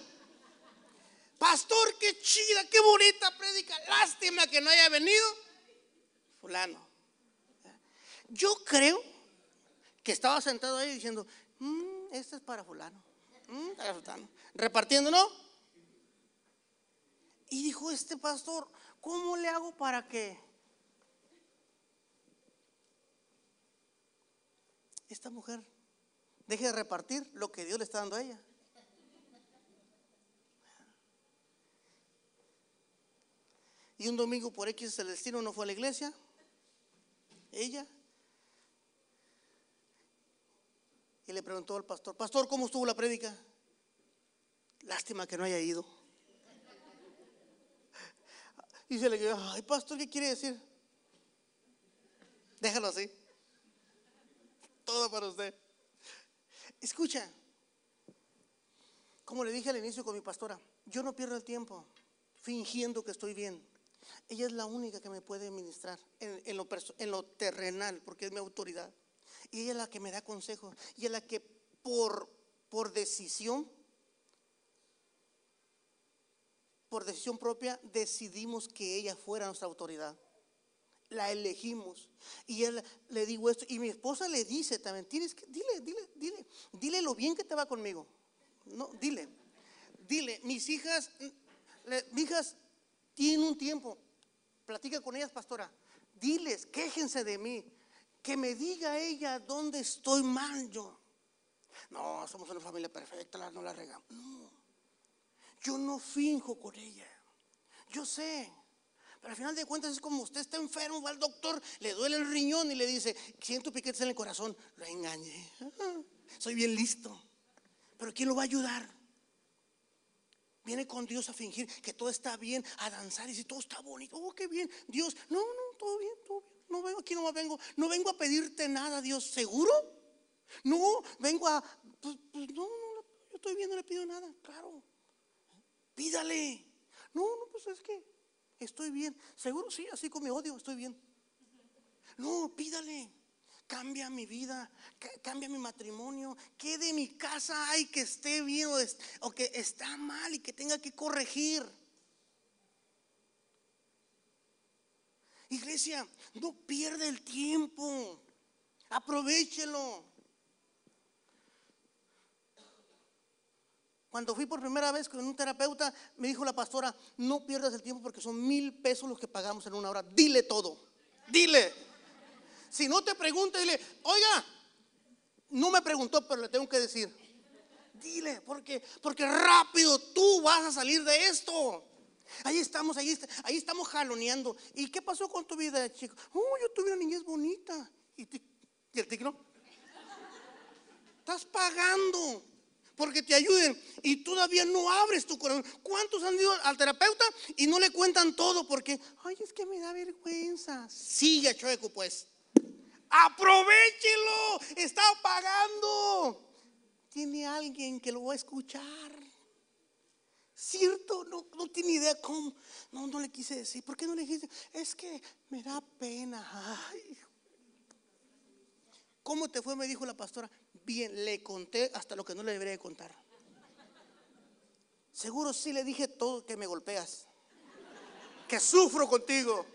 pastor, 1.37 1.97
qué 1.99 2.19
chida, 2.21 2.67
qué 2.69 2.79
bonita 2.79 3.37
prédica. 3.37 3.77
Lástima 3.87 4.47
que 4.47 4.61
no 4.61 4.69
haya 4.69 4.89
venido 4.89 5.25
fulano. 6.39 6.85
Yo 8.29 8.55
creo 8.65 9.01
que 10.03 10.11
estaba 10.11 10.41
sentado 10.41 10.77
ahí 10.77 10.93
diciendo, 10.93 11.27
"Mm, 11.59 12.13
este 12.13 12.37
es 12.37 12.41
para 12.41 12.63
fulano, 12.63 13.03
mm, 13.47 13.71
para 13.71 13.93
fulano", 13.93 14.29
repartiendo, 14.53 15.11
¿no? 15.11 15.29
Y 17.49 17.63
dijo 17.63 17.91
este 17.91 18.17
pastor, 18.17 18.67
¿cómo 19.01 19.37
le 19.37 19.47
hago 19.47 19.75
para 19.77 20.07
que 20.07 20.39
esta 25.13 25.29
mujer 25.29 25.63
deje 26.47 26.65
de 26.65 26.71
repartir 26.71 27.29
lo 27.33 27.51
que 27.51 27.65
Dios 27.65 27.77
le 27.77 27.83
está 27.83 27.99
dando 27.99 28.15
a 28.15 28.21
ella? 28.21 28.41
Y 33.97 34.07
un 34.07 34.17
domingo 34.17 34.51
por 34.51 34.67
X 34.69 34.99
el 34.99 35.07
destino 35.07 35.41
no 35.41 35.53
fue 35.53 35.63
a 35.63 35.67
la 35.67 35.71
iglesia. 35.71 36.13
Ella. 37.51 37.87
Y 41.27 41.31
le 41.31 41.41
preguntó 41.41 41.75
al 41.75 41.85
pastor, 41.85 42.15
pastor, 42.15 42.47
¿cómo 42.47 42.65
estuvo 42.65 42.85
la 42.85 42.93
prédica? 42.93 43.35
Lástima 44.81 45.25
que 45.25 45.37
no 45.37 45.43
haya 45.43 45.59
ido. 45.59 45.85
Y 48.87 48.99
se 48.99 49.09
le 49.09 49.17
quedó, 49.17 49.37
ay, 49.51 49.63
pastor, 49.63 49.97
¿qué 49.97 50.07
quiere 50.07 50.29
decir? 50.29 50.61
Déjalo 52.59 52.87
así. 52.87 53.09
Todo 54.85 55.09
para 55.09 55.27
usted. 55.27 55.53
Escucha, 56.79 57.27
como 59.25 59.43
le 59.43 59.51
dije 59.51 59.71
al 59.71 59.77
inicio 59.77 60.03
con 60.03 60.15
mi 60.15 60.21
pastora, 60.21 60.59
yo 60.85 61.01
no 61.01 61.15
pierdo 61.15 61.35
el 61.35 61.43
tiempo 61.43 61.85
fingiendo 62.41 63.03
que 63.03 63.11
estoy 63.11 63.33
bien. 63.33 63.61
Ella 64.29 64.45
es 64.45 64.51
la 64.51 64.67
única 64.67 65.01
que 65.01 65.09
me 65.09 65.21
puede 65.21 65.49
ministrar 65.49 65.99
en, 66.19 66.57
lo, 67.09 67.23
terrenal, 67.25 68.01
porque 68.05 68.27
es 68.27 68.31
mi 68.31 68.37
autoridad. 68.37 68.93
Y 69.49 69.61
ella 69.61 69.71
es 69.71 69.77
la 69.77 69.89
que 69.89 69.99
me 69.99 70.11
da 70.11 70.21
consejos. 70.21 70.75
Y 70.95 71.05
es 71.05 71.11
la 71.11 71.21
que 71.21 71.39
por 72.69 72.93
decisión, 72.93 73.67
por 76.89 77.05
decisión 77.05 77.39
propia, 77.39 77.79
decidimos 77.81 78.67
que 78.67 78.95
ella 78.95 79.15
fuera 79.15 79.47
nuestra 79.47 79.67
autoridad. 79.67 80.15
La 81.09 81.31
elegimos. 81.31 82.09
Y 82.47 82.63
él 82.63 82.83
le 83.09 83.25
digo 83.25 83.49
esto. 83.49 83.65
Y 83.69 83.79
mi 83.79 83.89
esposa 83.89 84.27
le 84.27 84.43
dice 84.45 84.79
también, 84.79 85.05
tienes 85.05 85.35
que, 85.35 85.45
dile, 85.47 85.81
dile, 85.81 86.09
dile, 86.15 86.45
dile 86.73 87.01
lo 87.01 87.13
bien 87.15 87.35
que 87.35 87.43
te 87.43 87.53
va 87.55 87.65
conmigo. 87.67 88.07
No, 88.65 88.89
dile, 88.99 89.27
dile, 90.07 90.39
mis 90.43 90.67
hijas, 90.69 91.11
le- 91.85 92.03
mis 92.11 92.25
hijas 92.25 92.55
tienen 93.13 93.45
un 93.47 93.57
tiempo. 93.57 93.97
Platica 94.65 94.99
con 95.01 95.15
ellas, 95.15 95.29
pastora. 95.31 95.71
Diles, 96.15 96.65
quéjense 96.65 97.23
de 97.23 97.37
mí. 97.37 97.63
Que 98.23 98.35
me 98.35 98.55
diga 98.55 98.97
ella 98.97 99.37
dónde 99.39 99.79
estoy 99.81 100.23
mal 100.23 100.69
yo. 100.71 100.99
No, 101.91 102.27
somos 102.27 102.49
una 102.49 102.59
familia 102.59 102.91
perfecta, 102.91 103.51
no 103.51 103.61
la 103.61 103.71
regamos. 103.73 104.09
No. 104.09 104.49
Yo 105.61 105.77
no 105.77 105.99
finjo 105.99 106.59
con 106.59 106.73
ella. 106.75 107.07
Yo 107.91 108.03
sé. 108.05 108.51
Pero 109.25 109.33
al 109.33 109.37
final 109.37 109.55
de 109.55 109.65
cuentas 109.65 109.91
es 109.91 109.99
como 109.99 110.21
usted 110.21 110.41
está 110.41 110.57
enfermo, 110.57 111.01
va 111.01 111.09
al 111.09 111.17
doctor, 111.17 111.59
le 111.79 111.93
duele 111.95 112.17
el 112.17 112.29
riñón 112.29 112.71
y 112.71 112.75
le 112.75 112.85
dice, 112.85 113.15
siento 113.41 113.73
piquetes 113.73 114.01
en 114.01 114.09
el 114.09 114.13
corazón. 114.13 114.55
Lo 114.75 114.85
engañé. 114.85 115.51
Soy 116.37 116.53
bien 116.53 116.75
listo. 116.75 117.19
Pero 117.97 118.13
¿quién 118.13 118.29
lo 118.29 118.35
va 118.35 118.43
a 118.43 118.45
ayudar? 118.45 118.87
Viene 120.63 120.85
con 120.85 121.07
Dios 121.07 121.27
a 121.29 121.33
fingir 121.33 121.65
que 121.81 121.91
todo 121.91 122.09
está 122.09 122.37
bien, 122.37 122.63
a 122.77 122.91
danzar 122.91 123.25
y 123.25 123.31
dice, 123.31 123.45
todo 123.45 123.57
está 123.57 123.79
bonito. 123.79 124.15
Oh, 124.15 124.31
qué 124.31 124.47
bien. 124.47 124.69
Dios, 124.87 125.17
no, 125.29 125.39
no, 125.39 125.77
todo 125.79 125.97
bien, 125.97 126.13
todo 126.27 126.41
bien. 126.41 126.53
No 126.69 126.83
vengo 126.83 126.99
aquí, 126.99 127.15
no 127.15 127.33
vengo. 127.33 127.59
No 127.77 127.89
vengo 127.89 128.11
a 128.11 128.17
pedirte 128.19 128.69
nada, 128.69 129.01
Dios. 129.01 129.23
¿Seguro? 129.23 129.71
No, 130.65 131.01
vengo 131.17 131.47
a. 131.47 131.63
Pues, 131.99 132.15
pues 132.31 132.53
no, 132.53 132.61
no, 132.61 133.01
yo 133.31 133.35
estoy 133.37 133.55
bien, 133.55 133.71
no 133.71 133.75
le 133.75 133.83
pido 133.83 134.05
nada. 134.05 134.31
Claro. 134.43 134.83
Pídale. 135.95 136.63
No, 137.15 137.23
no, 137.23 137.47
pues 137.51 137.65
es 137.65 137.81
que 137.81 138.14
estoy 138.59 138.91
bien. 138.91 139.15
Seguro, 139.35 139.69
sí, 139.69 139.87
así 139.91 140.09
con 140.09 140.23
mi 140.23 140.29
odio, 140.29 140.55
estoy 140.55 140.75
bien. 140.75 140.95
No, 142.17 142.53
pídale. 142.55 143.11
Cambia 143.67 144.11
mi 144.11 144.27
vida, 144.27 144.69
ca- 144.99 145.09
cambia 145.23 145.49
mi 145.49 145.57
matrimonio. 145.57 146.37
¿Qué 146.55 146.77
de 146.77 146.93
mi 146.93 147.17
casa 147.17 147.69
hay 147.71 147.87
que 147.87 148.01
esté 148.01 148.43
bien 148.43 148.67
o, 148.69 148.77
o 149.21 149.31
que 149.31 149.49
está 149.55 149.97
mal 149.97 150.33
y 150.35 150.39
que 150.39 150.53
tenga 150.53 150.77
que 150.77 150.91
corregir? 150.91 151.65
Iglesia, 155.49 156.07
no 156.35 156.53
pierda 156.53 157.07
el 157.07 157.21
tiempo. 157.23 158.21
Aprovechelo. 158.89 160.03
Cuando 164.15 164.33
fui 164.33 164.45
por 164.45 164.61
primera 164.61 164.93
vez 164.93 165.09
con 165.09 165.19
un 165.19 165.35
terapeuta, 165.35 165.93
me 166.15 166.29
dijo 166.29 166.45
la 166.45 166.53
pastora, 166.53 166.95
no 167.17 167.45
pierdas 167.45 167.73
el 167.73 167.81
tiempo 167.81 168.01
porque 168.01 168.21
son 168.21 168.47
mil 168.47 168.73
pesos 168.73 169.09
los 169.09 169.19
que 169.19 169.27
pagamos 169.27 169.67
en 169.67 169.73
una 169.73 169.89
hora. 169.89 170.03
Dile 170.03 170.43
todo. 170.43 170.77
Dile. 171.27 171.73
Si 172.69 172.87
no 172.87 173.03
te 173.03 173.13
pregunta, 173.13 173.59
dile, 173.59 173.77
oiga, 174.03 174.45
no 175.49 175.69
me 175.69 175.81
preguntó, 175.81 176.25
pero 176.25 176.43
le 176.43 176.47
tengo 176.47 176.69
que 176.69 176.79
decir. 176.79 177.13
Dile, 177.95 178.39
porque, 178.45 178.81
porque 179.01 179.27
rápido 179.27 179.99
tú 179.99 180.41
vas 180.43 180.63
a 180.63 180.71
salir 180.71 181.03
de 181.03 181.27
esto. 181.27 181.83
Ahí 182.45 182.59
estamos, 182.59 182.95
ahí, 182.95 183.19
ahí 183.43 183.57
estamos 183.57 183.85
jaloneando. 183.89 184.55
¿Y 184.75 184.89
qué 184.91 185.01
pasó 185.01 185.27
con 185.27 185.43
tu 185.43 185.57
vida, 185.57 185.91
chico? 185.91 186.15
Oh, 186.31 186.57
yo 186.61 186.71
tuve 186.71 186.87
una 186.87 186.95
niñez 186.95 187.21
bonita. 187.21 187.91
¿Y, 188.15 188.21
y 188.23 188.97
el 188.97 189.23
no? 189.25 189.35
Estás 191.19 191.43
pagando 191.43 192.54
porque 192.95 193.23
te 193.23 193.35
ayuden 193.35 193.81
y 194.01 194.23
todavía 194.23 194.65
no 194.65 194.89
abres 194.89 195.25
tu 195.25 195.37
corazón. 195.37 195.65
¿Cuántos 195.83 196.23
han 196.23 196.35
ido 196.35 196.51
al 196.63 196.77
terapeuta 196.77 197.25
y 197.55 197.67
no 197.67 197.79
le 197.79 197.91
cuentan 197.91 198.35
todo 198.35 198.67
porque, 198.67 198.99
ay, 199.23 199.35
es 199.39 199.53
que 199.53 199.65
me 199.65 199.79
da 199.79 199.93
vergüenza? 199.93 200.87
Sigue, 200.89 201.55
chueco, 201.55 201.89
pues. 201.89 202.27
Aprovechelo, 203.09 204.59
está 204.75 205.03
pagando. 205.21 206.41
Tiene 207.09 207.47
alguien 207.47 207.99
que 207.99 208.11
lo 208.11 208.25
va 208.25 208.33
a 208.33 208.35
escuchar. 208.35 208.83
¿Cierto? 210.55 211.25
No, 211.25 211.45
no 211.55 211.67
tiene 211.67 211.91
idea 211.91 212.19
cómo. 212.21 212.53
No, 212.91 213.07
no 213.07 213.19
le 213.19 213.29
quise 213.29 213.55
decir. 213.55 213.83
¿Por 213.83 213.97
qué 213.97 214.07
no 214.07 214.15
le 214.15 214.21
dijiste? 214.21 214.49
Es 214.73 214.95
que 214.95 215.21
me 215.49 215.61
da 215.61 215.81
pena. 215.99 216.45
Ay. 216.91 217.17
¿Cómo 219.21 219.49
te 219.49 219.61
fue? 219.61 219.75
Me 219.75 219.87
dijo 219.87 220.05
la 220.05 220.15
pastora. 220.15 220.49
Bien, 220.85 221.25
le 221.25 221.41
conté 221.41 221.89
hasta 221.95 222.15
lo 222.15 222.23
que 222.23 222.35
no 222.35 222.43
le 222.43 222.51
debería 222.51 222.73
de 222.73 222.79
contar. 222.79 223.11
Seguro 225.11 225.51
sí 225.51 225.73
le 225.73 225.83
dije 225.83 226.07
todo 226.07 226.45
que 226.45 226.55
me 226.55 226.67
golpeas. 226.67 227.25
Que 228.47 228.59
sufro 228.59 229.07
contigo. 229.07 229.65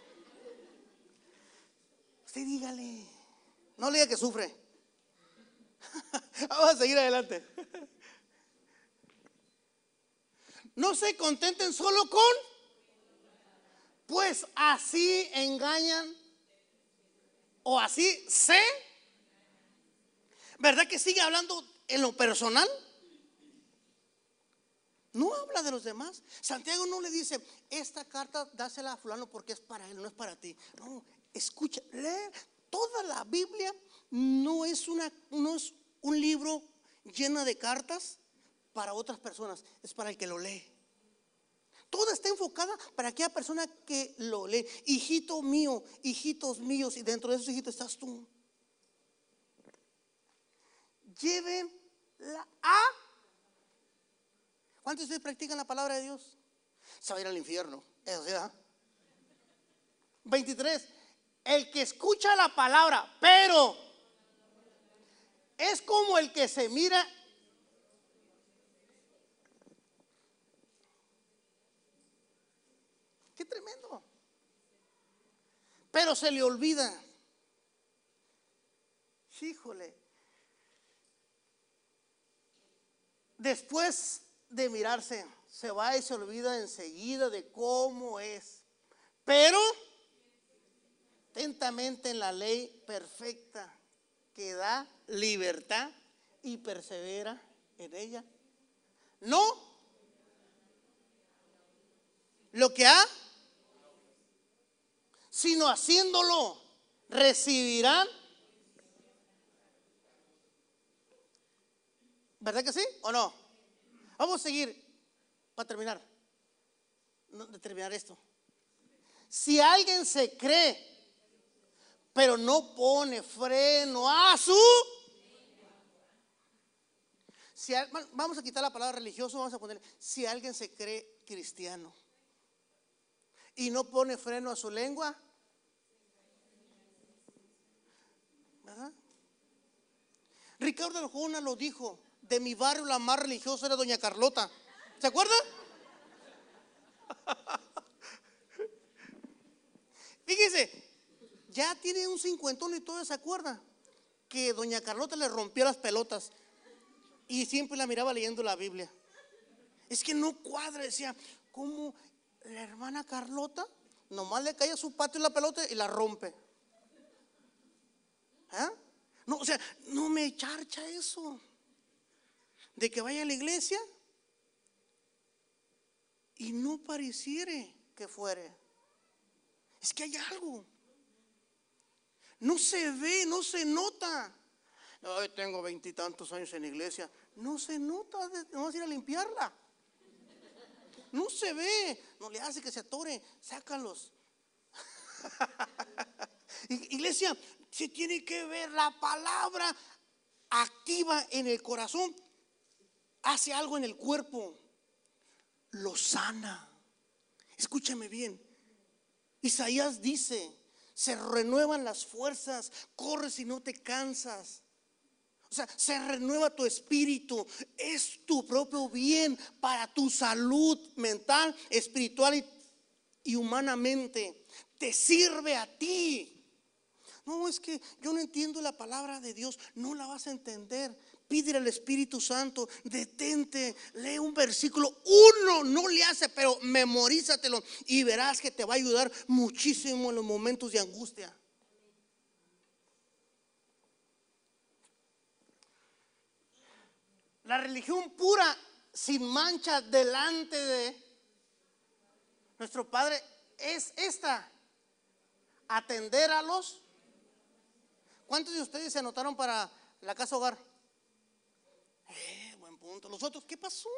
Usted 2.27 2.45
dígale. 2.45 3.05
No 3.77 3.91
le 3.91 3.99
diga 3.99 4.09
que 4.09 4.17
sufre. 4.17 4.55
Vamos 6.49 6.71
a 6.71 6.77
seguir 6.77 6.97
adelante. 6.97 7.45
No 10.77 10.95
se 10.95 11.17
contenten 11.17 11.73
solo 11.73 12.09
con, 12.09 12.35
pues 14.07 14.47
así 14.55 15.29
engañan 15.33 16.15
o 17.65 17.81
así 17.81 18.25
se. 18.29 18.61
¿Verdad 20.61 20.87
que 20.87 20.99
sigue 20.99 21.21
hablando 21.21 21.65
en 21.89 22.03
lo 22.03 22.13
personal? 22.17 22.69
No 25.13 25.35
habla 25.35 25.63
de 25.63 25.73
los 25.73 25.83
demás. 25.83 26.23
Santiago 26.41 26.87
no 26.87 27.01
le 27.01 27.11
dice, 27.11 27.41
esta 27.69 28.05
carta 28.05 28.49
dásela 28.53 28.93
a 28.93 28.97
fulano 28.97 29.29
porque 29.29 29.53
es 29.53 29.61
para 29.61 29.89
él, 29.91 29.97
no 29.97 30.07
es 30.07 30.13
para 30.13 30.37
ti. 30.37 30.57
No, 30.79 31.05
escucha, 31.33 31.81
lee 31.93 32.31
toda 32.71 33.03
la 33.03 33.25
Biblia 33.25 33.75
no 34.11 34.65
es 34.65 34.89
una 34.89 35.13
no 35.31 35.57
es 35.57 35.75
un 36.01 36.21
libro 36.21 36.63
lleno 37.05 37.45
de 37.45 37.59
cartas 37.59 38.19
para 38.73 38.95
otras 38.95 39.19
personas, 39.19 39.65
es 39.83 39.93
para 39.93 40.11
el 40.11 40.17
que 40.17 40.27
lo 40.27 40.39
lee. 40.39 40.63
Toda 41.91 42.13
está 42.13 42.29
enfocada 42.29 42.73
para 42.95 43.09
aquella 43.09 43.35
persona 43.35 43.67
que 43.85 44.15
lo 44.19 44.47
lee. 44.47 44.65
Hijito 44.87 45.43
mío, 45.43 45.83
hijitos 46.05 46.61
míos, 46.61 46.97
y 46.97 47.03
dentro 47.03 47.31
de 47.31 47.37
esos 47.37 47.49
hijitos 47.49 47.75
estás 47.75 47.97
tú. 47.97 48.25
Lleven 51.21 51.71
la 52.19 52.47
a. 52.63 52.83
¿Cuántos 54.83 55.03
de 55.03 55.05
ustedes 55.05 55.23
practican 55.23 55.57
la 55.57 55.67
palabra 55.67 55.97
de 55.97 56.03
Dios? 56.03 56.39
Se 56.99 57.13
va 57.13 57.19
a 57.19 57.21
ir 57.21 57.27
al 57.27 57.37
infierno. 57.37 57.85
Eso 58.05 58.25
sí, 58.25 58.33
¿verdad? 58.33 58.53
23. 60.25 60.89
El 61.45 61.71
que 61.71 61.83
escucha 61.83 62.35
la 62.37 62.55
palabra, 62.55 63.11
pero 63.21 63.77
es 65.57 65.83
como 65.83 66.19
el 66.19 66.33
que 66.33 66.49
se 66.49 66.69
mira. 66.69 67.07
Qué 73.35 73.45
tremendo. 73.45 74.03
Pero 75.91 76.15
se 76.15 76.31
le 76.31 76.43
olvida. 76.43 77.05
Híjole, 79.41 80.00
después 83.41 84.21
de 84.51 84.69
mirarse, 84.69 85.27
se 85.51 85.71
va 85.71 85.97
y 85.97 86.03
se 86.03 86.15
olvida 86.15 86.59
enseguida 86.59 87.31
de 87.31 87.51
cómo 87.51 88.21
es. 88.21 88.61
Pero 89.25 89.59
atentamente 91.31 92.11
en 92.11 92.19
la 92.19 92.33
ley 92.33 92.83
perfecta 92.87 93.75
que 94.35 94.55
da 94.55 94.87
libertad 95.07 95.91
y 96.43 96.59
persevera 96.59 97.41
en 97.79 97.95
ella. 97.95 98.25
No 99.21 99.41
lo 102.53 102.75
que 102.75 102.87
ha, 102.87 103.07
sino 105.31 105.69
haciéndolo, 105.69 106.61
recibirán. 107.09 108.07
¿Verdad 112.41 112.65
que 112.65 112.73
sí 112.73 112.85
o 113.03 113.13
no? 113.13 113.33
Vamos 114.19 114.41
a 114.41 114.45
seguir 114.45 114.75
para 115.55 115.69
terminar. 115.69 116.01
de 117.31 117.59
terminar 117.59 117.93
esto. 117.93 118.19
Si 119.29 119.61
alguien 119.61 120.05
se 120.05 120.37
cree 120.37 120.91
pero 122.13 122.37
no 122.37 122.75
pone 122.75 123.23
freno 123.23 124.09
a 124.09 124.37
su... 124.37 124.57
Si, 127.55 127.75
vamos 128.13 128.39
a 128.39 128.43
quitar 128.43 128.63
la 128.63 128.73
palabra 128.73 128.99
religioso, 128.99 129.39
vamos 129.39 129.53
a 129.53 129.59
poner, 129.59 129.81
si 129.99 130.25
alguien 130.25 130.55
se 130.55 130.75
cree 130.75 131.21
cristiano 131.27 131.95
y 133.57 133.71
no 133.71 133.85
pone 133.85 134.17
freno 134.17 134.51
a 134.51 134.57
su 134.57 134.71
lengua. 134.71 135.15
Ricardo 140.59 140.99
Arjona 140.99 141.41
lo 141.41 141.55
dijo, 141.55 141.99
de 142.31 142.41
mi 142.41 142.55
barrio 142.55 142.85
la 142.85 143.01
más 143.01 143.19
religiosa 143.19 143.67
era 143.67 143.75
doña 143.75 143.99
Carlota. 143.99 144.49
¿Se 145.01 145.09
acuerda? 145.09 145.35
Fíjese, 150.25 150.71
ya 151.49 151.75
tiene 151.75 152.07
un 152.07 152.21
cincuentón 152.21 152.73
y 152.77 152.81
todo 152.81 153.05
se 153.05 153.15
acuerda 153.15 153.61
que 154.29 154.53
doña 154.53 154.81
Carlota 154.81 155.17
le 155.17 155.27
rompió 155.27 155.65
las 155.65 155.77
pelotas 155.77 156.31
y 157.27 157.47
siempre 157.47 157.77
la 157.77 157.89
miraba 157.89 158.13
leyendo 158.15 158.45
la 158.45 158.55
Biblia. 158.55 158.89
Es 159.89 160.05
que 160.05 160.15
no 160.15 160.37
cuadra, 160.41 160.85
decía, 160.85 161.17
¿cómo 161.51 161.93
la 162.45 162.63
hermana 162.63 163.03
Carlota 163.03 163.67
nomás 164.09 164.45
le 164.45 164.55
cae 164.55 164.71
a 164.71 164.77
su 164.77 164.93
patio 164.93 165.21
la 165.21 165.31
pelota 165.31 165.69
y 165.69 165.75
la 165.75 165.89
rompe? 165.89 166.33
¿Ah? 168.53 168.71
No, 169.27 169.39
o 169.39 169.45
sea, 169.45 169.59
no 169.89 170.09
me 170.09 170.37
charcha 170.37 170.87
eso. 170.87 171.41
De 172.81 172.91
que 172.91 173.03
vaya 173.03 173.21
a 173.21 173.25
la 173.27 173.35
iglesia 173.35 173.79
y 176.39 176.53
no 176.53 176.79
pareciere 176.79 177.75
que 177.95 178.09
fuere. 178.09 178.57
Es 179.83 179.93
que 179.93 180.05
hay 180.05 180.17
algo. 180.17 180.65
No 182.39 182.57
se 182.57 182.91
ve, 182.93 183.27
no 183.27 183.43
se 183.43 183.67
nota. 183.67 184.35
Hoy 185.03 185.29
tengo 185.29 185.61
veintitantos 185.61 186.33
años 186.33 186.55
en 186.55 186.63
la 186.63 186.69
iglesia. 186.69 187.11
No 187.37 187.59
se 187.59 187.79
nota, 187.79 188.19
vamos 188.53 188.73
a 188.73 188.77
ir 188.79 188.83
a 188.83 188.87
limpiarla. 188.87 189.53
No 191.13 191.29
se 191.29 191.53
ve, 191.53 192.03
no 192.19 192.31
le 192.31 192.41
hace 192.41 192.63
que 192.63 192.73
se 192.73 192.81
atore, 192.81 193.21
sácalos. 193.43 194.11
iglesia, 196.71 197.37
se 197.71 197.89
tiene 197.89 198.25
que 198.25 198.47
ver 198.47 198.71
la 198.71 198.91
palabra 198.99 199.77
activa 200.49 201.27
en 201.31 201.47
el 201.47 201.63
corazón. 201.63 202.17
Hace 203.23 203.53
algo 203.53 203.77
en 203.77 203.85
el 203.85 203.97
cuerpo, 203.97 204.59
lo 205.73 205.97
sana. 205.97 206.69
Escúchame 207.57 208.09
bien. 208.09 208.41
Isaías 209.43 210.01
dice, 210.01 210.57
se 210.95 211.17
renuevan 211.17 211.85
las 211.85 212.05
fuerzas, 212.05 212.73
corres 212.97 213.39
y 213.39 213.45
no 213.45 213.61
te 213.61 213.75
cansas. 213.75 214.63
O 215.51 215.55
sea, 215.55 215.69
se 215.77 215.99
renueva 215.99 216.55
tu 216.55 216.65
espíritu. 216.65 217.45
Es 217.77 218.25
tu 218.25 218.47
propio 218.47 218.89
bien 218.89 219.37
para 219.61 219.93
tu 219.93 220.09
salud 220.09 220.79
mental, 220.97 221.55
espiritual 221.69 222.37
y, 222.37 222.45
y, 223.25 223.37
humanamente. 223.37 224.47
Te 224.79 224.93
sirve 224.93 225.57
a 225.57 225.67
ti. 225.79 226.37
No, 227.27 227.49
es 227.49 227.59
que 227.59 227.81
yo 228.01 228.13
no 228.13 228.21
entiendo 228.21 228.63
la 228.63 228.73
palabra 228.73 229.21
de 229.21 229.35
Dios. 229.35 229.59
No 229.75 229.95
la 229.95 230.07
vas 230.07 230.29
a 230.29 230.31
entender. 230.31 230.97
Pídele 231.31 231.59
al 231.59 231.69
Espíritu 231.69 232.21
Santo, 232.21 232.69
detente, 232.83 233.77
lee 233.95 234.19
un 234.19 234.35
versículo, 234.35 234.93
uno 235.05 235.63
no 235.63 235.87
le 235.87 236.03
hace, 236.03 236.29
pero 236.29 236.59
memorízatelo 236.63 237.63
y 237.87 238.03
verás 238.03 238.41
que 238.41 238.51
te 238.51 238.65
va 238.65 238.75
a 238.75 238.77
ayudar 238.79 239.13
muchísimo 239.29 240.11
en 240.11 240.17
los 240.17 240.25
momentos 240.25 240.73
de 240.73 240.81
angustia. 240.81 241.33
La 247.45 247.59
religión 247.59 248.11
pura, 248.11 248.59
sin 248.93 249.23
mancha 249.23 249.81
delante 249.83 250.57
de 250.57 250.97
nuestro 252.59 252.91
Padre, 252.91 253.23
es 253.57 253.93
esta, 253.95 254.51
atender 255.69 256.29
a 256.33 256.43
los... 256.43 256.83
¿Cuántos 258.27 258.53
de 258.53 258.63
ustedes 258.63 258.93
se 258.93 258.99
anotaron 258.99 259.37
para 259.37 259.71
la 260.01 260.17
casa 260.17 260.37
hogar? 260.37 260.70
Eh, 262.17 262.57
buen 262.59 262.77
punto. 262.79 263.09
Los 263.09 263.23
otros, 263.23 263.45
¿qué 263.45 263.57
pasó? 263.57 263.89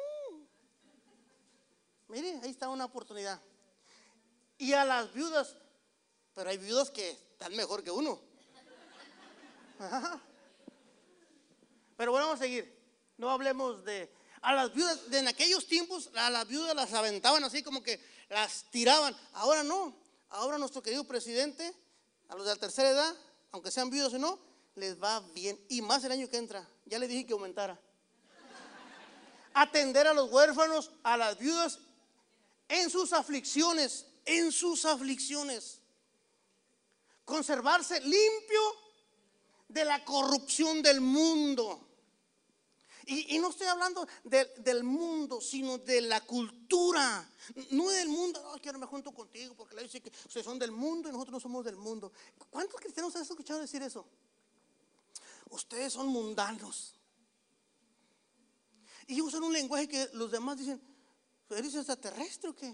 Mire, 2.07 2.39
ahí 2.43 2.51
está 2.51 2.69
una 2.69 2.85
oportunidad. 2.85 3.41
Y 4.57 4.73
a 4.73 4.85
las 4.85 5.11
viudas, 5.13 5.55
pero 6.33 6.49
hay 6.49 6.57
viudas 6.57 6.91
que 6.91 7.09
están 7.09 7.55
mejor 7.55 7.83
que 7.83 7.91
uno. 7.91 8.19
Pero 11.97 12.11
bueno, 12.11 12.27
vamos 12.27 12.39
a 12.39 12.43
seguir. 12.43 12.73
No 13.17 13.29
hablemos 13.29 13.83
de... 13.83 14.11
A 14.41 14.53
las 14.53 14.73
viudas, 14.73 15.09
de 15.09 15.19
en 15.19 15.27
aquellos 15.27 15.67
tiempos, 15.67 16.09
a 16.15 16.29
las 16.29 16.47
viudas 16.47 16.75
las 16.75 16.93
aventaban 16.93 17.43
así 17.45 17.63
como 17.63 17.81
que 17.81 17.99
las 18.29 18.65
tiraban. 18.71 19.15
Ahora 19.33 19.63
no. 19.63 19.95
Ahora 20.29 20.57
nuestro 20.57 20.81
querido 20.83 21.05
presidente, 21.05 21.73
a 22.27 22.35
los 22.35 22.45
de 22.45 22.53
la 22.53 22.59
tercera 22.59 22.89
edad, 22.89 23.15
aunque 23.51 23.71
sean 23.71 23.89
viudas 23.89 24.13
o 24.13 24.19
no, 24.19 24.37
les 24.75 25.01
va 25.01 25.21
bien. 25.33 25.59
Y 25.69 25.81
más 25.81 26.03
el 26.03 26.11
año 26.11 26.27
que 26.29 26.37
entra. 26.37 26.67
Ya 26.85 26.99
le 26.99 27.07
dije 27.07 27.25
que 27.25 27.33
aumentara 27.33 27.79
atender 29.53 30.07
a 30.07 30.13
los 30.13 30.31
huérfanos, 30.31 30.91
a 31.03 31.17
las 31.17 31.37
viudas, 31.37 31.79
en 32.69 32.89
sus 32.89 33.13
aflicciones, 33.13 34.05
en 34.25 34.51
sus 34.51 34.85
aflicciones. 34.85 35.79
Conservarse 37.25 37.99
limpio 38.01 38.61
de 39.67 39.85
la 39.85 40.03
corrupción 40.03 40.81
del 40.81 41.01
mundo. 41.01 41.89
Y, 43.05 43.37
no 43.39 43.49
estoy 43.49 43.67
hablando 43.67 44.07
del 44.23 44.83
mundo, 44.83 45.41
sino 45.41 45.77
de 45.77 46.01
la 46.01 46.21
cultura. 46.21 47.29
No 47.71 47.89
del 47.89 48.07
mundo, 48.07 48.41
no, 48.41 48.61
quiero 48.61 48.79
me 48.79 48.85
junto 48.85 49.11
contigo 49.11 49.55
porque 49.55 49.75
le 49.75 49.83
dice 49.83 50.01
que 50.01 50.09
ustedes 50.25 50.45
son 50.45 50.57
del 50.57 50.71
mundo 50.71 51.09
y 51.09 51.11
nosotros 51.11 51.33
no 51.33 51.39
somos 51.41 51.65
del 51.65 51.75
mundo. 51.75 52.13
¿Cuántos 52.49 52.79
cristianos 52.79 53.13
han 53.15 53.23
escuchado 53.23 53.59
decir 53.59 53.83
eso? 53.83 54.07
Ustedes 55.49 55.91
son 55.91 56.07
mundanos. 56.07 56.95
Y 59.07 59.21
usan 59.21 59.43
un 59.43 59.53
lenguaje 59.53 59.87
que 59.87 60.09
los 60.13 60.31
demás 60.31 60.57
dicen, 60.57 60.81
¿eres 61.49 61.75
extraterrestre 61.75 62.49
o 62.49 62.55
qué? 62.55 62.73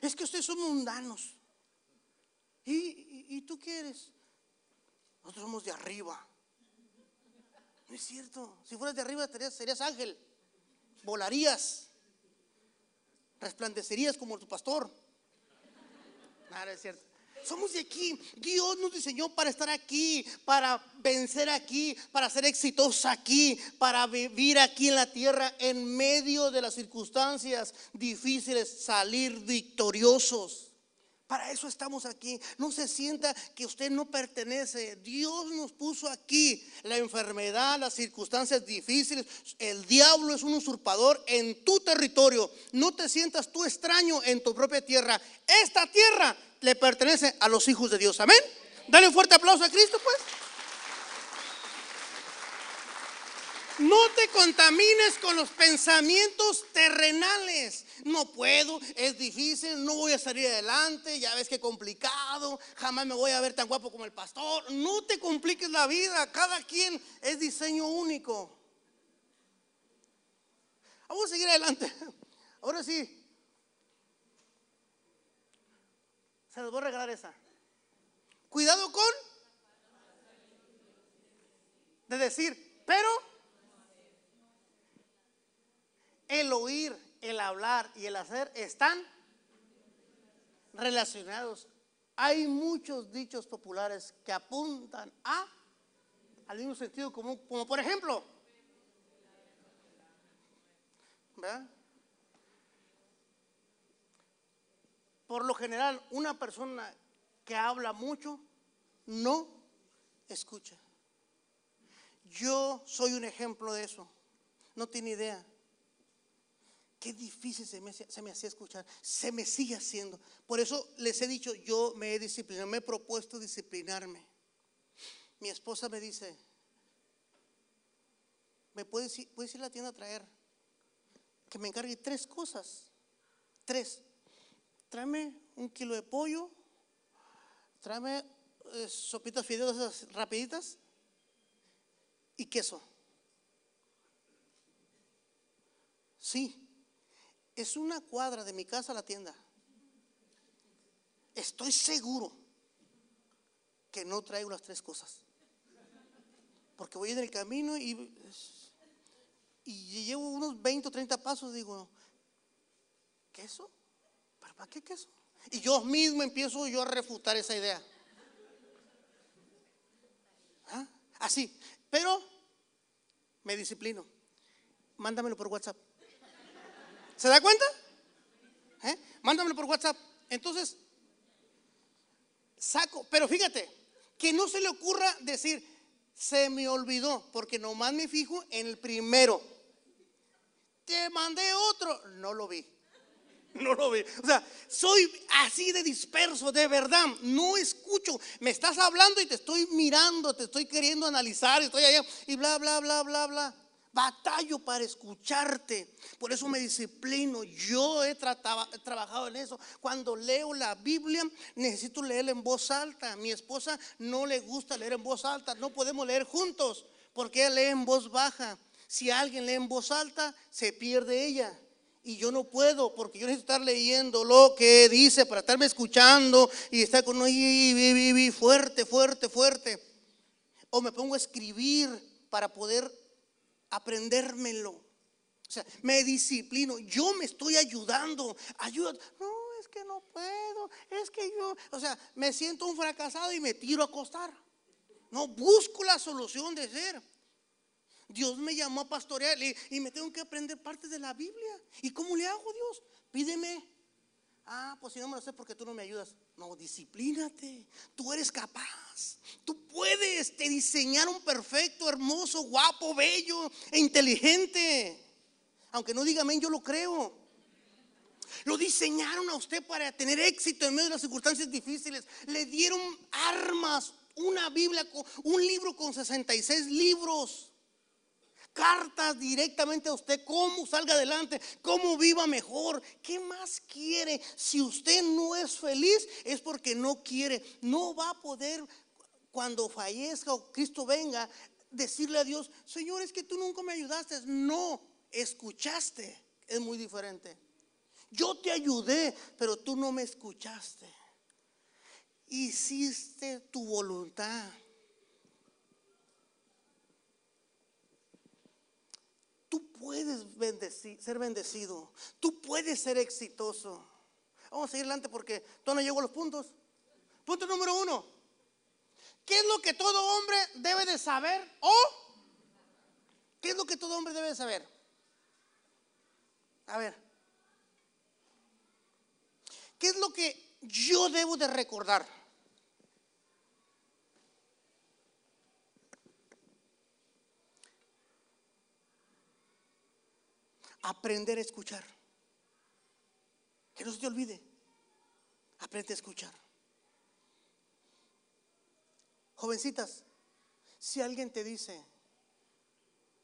Es 0.00 0.14
que 0.16 0.24
ustedes 0.24 0.44
son 0.44 0.58
mundanos. 0.58 1.34
¿Y, 2.64 3.40
tú 3.42 3.58
qué 3.58 3.80
eres? 3.80 4.10
Nosotros 5.22 5.44
somos 5.44 5.64
de 5.64 5.72
arriba. 5.72 6.26
No 7.88 7.94
es 7.94 8.02
cierto. 8.02 8.56
Si 8.64 8.76
fueras 8.76 8.94
de 8.94 9.02
arriba 9.02 9.26
serías, 9.26 9.52
serías 9.52 9.80
ángel. 9.80 10.16
Volarías. 11.02 11.88
Resplandecerías 13.40 14.16
como 14.16 14.38
tu 14.38 14.46
pastor. 14.46 14.90
Nada, 16.50 16.72
es 16.72 16.80
cierto. 16.80 17.09
Somos 17.44 17.72
de 17.72 17.80
aquí. 17.80 18.18
Dios 18.36 18.78
nos 18.78 18.92
diseñó 18.92 19.28
para 19.34 19.50
estar 19.50 19.68
aquí, 19.68 20.24
para 20.44 20.82
vencer 20.98 21.48
aquí, 21.48 21.96
para 22.12 22.30
ser 22.30 22.44
exitosos 22.44 23.06
aquí, 23.06 23.58
para 23.78 24.06
vivir 24.06 24.58
aquí 24.58 24.88
en 24.88 24.94
la 24.94 25.10
tierra 25.10 25.54
en 25.58 25.84
medio 25.96 26.50
de 26.50 26.62
las 26.62 26.74
circunstancias 26.74 27.74
difíciles, 27.92 28.84
salir 28.84 29.38
victoriosos. 29.40 30.70
Para 31.30 31.52
eso 31.52 31.68
estamos 31.68 32.06
aquí. 32.06 32.40
No 32.58 32.72
se 32.72 32.88
sienta 32.88 33.32
que 33.54 33.64
usted 33.64 33.88
no 33.88 34.10
pertenece. 34.10 34.96
Dios 34.96 35.46
nos 35.52 35.70
puso 35.70 36.08
aquí. 36.08 36.66
La 36.82 36.96
enfermedad, 36.96 37.78
las 37.78 37.94
circunstancias 37.94 38.66
difíciles. 38.66 39.24
El 39.60 39.86
diablo 39.86 40.34
es 40.34 40.42
un 40.42 40.54
usurpador 40.54 41.22
en 41.28 41.64
tu 41.64 41.78
territorio. 41.78 42.50
No 42.72 42.92
te 42.96 43.08
sientas 43.08 43.52
tú 43.52 43.64
extraño 43.64 44.20
en 44.24 44.42
tu 44.42 44.52
propia 44.56 44.84
tierra. 44.84 45.22
Esta 45.62 45.86
tierra 45.86 46.36
le 46.60 46.74
pertenece 46.74 47.34
a 47.40 47.48
los 47.48 47.68
hijos 47.68 47.90
de 47.90 47.98
Dios. 47.98 48.20
Amén. 48.20 48.40
Dale 48.88 49.08
un 49.08 49.14
fuerte 49.14 49.34
aplauso 49.34 49.64
a 49.64 49.70
Cristo, 49.70 49.98
pues. 50.02 50.16
No 53.78 53.96
te 54.10 54.28
contamines 54.28 55.16
con 55.22 55.34
los 55.36 55.48
pensamientos 55.48 56.66
terrenales. 56.72 57.86
No 58.04 58.30
puedo, 58.30 58.78
es 58.94 59.16
difícil, 59.16 59.84
no 59.84 59.94
voy 59.94 60.12
a 60.12 60.18
salir 60.18 60.46
adelante, 60.48 61.18
ya 61.18 61.34
ves 61.34 61.48
que 61.48 61.58
complicado, 61.58 62.60
jamás 62.76 63.06
me 63.06 63.14
voy 63.14 63.30
a 63.30 63.40
ver 63.40 63.54
tan 63.54 63.68
guapo 63.68 63.90
como 63.90 64.04
el 64.04 64.12
pastor. 64.12 64.70
No 64.72 65.04
te 65.04 65.18
compliques 65.18 65.70
la 65.70 65.86
vida, 65.86 66.30
cada 66.30 66.62
quien 66.64 67.02
es 67.22 67.38
diseño 67.38 67.86
único. 67.86 68.58
Vamos 71.08 71.24
a 71.24 71.28
seguir 71.28 71.48
adelante. 71.48 71.90
Ahora 72.60 72.84
sí. 72.84 73.19
Se 76.60 76.68
voy 76.68 76.82
a 76.82 76.84
regalar 76.84 77.08
esa. 77.08 77.32
Cuidado 78.50 78.92
con 78.92 79.02
de 82.08 82.18
decir, 82.18 82.82
pero 82.84 83.08
el 86.28 86.52
oír, 86.52 86.94
el 87.22 87.40
hablar 87.40 87.90
y 87.94 88.04
el 88.04 88.14
hacer 88.14 88.52
están 88.54 89.02
relacionados. 90.74 91.66
Hay 92.16 92.46
muchos 92.46 93.10
dichos 93.10 93.46
populares 93.46 94.12
que 94.22 94.32
apuntan 94.32 95.10
a 95.24 95.46
al 96.46 96.58
mismo 96.58 96.74
sentido 96.74 97.10
común, 97.10 97.40
como 97.48 97.66
por 97.66 97.80
ejemplo, 97.80 98.22
Por 105.30 105.44
lo 105.44 105.54
general, 105.54 106.04
una 106.10 106.36
persona 106.36 106.92
que 107.44 107.54
habla 107.54 107.92
mucho 107.92 108.40
no 109.06 109.46
escucha. 110.28 110.76
Yo 112.24 112.82
soy 112.84 113.12
un 113.12 113.22
ejemplo 113.22 113.72
de 113.72 113.84
eso. 113.84 114.10
No 114.74 114.88
tiene 114.88 115.10
idea. 115.10 115.46
Qué 116.98 117.12
difícil 117.12 117.64
se 117.64 117.80
me, 117.80 117.92
se 117.92 118.22
me 118.22 118.32
hacía 118.32 118.48
escuchar. 118.48 118.84
Se 119.00 119.30
me 119.30 119.46
sigue 119.46 119.76
haciendo. 119.76 120.18
Por 120.48 120.58
eso 120.58 120.92
les 120.96 121.22
he 121.22 121.28
dicho, 121.28 121.54
yo 121.54 121.92
me 121.94 122.12
he 122.12 122.18
disciplinado, 122.18 122.66
me 122.66 122.78
he 122.78 122.80
propuesto 122.80 123.38
disciplinarme. 123.38 124.26
Mi 125.38 125.48
esposa 125.48 125.88
me 125.88 126.00
dice, 126.00 126.36
¿me 128.74 128.84
puedes 128.84 129.16
ir, 129.16 129.30
puedes 129.30 129.54
ir 129.54 129.60
a 129.60 129.66
la 129.66 129.70
tienda 129.70 129.90
a 129.90 129.94
traer? 129.94 130.26
Que 131.48 131.60
me 131.60 131.68
encargue 131.68 131.94
tres 131.94 132.26
cosas. 132.26 132.90
Tres. 133.64 134.02
Tráeme 134.90 135.32
un 135.54 135.70
kilo 135.70 135.94
de 135.94 136.02
pollo. 136.02 136.50
Tráeme 137.80 138.24
eh, 138.72 138.88
sopitas 138.88 139.46
fideos 139.46 140.12
rapiditas. 140.12 140.78
Y 142.36 142.46
queso. 142.46 142.82
Sí, 146.18 146.68
es 147.54 147.76
una 147.76 148.00
cuadra 148.00 148.44
de 148.44 148.52
mi 148.52 148.64
casa 148.64 148.92
a 148.92 148.94
la 148.96 149.04
tienda. 149.04 149.34
Estoy 151.34 151.70
seguro 151.70 152.32
que 153.92 154.04
no 154.04 154.22
traigo 154.22 154.50
las 154.50 154.62
tres 154.62 154.82
cosas. 154.82 155.20
Porque 156.76 156.98
voy 156.98 157.12
en 157.12 157.18
el 157.18 157.30
camino 157.30 157.76
y, 157.76 158.12
y 159.64 160.04
llevo 160.04 160.28
unos 160.30 160.60
20 160.60 160.88
o 160.88 160.90
30 160.90 161.16
pasos. 161.22 161.52
Digo, 161.52 161.88
¿queso? 163.32 163.70
¿Para, 164.60 164.68
¿Para 164.68 164.70
qué 164.70 164.82
queso? 164.82 165.08
Y 165.50 165.60
yo 165.60 165.82
mismo 165.84 166.22
empiezo 166.22 166.66
yo 166.68 166.82
a 166.82 166.84
refutar 166.84 167.34
esa 167.34 167.56
idea. 167.56 167.82
¿Ah? 170.68 170.86
Así. 171.20 171.58
Pero 171.88 172.22
me 173.44 173.56
disciplino. 173.56 174.04
Mándamelo 174.98 175.34
por 175.34 175.46
WhatsApp. 175.46 175.78
¿Se 177.16 177.28
da 177.28 177.40
cuenta? 177.40 177.64
¿Eh? 178.84 178.96
Mándamelo 179.22 179.56
por 179.56 179.64
WhatsApp. 179.64 179.96
Entonces, 180.28 180.76
saco, 182.58 183.06
pero 183.10 183.26
fíjate, 183.28 183.66
que 184.18 184.34
no 184.34 184.46
se 184.46 184.60
le 184.60 184.68
ocurra 184.68 185.16
decir, 185.20 185.66
se 186.14 186.50
me 186.50 186.68
olvidó, 186.68 187.30
porque 187.32 187.58
nomás 187.58 187.94
me 187.94 188.08
fijo 188.08 188.44
en 188.50 188.66
el 188.66 188.78
primero. 188.78 189.40
Te 190.84 191.08
mandé 191.08 191.50
otro, 191.54 192.06
no 192.08 192.34
lo 192.34 192.46
vi. 192.46 192.79
No 193.54 193.74
lo 193.74 193.90
vi. 193.90 194.00
O 194.22 194.26
sea, 194.26 194.44
soy 194.68 195.10
así 195.44 195.72
de 195.72 195.82
disperso, 195.82 196.52
de 196.52 196.68
verdad. 196.68 197.06
No 197.22 197.56
escucho. 197.56 198.18
Me 198.40 198.50
estás 198.50 198.78
hablando 198.78 199.20
y 199.20 199.26
te 199.26 199.34
estoy 199.34 199.66
mirando, 199.72 200.34
te 200.34 200.44
estoy 200.44 200.66
queriendo 200.66 201.06
analizar, 201.06 201.62
estoy 201.62 201.84
allá 201.84 202.04
y 202.26 202.36
bla, 202.36 202.58
bla, 202.58 202.80
bla, 202.80 203.02
bla, 203.02 203.26
bla. 203.26 203.54
Batallo 203.92 204.60
para 204.60 204.84
escucharte. 204.84 205.96
Por 206.18 206.32
eso 206.32 206.48
me 206.48 206.60
disciplino. 206.60 207.42
Yo 207.42 208.04
he, 208.04 208.14
trabajado 208.14 209.26
en 209.26 209.36
eso. 209.36 209.58
Cuando 209.80 210.14
leo 210.14 210.54
la 210.54 210.76
Biblia, 210.76 211.24
necesito 211.56 212.00
leerla 212.00 212.30
en 212.30 212.44
voz 212.44 212.70
alta. 212.70 213.16
Mi 213.16 213.32
esposa 213.32 213.78
no 213.98 214.26
le 214.26 214.38
gusta 214.40 214.76
leer 214.76 214.92
en 214.92 215.02
voz 215.02 215.24
alta. 215.24 215.56
No 215.56 215.70
podemos 215.70 216.06
leer 216.06 216.22
juntos 216.22 216.86
porque 217.12 217.40
ella 217.40 217.50
lee 217.50 217.64
en 217.64 217.84
voz 217.84 218.10
baja. 218.10 218.56
Si 218.86 219.10
alguien 219.10 219.44
lee 219.44 219.54
en 219.54 219.68
voz 219.68 219.90
alta, 219.90 220.34
se 220.50 220.72
pierde 220.72 221.26
ella. 221.26 221.52
Y 222.02 222.16
yo 222.16 222.32
no 222.32 222.44
puedo 222.44 222.94
porque 222.94 223.18
yo 223.18 223.26
necesito 223.26 223.52
estar 223.52 223.60
leyendo 223.60 224.24
lo 224.24 224.54
que 224.56 224.88
dice 224.88 225.26
para 225.26 225.40
estarme 225.40 225.66
escuchando 225.66 226.50
y 226.70 226.82
estar 226.82 227.04
con 227.04 227.18
fuerte, 228.32 228.86
fuerte, 228.86 229.28
fuerte. 229.28 229.82
O 230.70 230.80
me 230.80 230.92
pongo 230.92 231.14
a 231.14 231.18
escribir 231.18 231.88
para 232.30 232.48
poder 232.48 232.90
aprendérmelo. 233.70 234.70
O 234.70 235.52
sea, 235.52 235.66
me 235.82 236.04
disciplino, 236.04 236.78
yo 236.78 237.12
me 237.14 237.24
estoy 237.24 237.56
ayudando, 237.56 238.36
ayuda. 238.58 238.92
No, 239.18 239.32
es 239.60 239.68
que 239.68 239.84
no 239.84 240.00
puedo, 240.12 240.70
es 240.90 241.10
que 241.10 241.28
yo, 241.36 241.56
o 241.72 241.80
sea, 241.80 241.98
me 242.14 242.32
siento 242.32 242.66
un 242.66 242.76
fracasado 242.76 243.32
y 243.32 243.40
me 243.40 243.52
tiro 243.54 243.82
a 243.82 243.86
acostar. 243.86 244.32
No, 245.10 245.26
busco 245.26 245.82
la 245.82 245.98
solución 245.98 246.54
de 246.54 246.68
ser. 246.68 247.02
Dios 248.12 248.38
me 248.38 248.54
llamó 248.54 248.82
a 248.82 248.88
pastorear 248.88 249.38
y 249.70 249.80
me 249.80 249.90
tengo 249.90 250.12
que 250.12 250.20
aprender 250.20 250.60
parte 250.62 250.88
de 250.88 250.98
la 250.98 251.14
Biblia. 251.14 251.60
¿Y 251.82 251.90
cómo 251.90 252.16
le 252.16 252.26
hago, 252.26 252.52
Dios? 252.52 252.82
Pídeme. 253.10 253.66
Ah, 254.46 254.76
pues 254.80 254.94
si 254.94 254.98
no 254.98 255.06
me 255.06 255.16
lo 255.16 255.22
sé 255.22 255.32
porque 255.32 255.54
tú 255.54 255.64
no 255.64 255.72
me 255.72 255.82
ayudas. 255.82 256.14
No, 256.36 256.56
disciplínate. 256.56 257.66
Tú 257.94 258.12
eres 258.12 258.32
capaz. 258.32 259.18
Tú 259.44 259.64
puedes 259.66 260.36
te 260.36 260.48
diseñar 260.48 261.08
un 261.08 261.20
perfecto, 261.22 261.88
hermoso, 261.88 262.42
guapo, 262.42 262.94
bello 262.94 263.50
e 263.70 263.78
inteligente. 263.78 265.00
Aunque 265.70 265.94
no 265.94 266.02
diga 266.02 266.22
amén, 266.22 266.40
yo 266.40 266.50
lo 266.50 266.60
creo. 266.60 267.16
Lo 268.44 268.56
diseñaron 268.56 269.28
a 269.30 269.34
usted 269.36 269.64
para 269.64 269.92
tener 269.92 270.18
éxito 270.18 270.66
en 270.66 270.74
medio 270.74 270.88
de 270.88 270.94
las 270.94 271.00
circunstancias 271.00 271.50
difíciles. 271.50 272.04
Le 272.26 272.46
dieron 272.46 272.80
armas, 273.12 273.92
una 274.16 274.50
Biblia, 274.50 274.84
un 275.22 275.46
libro 275.46 275.76
con 275.76 275.94
66 275.94 276.66
libros 276.66 277.49
cartas 278.52 279.18
directamente 279.18 279.88
a 279.88 279.94
usted, 279.94 280.24
cómo 280.24 280.66
salga 280.66 280.94
adelante, 280.94 281.40
cómo 281.62 281.96
viva 281.96 282.26
mejor. 282.26 282.82
¿Qué 283.02 283.18
más 283.18 283.60
quiere? 283.60 284.20
Si 284.36 284.60
usted 284.60 285.02
no 285.02 285.36
es 285.36 285.58
feliz 285.58 286.08
es 286.24 286.40
porque 286.40 286.74
no 286.74 287.02
quiere. 287.02 287.42
No 287.62 287.94
va 287.94 288.10
a 288.10 288.20
poder 288.20 288.62
cuando 289.30 289.68
fallezca 289.68 290.32
o 290.32 290.50
Cristo 290.52 290.84
venga 290.84 291.28
decirle 291.70 292.18
a 292.18 292.24
Dios, 292.24 292.50
Señor, 292.64 293.02
es 293.02 293.12
que 293.12 293.22
tú 293.22 293.38
nunca 293.38 293.62
me 293.62 293.72
ayudaste. 293.72 294.20
No, 294.26 294.80
escuchaste. 295.10 296.16
Es 296.46 296.60
muy 296.60 296.76
diferente. 296.76 297.36
Yo 298.10 298.36
te 298.36 298.50
ayudé, 298.50 299.14
pero 299.38 299.56
tú 299.56 299.76
no 299.76 299.92
me 299.92 300.02
escuchaste. 300.02 300.86
Hiciste 302.26 303.40
tu 303.52 303.64
voluntad. 303.64 304.50
Puedes 309.80 310.26
ser 311.02 311.18
bendecido. 311.18 311.90
Tú 312.20 312.38
puedes 312.42 312.82
ser 312.82 312.98
exitoso. 312.98 313.88
Vamos 314.50 314.68
a 314.68 314.70
seguir 314.70 314.84
adelante 314.84 315.08
porque 315.08 315.40
todavía 315.64 315.82
no 315.82 315.86
llego 315.86 315.98
a 316.00 316.02
los 316.02 316.10
puntos. 316.10 316.48
Punto 317.24 317.46
número 317.46 317.74
uno. 317.74 318.04
¿Qué 319.24 319.38
es 319.38 319.44
lo 319.46 319.58
que 319.60 319.72
todo 319.72 320.18
hombre 320.18 320.36
debe 320.56 320.84
de 320.84 320.98
saber? 320.98 321.50
¿O 321.60 321.72
qué 323.40 323.50
es 323.50 323.56
lo 323.56 323.64
que 323.64 323.78
todo 323.78 323.96
hombre 323.96 324.12
debe 324.12 324.28
de 324.28 324.34
saber? 324.34 324.68
A 326.66 326.76
ver. 326.76 326.94
¿Qué 329.78 329.88
es 329.88 329.96
lo 329.96 330.12
que 330.12 330.58
yo 330.60 331.08
debo 331.08 331.38
de 331.38 331.46
recordar? 331.46 332.06
Aprender 340.90 341.38
a 341.38 341.40
escuchar. 341.40 341.84
Que 343.74 343.84
no 343.84 343.92
se 343.92 344.00
te 344.00 344.06
olvide. 344.06 344.40
Aprende 345.60 345.92
a 345.92 345.94
escuchar. 345.94 346.34
Jovencitas, 349.36 350.04
si 350.78 351.00
alguien 351.00 351.32
te 351.32 351.44
dice, 351.44 351.82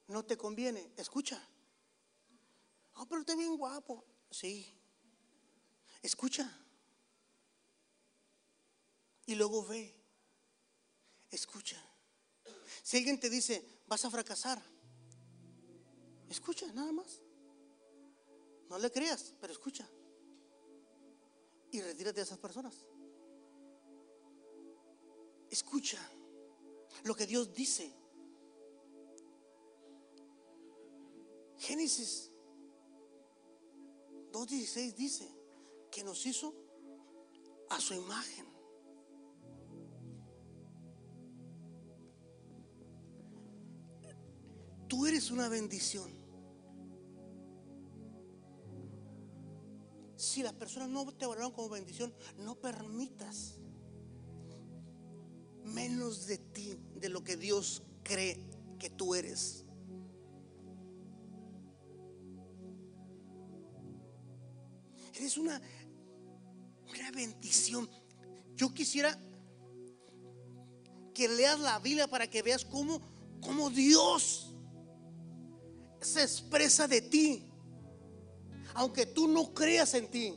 no 0.08 0.24
te 0.24 0.36
conviene, 0.36 0.92
escucha. 0.96 1.42
Ah, 2.94 3.04
pero 3.08 3.20
está 3.20 3.34
bien 3.34 3.56
guapo. 3.56 4.04
Sí. 4.30 4.72
Escucha. 6.02 6.50
Y 9.26 9.34
luego 9.34 9.66
ve. 9.66 9.94
Escucha. 11.30 11.82
Si 12.82 12.96
alguien 12.96 13.18
te 13.18 13.28
dice, 13.28 13.82
vas 13.86 14.04
a 14.04 14.10
fracasar, 14.10 14.62
escucha 16.28 16.72
nada 16.72 16.92
más. 16.92 17.25
No 18.68 18.78
le 18.78 18.90
creas, 18.90 19.34
pero 19.40 19.52
escucha. 19.52 19.88
Y 21.70 21.80
retírate 21.80 22.20
de 22.20 22.22
esas 22.22 22.38
personas. 22.38 22.74
Escucha 25.50 25.98
lo 27.04 27.14
que 27.14 27.26
Dios 27.26 27.52
dice. 27.52 27.92
Génesis 31.58 32.30
2.16 34.32 34.94
dice 34.94 35.28
que 35.90 36.04
nos 36.04 36.26
hizo 36.26 36.54
a 37.70 37.80
su 37.80 37.94
imagen. 37.94 38.46
Tú 44.88 45.06
eres 45.06 45.30
una 45.30 45.48
bendición. 45.48 46.25
Si 50.36 50.42
las 50.42 50.52
personas 50.52 50.90
no 50.90 51.10
te 51.14 51.24
valoran 51.24 51.50
como 51.50 51.70
bendición, 51.70 52.12
no 52.36 52.56
permitas 52.56 53.54
menos 55.64 56.26
de 56.26 56.36
ti, 56.36 56.76
de 56.96 57.08
lo 57.08 57.24
que 57.24 57.38
Dios 57.38 57.82
cree 58.02 58.38
que 58.78 58.90
tú 58.90 59.14
eres. 59.14 59.64
Eres 65.14 65.38
una, 65.38 65.58
una 66.86 67.10
bendición. 67.12 67.88
Yo 68.56 68.74
quisiera 68.74 69.18
que 71.14 71.28
leas 71.28 71.60
la 71.60 71.78
Biblia 71.78 72.08
para 72.08 72.28
que 72.28 72.42
veas 72.42 72.62
cómo, 72.62 73.00
cómo 73.40 73.70
Dios 73.70 74.54
se 76.02 76.22
expresa 76.22 76.86
de 76.86 77.00
ti, 77.00 77.46
aunque 78.76 79.06
tú 79.06 79.26
no 79.26 79.52
creas 79.52 79.94
en 79.94 80.08
ti. 80.08 80.34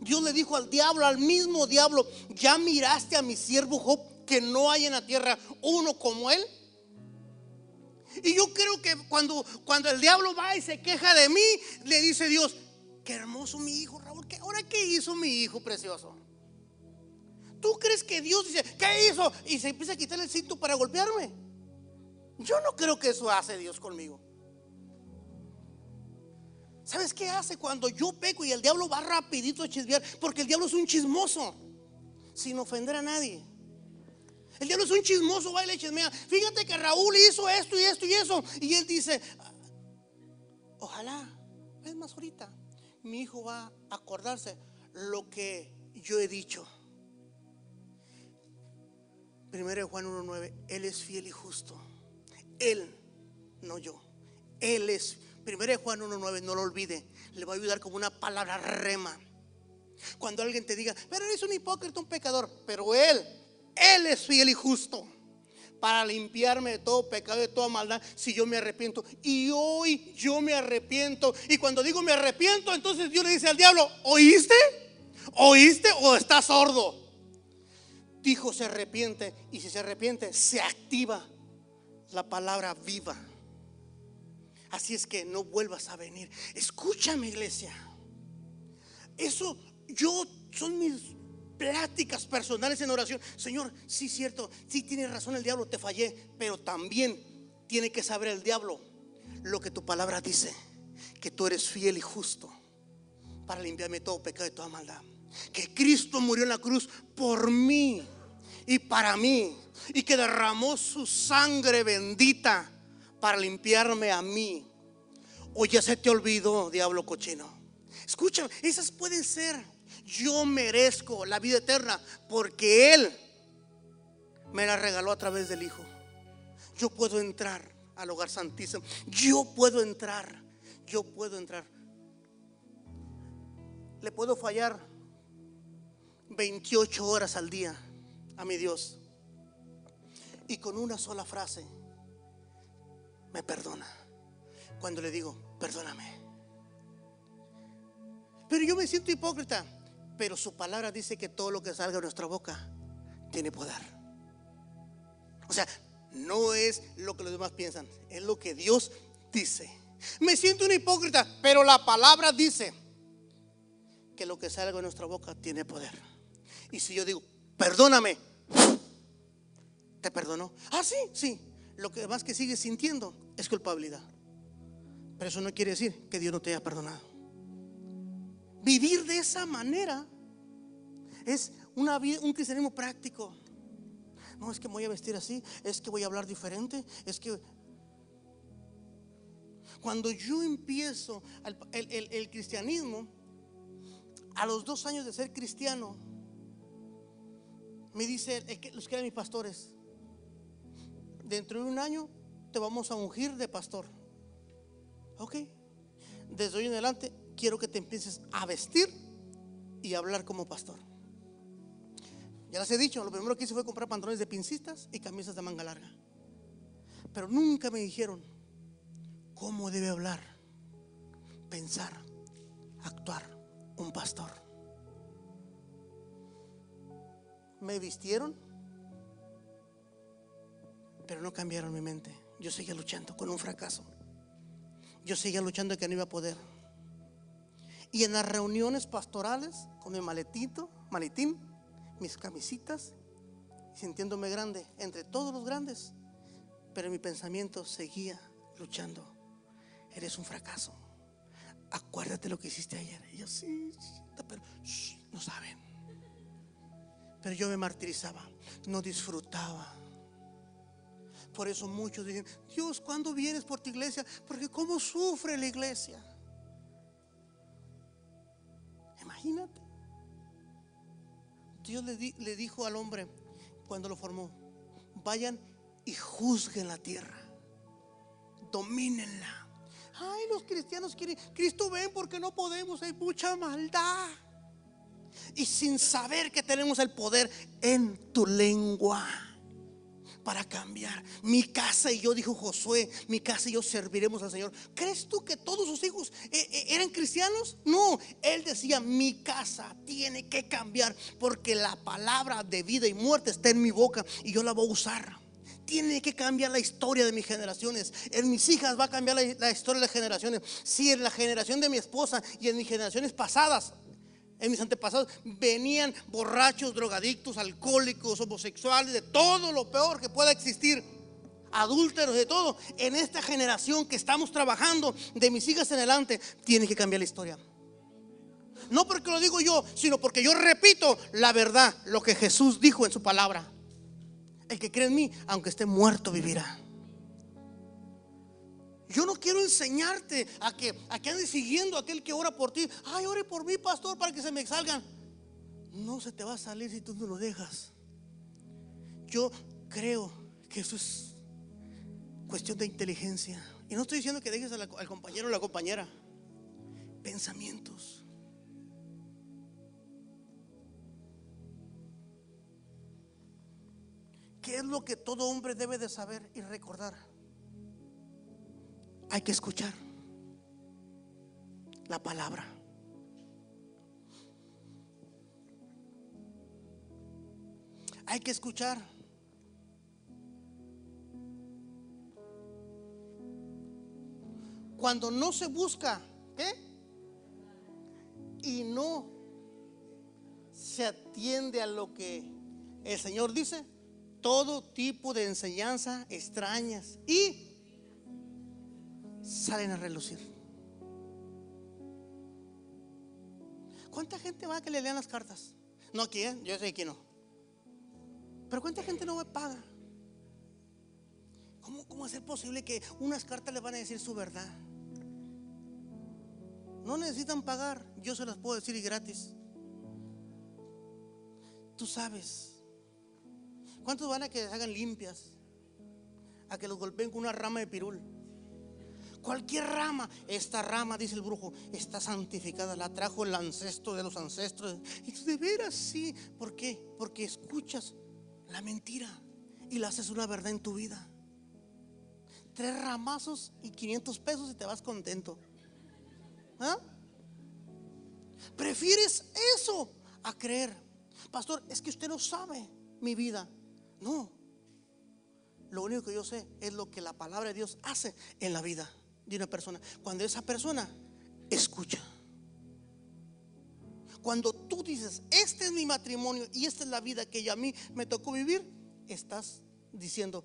Dios 0.00 0.22
le 0.22 0.32
dijo 0.32 0.56
al 0.56 0.68
diablo, 0.68 1.06
al 1.06 1.18
mismo 1.18 1.66
diablo, 1.66 2.06
ya 2.30 2.58
miraste 2.58 3.16
a 3.16 3.22
mi 3.22 3.36
siervo 3.36 3.78
Job, 3.78 4.00
que 4.26 4.40
no 4.40 4.70
hay 4.70 4.86
en 4.86 4.92
la 4.92 5.06
tierra 5.06 5.38
uno 5.62 5.94
como 5.98 6.30
él. 6.30 6.44
Y 8.22 8.34
yo 8.34 8.52
creo 8.52 8.82
que 8.82 8.96
cuando, 9.08 9.44
cuando 9.64 9.88
el 9.90 10.00
diablo 10.00 10.34
va 10.34 10.56
y 10.56 10.60
se 10.60 10.80
queja 10.80 11.14
de 11.14 11.28
mí, 11.28 11.40
le 11.84 12.00
dice 12.00 12.28
Dios, 12.28 12.56
qué 13.04 13.14
hermoso 13.14 13.58
mi 13.58 13.78
hijo, 13.78 14.00
Raúl, 14.00 14.26
¿qué, 14.26 14.36
ahora 14.36 14.62
qué 14.64 14.84
hizo 14.84 15.14
mi 15.14 15.28
hijo 15.28 15.60
precioso? 15.60 16.16
¿Tú 17.60 17.78
crees 17.78 18.02
que 18.02 18.20
Dios 18.20 18.46
dice, 18.46 18.64
¿qué 18.78 19.08
hizo? 19.08 19.32
Y 19.46 19.58
se 19.58 19.68
empieza 19.68 19.92
a 19.92 19.96
quitar 19.96 20.18
el 20.18 20.28
cinto 20.28 20.56
para 20.56 20.74
golpearme. 20.74 21.30
Yo 22.38 22.60
no 22.62 22.74
creo 22.74 22.98
que 22.98 23.10
eso 23.10 23.30
hace 23.30 23.58
Dios 23.58 23.78
conmigo. 23.78 24.29
¿Sabes 26.90 27.14
qué 27.14 27.28
hace 27.28 27.56
cuando 27.56 27.88
yo 27.88 28.12
peco 28.12 28.44
y 28.44 28.50
el 28.50 28.60
diablo 28.60 28.88
va 28.88 29.00
rapidito 29.00 29.62
a 29.62 29.68
chismear? 29.68 30.02
Porque 30.20 30.40
el 30.40 30.48
diablo 30.48 30.66
es 30.66 30.72
un 30.72 30.88
chismoso, 30.88 31.54
sin 32.34 32.58
ofender 32.58 32.96
a 32.96 33.02
nadie. 33.02 33.40
El 34.58 34.66
diablo 34.66 34.86
es 34.86 34.90
un 34.90 35.00
chismoso, 35.00 35.52
va 35.52 35.62
y 35.62 35.68
le 35.68 35.78
chismea. 35.78 36.10
Fíjate 36.10 36.66
que 36.66 36.76
Raúl 36.76 37.14
hizo 37.16 37.48
esto 37.48 37.78
y 37.78 37.84
esto 37.84 38.06
y 38.06 38.12
eso. 38.14 38.42
Y 38.60 38.74
él 38.74 38.88
dice, 38.88 39.20
ojalá, 40.80 41.30
es 41.84 41.94
más 41.94 42.12
ahorita, 42.14 42.52
mi 43.04 43.20
hijo 43.20 43.44
va 43.44 43.72
a 43.88 43.94
acordarse 43.94 44.56
lo 44.92 45.30
que 45.30 45.72
yo 45.94 46.18
he 46.18 46.26
dicho. 46.26 46.66
Primero 49.52 49.86
Juan 49.86 50.06
1.9, 50.06 50.52
Él 50.66 50.84
es 50.84 51.04
fiel 51.04 51.28
y 51.28 51.30
justo. 51.30 51.80
Él, 52.58 52.92
no 53.62 53.78
yo. 53.78 54.02
Él 54.58 54.90
es 54.90 55.18
Primero 55.44 55.78
Juan 55.78 56.00
1.9, 56.00 56.42
no 56.42 56.54
lo 56.54 56.62
olvide. 56.62 57.04
Le 57.34 57.44
va 57.44 57.54
a 57.54 57.56
ayudar 57.56 57.80
como 57.80 57.96
una 57.96 58.10
palabra 58.10 58.58
rema. 58.58 59.18
Cuando 60.18 60.42
alguien 60.42 60.64
te 60.64 60.76
diga, 60.76 60.94
pero 61.08 61.24
eres 61.24 61.42
un 61.42 61.52
hipócrita, 61.52 62.00
un 62.00 62.06
pecador. 62.06 62.48
Pero 62.66 62.94
Él, 62.94 63.24
Él 63.76 64.06
es 64.06 64.26
fiel 64.26 64.48
y 64.48 64.54
justo 64.54 65.06
para 65.80 66.04
limpiarme 66.04 66.72
de 66.72 66.78
todo 66.78 67.08
pecado, 67.08 67.40
de 67.40 67.48
toda 67.48 67.68
maldad, 67.68 68.00
si 68.14 68.34
yo 68.34 68.46
me 68.46 68.58
arrepiento. 68.58 69.02
Y 69.22 69.50
hoy 69.52 70.12
yo 70.14 70.40
me 70.40 70.52
arrepiento. 70.52 71.34
Y 71.48 71.56
cuando 71.56 71.82
digo 71.82 72.02
me 72.02 72.12
arrepiento, 72.12 72.74
entonces 72.74 73.10
Dios 73.10 73.24
le 73.24 73.30
dice 73.30 73.48
al 73.48 73.56
diablo, 73.56 73.90
¿oíste? 74.04 74.54
¿Oíste 75.34 75.88
o 76.02 76.16
estás 76.16 76.46
sordo? 76.46 76.94
Dijo, 78.20 78.52
se 78.52 78.66
arrepiente. 78.66 79.34
Y 79.50 79.60
si 79.60 79.70
se 79.70 79.78
arrepiente, 79.78 80.32
se 80.32 80.60
activa 80.60 81.26
la 82.10 82.28
palabra 82.28 82.74
viva. 82.74 83.16
Así 84.70 84.94
es 84.94 85.06
que 85.06 85.24
no 85.24 85.44
vuelvas 85.44 85.88
a 85.88 85.96
venir. 85.96 86.30
Escúchame, 86.54 87.28
iglesia. 87.28 87.74
Eso 89.16 89.58
yo 89.88 90.26
son 90.52 90.78
mis 90.78 91.00
pláticas 91.58 92.24
personales 92.26 92.80
en 92.80 92.90
oración. 92.90 93.20
Señor, 93.36 93.72
sí 93.86 94.08
cierto, 94.08 94.50
sí 94.68 94.82
tiene 94.82 95.06
razón 95.06 95.36
el 95.36 95.42
diablo, 95.42 95.66
te 95.66 95.78
fallé, 95.78 96.16
pero 96.38 96.58
también 96.58 97.18
tiene 97.66 97.90
que 97.92 98.02
saber 98.02 98.28
el 98.28 98.42
diablo 98.42 98.80
lo 99.42 99.60
que 99.60 99.70
tu 99.70 99.84
palabra 99.84 100.20
dice, 100.20 100.54
que 101.20 101.30
tú 101.30 101.46
eres 101.46 101.68
fiel 101.68 101.98
y 101.98 102.00
justo 102.00 102.50
para 103.46 103.60
limpiarme 103.60 104.00
todo 104.00 104.22
pecado 104.22 104.46
y 104.46 104.52
toda 104.52 104.68
maldad. 104.68 105.02
Que 105.52 105.72
Cristo 105.72 106.20
murió 106.20 106.44
en 106.44 106.50
la 106.50 106.58
cruz 106.58 106.88
por 107.14 107.50
mí 107.50 108.02
y 108.66 108.78
para 108.78 109.16
mí 109.16 109.56
y 109.92 110.02
que 110.02 110.16
derramó 110.16 110.76
su 110.76 111.06
sangre 111.06 111.82
bendita 111.82 112.70
para 113.20 113.38
limpiarme 113.38 114.10
a 114.10 114.22
mí. 114.22 114.66
O 115.54 115.66
ya 115.66 115.82
se 115.82 115.96
te 115.96 116.10
olvidó, 116.10 116.70
diablo 116.70 117.04
cochino. 117.04 117.48
Escúchame, 118.06 118.48
esas 118.62 118.90
pueden 118.90 119.22
ser. 119.22 119.62
Yo 120.04 120.44
merezco 120.44 121.26
la 121.26 121.38
vida 121.38 121.58
eterna 121.58 122.00
porque 122.28 122.94
Él 122.94 123.12
me 124.52 124.66
la 124.66 124.76
regaló 124.76 125.12
a 125.12 125.18
través 125.18 125.48
del 125.48 125.62
Hijo. 125.62 125.84
Yo 126.76 126.88
puedo 126.88 127.20
entrar 127.20 127.62
al 127.96 128.10
hogar 128.10 128.30
santísimo. 128.30 128.82
Yo 129.06 129.44
puedo 129.54 129.82
entrar. 129.82 130.42
Yo 130.86 131.02
puedo 131.02 131.38
entrar. 131.38 131.64
Le 134.00 134.10
puedo 134.10 134.34
fallar 134.34 134.80
28 136.30 137.06
horas 137.06 137.36
al 137.36 137.50
día 137.50 137.76
a 138.36 138.44
mi 138.44 138.56
Dios. 138.56 138.98
Y 140.48 140.56
con 140.56 140.76
una 140.78 140.96
sola 140.96 141.24
frase 141.24 141.64
me 143.32 143.42
perdona. 143.42 143.86
Cuando 144.80 145.02
le 145.02 145.10
digo, 145.10 145.56
perdóname. 145.58 146.20
Pero 148.48 148.64
yo 148.64 148.76
me 148.76 148.86
siento 148.86 149.10
hipócrita. 149.10 149.64
Pero 150.18 150.36
su 150.36 150.54
palabra 150.54 150.92
dice 150.92 151.16
que 151.16 151.30
todo 151.30 151.50
lo 151.50 151.62
que 151.62 151.72
salga 151.72 151.96
de 151.96 152.02
nuestra 152.02 152.26
boca 152.26 152.70
tiene 153.30 153.50
poder. 153.50 153.80
O 155.48 155.52
sea, 155.52 155.66
no 156.12 156.52
es 156.54 156.82
lo 156.96 157.16
que 157.16 157.22
los 157.22 157.32
demás 157.32 157.52
piensan, 157.52 157.88
es 158.10 158.22
lo 158.22 158.38
que 158.38 158.54
Dios 158.54 158.92
dice. 159.32 159.70
Me 160.20 160.36
siento 160.36 160.64
un 160.64 160.72
hipócrita, 160.72 161.26
pero 161.40 161.64
la 161.64 161.84
palabra 161.84 162.32
dice 162.32 162.72
que 164.16 164.26
lo 164.26 164.38
que 164.38 164.50
salga 164.50 164.72
de 164.72 164.82
nuestra 164.82 165.06
boca 165.06 165.34
tiene 165.34 165.64
poder. 165.64 165.92
Y 166.70 166.80
si 166.80 166.94
yo 166.94 167.04
digo, 167.04 167.22
perdóname, 167.56 168.18
¿te 170.00 170.10
perdonó? 170.10 170.52
Ah, 170.70 170.84
sí, 170.84 170.96
sí. 171.12 171.49
Lo 171.80 171.90
que 171.90 172.06
más 172.06 172.22
que 172.22 172.34
sigues 172.34 172.60
sintiendo 172.60 173.14
es 173.38 173.48
culpabilidad. 173.48 174.02
Pero 175.18 175.28
eso 175.28 175.40
no 175.40 175.52
quiere 175.54 175.70
decir 175.70 176.08
que 176.10 176.18
Dios 176.18 176.30
no 176.30 176.40
te 176.42 176.50
haya 176.50 176.62
perdonado. 176.62 177.00
Vivir 178.62 179.06
de 179.06 179.16
esa 179.16 179.46
manera 179.46 180.06
es 181.24 181.52
un 181.74 182.32
cristianismo 182.34 182.74
práctico. 182.74 183.34
No 184.38 184.50
es 184.50 184.60
que 184.60 184.68
me 184.68 184.74
voy 184.74 184.84
a 184.84 184.90
vestir 184.90 185.16
así, 185.16 185.42
es 185.64 185.80
que 185.80 185.88
voy 185.88 186.02
a 186.02 186.06
hablar 186.06 186.26
diferente, 186.26 186.84
es 187.06 187.18
que 187.18 187.40
cuando 189.80 190.10
yo 190.10 190.42
empiezo 190.42 191.22
el, 191.72 192.30
cristianismo, 192.30 193.08
a 194.34 194.44
los 194.44 194.66
dos 194.66 194.84
años 194.84 195.06
de 195.06 195.14
ser 195.14 195.32
cristiano, 195.32 195.96
me 197.94 198.06
dice 198.06 198.44
los 198.74 198.86
que 198.86 198.96
eran 198.96 199.04
mis 199.04 199.14
pastores, 199.14 199.74
dentro 201.30 201.62
de 201.62 201.70
un 201.70 201.78
año 201.78 202.08
te 202.52 202.58
vamos 202.58 202.90
a 202.90 202.96
ungir 202.96 203.36
de 203.36 203.48
pastor. 203.48 203.86
Ok, 205.16 205.36
desde 206.28 206.58
hoy 206.58 206.66
en 206.66 206.72
adelante 206.72 207.12
quiero 207.36 207.58
que 207.58 207.68
te 207.68 207.78
empieces 207.78 208.20
a 208.32 208.44
vestir 208.44 208.88
y 209.80 209.94
hablar 209.94 210.24
como 210.24 210.46
pastor. 210.48 210.78
Ya 212.50 212.58
les 212.58 212.70
he 212.72 212.78
dicho, 212.78 213.04
lo 213.04 213.12
primero 213.12 213.36
que 213.36 213.44
hice 213.44 213.54
fue 213.54 213.64
comprar 213.64 213.88
pantalones 213.88 214.18
de 214.18 214.26
pincistas 214.26 214.88
y 214.92 214.98
camisas 214.98 215.36
de 215.36 215.42
manga 215.42 215.62
larga. 215.62 215.88
Pero 217.14 217.28
nunca 217.28 217.70
me 217.70 217.78
dijeron, 217.78 218.24
cómo 219.34 219.70
debe 219.70 219.88
hablar, 219.88 220.20
pensar, 221.48 221.92
actuar 222.82 223.22
un 223.76 223.92
pastor. 223.92 224.32
Me 227.60 227.78
vistieron, 227.78 228.34
pero 231.10 231.22
no 231.22 231.32
cambiaron 231.32 231.74
mi 231.74 231.80
mente. 231.80 232.14
Yo 232.38 232.52
seguía 232.52 232.72
luchando 232.72 233.16
con 233.16 233.28
un 233.30 233.36
fracaso. 233.36 233.82
Yo 235.04 235.16
seguía 235.16 235.40
luchando 235.40 235.76
que 235.76 235.88
no 235.88 235.94
iba 235.94 236.04
a 236.04 236.08
poder. 236.08 236.36
Y 237.90 238.04
en 238.04 238.12
las 238.12 238.24
reuniones 238.24 238.86
pastorales, 238.86 239.66
con 239.82 239.92
mi 239.92 240.00
maletito, 240.00 240.70
maletín, 240.88 241.36
mis 241.98 242.16
camisitas, 242.16 242.94
sintiéndome 243.74 244.30
grande 244.30 244.64
entre 244.78 245.02
todos 245.02 245.34
los 245.34 245.44
grandes, 245.44 245.94
pero 246.74 246.88
mi 246.90 247.00
pensamiento 247.00 247.64
seguía 247.64 248.20
luchando. 248.56 249.02
Eres 249.92 250.16
un 250.16 250.24
fracaso. 250.24 250.72
Acuérdate 251.72 252.28
lo 252.28 252.38
que 252.38 252.46
hiciste 252.46 252.78
ayer. 252.78 253.02
Y 253.12 253.16
yo 253.16 253.26
sí, 253.26 253.72
pero 254.28 254.40
no 255.12 255.20
saben. 255.20 255.58
Pero 257.20 257.34
yo 257.34 257.48
me 257.48 257.56
martirizaba, 257.56 258.22
no 258.68 258.80
disfrutaba. 258.80 259.79
Por 261.34 261.48
eso 261.48 261.68
muchos 261.68 262.04
dicen, 262.04 262.26
Dios, 262.54 262.80
¿cuándo 262.80 263.14
vienes 263.14 263.44
por 263.44 263.60
tu 263.60 263.70
iglesia? 263.70 264.04
Porque 264.26 264.48
cómo 264.48 264.80
sufre 264.80 265.36
la 265.36 265.46
iglesia. 265.46 266.02
Imagínate. 269.00 269.60
Dios 271.62 271.84
le, 271.84 272.14
le 272.18 272.36
dijo 272.36 272.66
al 272.66 272.76
hombre 272.76 273.08
cuando 273.68 273.88
lo 273.88 273.96
formó, 273.96 274.30
vayan 275.04 275.38
y 275.84 275.94
juzguen 275.94 276.66
la 276.66 276.78
tierra, 276.78 277.16
domínenla. 278.50 279.48
Ay, 279.94 280.22
los 280.30 280.42
cristianos 280.42 280.96
quieren, 280.96 281.16
Cristo 281.34 281.70
ven 281.70 281.92
porque 281.92 282.18
no 282.18 282.34
podemos, 282.34 282.82
hay 282.82 282.92
mucha 282.94 283.36
maldad. 283.36 284.08
Y 285.34 285.46
sin 285.46 285.78
saber 285.78 286.32
que 286.32 286.42
tenemos 286.42 286.78
el 286.78 286.90
poder 286.90 287.30
en 287.60 288.12
tu 288.12 288.26
lengua 288.26 289.06
para 290.22 290.44
cambiar. 290.44 291.02
Mi 291.22 291.44
casa 291.44 291.90
y 291.92 292.00
yo, 292.00 292.14
dijo 292.14 292.34
Josué, 292.34 292.90
mi 293.08 293.20
casa 293.20 293.48
y 293.48 293.52
yo 293.52 293.62
serviremos 293.62 294.22
al 294.22 294.30
Señor. 294.30 294.52
¿Crees 294.74 295.08
tú 295.08 295.24
que 295.24 295.36
todos 295.36 295.66
sus 295.66 295.82
hijos 295.84 296.12
eh, 296.30 296.48
eh, 296.50 296.64
eran 296.68 296.90
cristianos? 296.90 297.56
No, 297.64 297.98
él 298.22 298.44
decía, 298.44 298.80
mi 298.80 299.22
casa 299.22 299.76
tiene 299.84 300.28
que 300.28 300.48
cambiar 300.48 300.94
porque 301.18 301.54
la 301.54 301.76
palabra 301.76 302.42
de 302.42 302.62
vida 302.62 302.86
y 302.86 302.94
muerte 302.94 303.30
está 303.30 303.50
en 303.50 303.62
mi 303.62 303.70
boca 303.70 304.04
y 304.24 304.32
yo 304.32 304.42
la 304.42 304.52
voy 304.52 304.68
a 304.68 304.72
usar. 304.72 305.20
Tiene 305.64 306.02
que 306.02 306.14
cambiar 306.14 306.50
la 306.50 306.58
historia 306.58 307.06
de 307.06 307.12
mis 307.12 307.26
generaciones. 307.26 307.92
En 308.10 308.28
mis 308.28 308.48
hijas 308.48 308.78
va 308.78 308.84
a 308.84 308.90
cambiar 308.90 309.16
la, 309.16 309.22
la 309.38 309.50
historia 309.52 309.80
de 309.80 309.86
las 309.86 309.92
generaciones. 309.92 310.42
Si 310.64 310.90
en 310.90 311.02
la 311.02 311.10
generación 311.12 311.60
de 311.60 311.68
mi 311.68 311.76
esposa 311.76 312.22
y 312.40 312.48
en 312.48 312.56
mis 312.56 312.66
generaciones 312.68 313.12
pasadas 313.12 313.74
en 314.40 314.50
mis 314.50 314.60
antepasados 314.60 315.08
venían 315.24 315.94
borrachos, 316.08 316.74
drogadictos, 316.74 317.36
alcohólicos, 317.36 318.20
homosexuales, 318.20 318.92
de 318.92 319.02
todo 319.02 319.52
lo 319.52 319.70
peor 319.70 320.00
que 320.00 320.08
pueda 320.08 320.32
existir, 320.32 320.82
adúlteros, 321.52 322.14
de 322.14 322.26
todo. 322.26 322.56
En 322.78 322.96
esta 322.96 323.22
generación 323.22 323.86
que 323.86 323.96
estamos 323.96 324.32
trabajando, 324.32 324.94
de 325.14 325.30
mis 325.30 325.46
hijas 325.48 325.70
en 325.70 325.78
adelante, 325.78 326.20
tiene 326.44 326.66
que 326.66 326.76
cambiar 326.76 327.00
la 327.00 327.04
historia. 327.04 327.38
No 328.70 328.86
porque 328.86 329.10
lo 329.10 329.20
digo 329.20 329.40
yo, 329.40 329.64
sino 329.74 329.98
porque 329.98 330.22
yo 330.22 330.34
repito 330.34 330.96
la 331.12 331.32
verdad, 331.32 331.74
lo 331.86 332.02
que 332.02 332.14
Jesús 332.14 332.60
dijo 332.60 332.86
en 332.86 332.92
su 332.92 333.02
palabra. 333.02 333.50
El 334.48 334.58
que 334.58 334.70
cree 334.70 334.86
en 334.86 334.94
mí, 334.94 335.10
aunque 335.26 335.48
esté 335.48 335.66
muerto, 335.66 336.12
vivirá. 336.12 336.59
Yo 338.90 339.06
no 339.06 339.14
quiero 339.14 339.40
enseñarte 339.40 340.26
a 340.40 340.56
que, 340.56 340.76
a 340.88 340.98
que 340.98 341.10
andes 341.10 341.30
siguiendo 341.30 341.76
a 341.76 341.80
aquel 341.80 342.02
que 342.02 342.12
ora 342.12 342.32
por 342.32 342.50
ti. 342.50 342.68
Ay, 342.86 343.06
ore 343.06 343.22
por 343.22 343.44
mí, 343.44 343.56
pastor, 343.56 343.96
para 343.96 344.12
que 344.12 344.20
se 344.20 344.32
me 344.32 344.44
salgan. 344.44 344.82
No 345.70 346.00
se 346.00 346.10
te 346.10 346.24
va 346.24 346.34
a 346.34 346.38
salir 346.38 346.72
si 346.72 346.80
tú 346.80 346.96
no 346.96 347.06
lo 347.06 347.16
dejas. 347.16 347.72
Yo 349.06 349.30
creo 349.68 350.12
que 350.48 350.60
eso 350.60 350.74
es 350.74 351.14
cuestión 352.26 352.58
de 352.58 352.66
inteligencia. 352.66 353.40
Y 353.68 353.76
no 353.76 353.82
estoy 353.82 353.98
diciendo 353.98 354.20
que 354.20 354.32
dejes 354.32 354.50
al 354.50 354.88
compañero 354.88 355.28
o 355.28 355.30
la 355.30 355.38
compañera. 355.38 355.88
Pensamientos. 357.04 358.04
¿Qué 364.42 364.56
es 364.56 364.64
lo 364.64 364.84
que 364.84 364.96
todo 364.96 365.28
hombre 365.28 365.54
debe 365.54 365.78
de 365.78 365.88
saber 365.88 366.28
y 366.34 366.40
recordar? 366.40 367.09
Hay 369.10 369.22
que 369.22 369.32
escuchar 369.32 369.72
la 371.88 372.00
palabra. 372.00 372.44
Hay 378.06 378.20
que 378.20 378.30
escuchar. 378.30 378.78
Cuando 384.76 385.10
no 385.10 385.32
se 385.32 385.46
busca, 385.48 386.00
¿qué? 386.36 386.54
Y 388.42 388.62
no 388.64 389.10
se 390.52 390.86
atiende 390.86 391.60
a 391.60 391.66
lo 391.66 391.92
que 391.92 392.24
el 392.84 392.98
Señor 392.98 393.32
dice, 393.32 393.64
todo 394.20 394.62
tipo 394.62 395.12
de 395.12 395.26
enseñanza 395.26 396.06
extrañas 396.08 396.98
y 397.06 397.49
salen 399.22 399.70
a 399.70 399.76
relucir. 399.76 400.18
¿Cuánta 403.90 404.18
gente 404.18 404.46
va 404.46 404.56
a 404.56 404.60
que 404.60 404.70
le 404.70 404.80
lean 404.80 404.96
las 404.96 405.08
cartas? 405.08 405.54
No 405.92 406.02
aquí, 406.02 406.22
yo 406.44 406.58
sé 406.58 406.72
que 406.72 406.84
no. 406.84 406.96
Pero 408.48 408.62
¿cuánta 408.62 408.82
gente 408.82 409.04
no 409.04 409.16
paga? 409.32 409.62
¿Cómo, 411.60 411.84
¿Cómo 411.86 412.06
es 412.06 412.18
posible 412.20 412.64
que 412.64 412.82
unas 413.00 413.24
cartas 413.24 413.52
le 413.52 413.60
van 413.60 413.74
a 413.74 413.78
decir 413.78 413.98
su 413.98 414.14
verdad? 414.14 414.48
No 416.84 416.96
necesitan 416.96 417.42
pagar, 417.42 417.84
yo 418.02 418.14
se 418.14 418.24
las 418.24 418.36
puedo 418.36 418.56
decir 418.56 418.74
y 418.74 418.82
gratis. 418.82 419.34
Tú 421.76 421.86
sabes. 421.86 422.56
¿Cuántos 423.84 424.08
van 424.08 424.22
a 424.22 424.28
que 424.28 424.46
se 424.46 424.52
hagan 424.52 424.72
limpias? 424.72 425.32
A 426.48 426.58
que 426.58 426.68
los 426.68 426.78
golpeen 426.78 427.10
con 427.10 427.20
una 427.20 427.32
rama 427.32 427.60
de 427.60 427.66
pirul. 427.66 428.00
Cualquier 429.22 429.64
rama, 429.64 430.08
esta 430.28 430.62
rama, 430.62 430.96
dice 430.96 431.14
el 431.14 431.20
brujo, 431.20 431.52
está 431.72 432.00
santificada, 432.00 432.74
la 432.74 432.92
trajo 432.92 433.24
el 433.24 433.34
ancestro 433.34 433.94
de 433.94 434.02
los 434.02 434.16
ancestros. 434.16 434.78
Y 435.04 435.12
de 435.12 435.36
veras 435.36 435.74
sí, 435.74 436.14
¿por 436.38 436.56
qué? 436.56 436.80
Porque 436.98 437.24
escuchas 437.24 437.94
la 438.48 438.62
mentira 438.62 439.08
y 439.68 439.78
la 439.78 439.88
haces 439.88 440.08
una 440.08 440.26
verdad 440.26 440.52
en 440.52 440.60
tu 440.60 440.74
vida. 440.74 441.06
Tres 442.54 442.80
ramazos 442.80 443.52
y 443.62 443.70
500 443.70 444.18
pesos 444.20 444.50
y 444.50 444.54
te 444.54 444.64
vas 444.64 444.80
contento. 444.80 445.38
¿Ah? 446.58 446.78
Prefieres 448.56 449.26
eso 449.56 449.92
a 450.22 450.32
creer. 450.32 450.74
Pastor, 451.30 451.62
es 451.68 451.82
que 451.82 451.90
usted 451.90 452.08
no 452.08 452.18
sabe 452.18 452.68
mi 453.00 453.14
vida. 453.14 453.48
No. 454.00 454.32
Lo 455.70 455.82
único 455.82 456.02
que 456.02 456.14
yo 456.14 456.24
sé 456.24 456.48
es 456.60 456.72
lo 456.72 456.90
que 456.90 457.02
la 457.02 457.12
palabra 457.12 457.50
de 457.50 457.54
Dios 457.54 457.78
hace 457.82 458.14
en 458.40 458.54
la 458.54 458.62
vida 458.62 458.90
de 459.30 459.36
una 459.36 459.46
persona. 459.46 459.80
Cuando 460.02 460.24
esa 460.24 460.42
persona 460.42 460.88
escucha. 461.48 462.02
Cuando 464.22 464.52
tú 464.52 464.82
dices, 464.82 465.22
este 465.30 465.66
es 465.66 465.72
mi 465.72 465.86
matrimonio 465.86 466.46
y 466.52 466.66
esta 466.66 466.84
es 466.84 466.90
la 466.90 467.00
vida 467.00 467.24
que 467.24 467.48
a 467.50 467.56
mí 467.56 467.72
me 467.94 468.06
tocó 468.06 468.32
vivir, 468.32 468.62
estás 469.08 469.62
diciendo, 469.92 470.44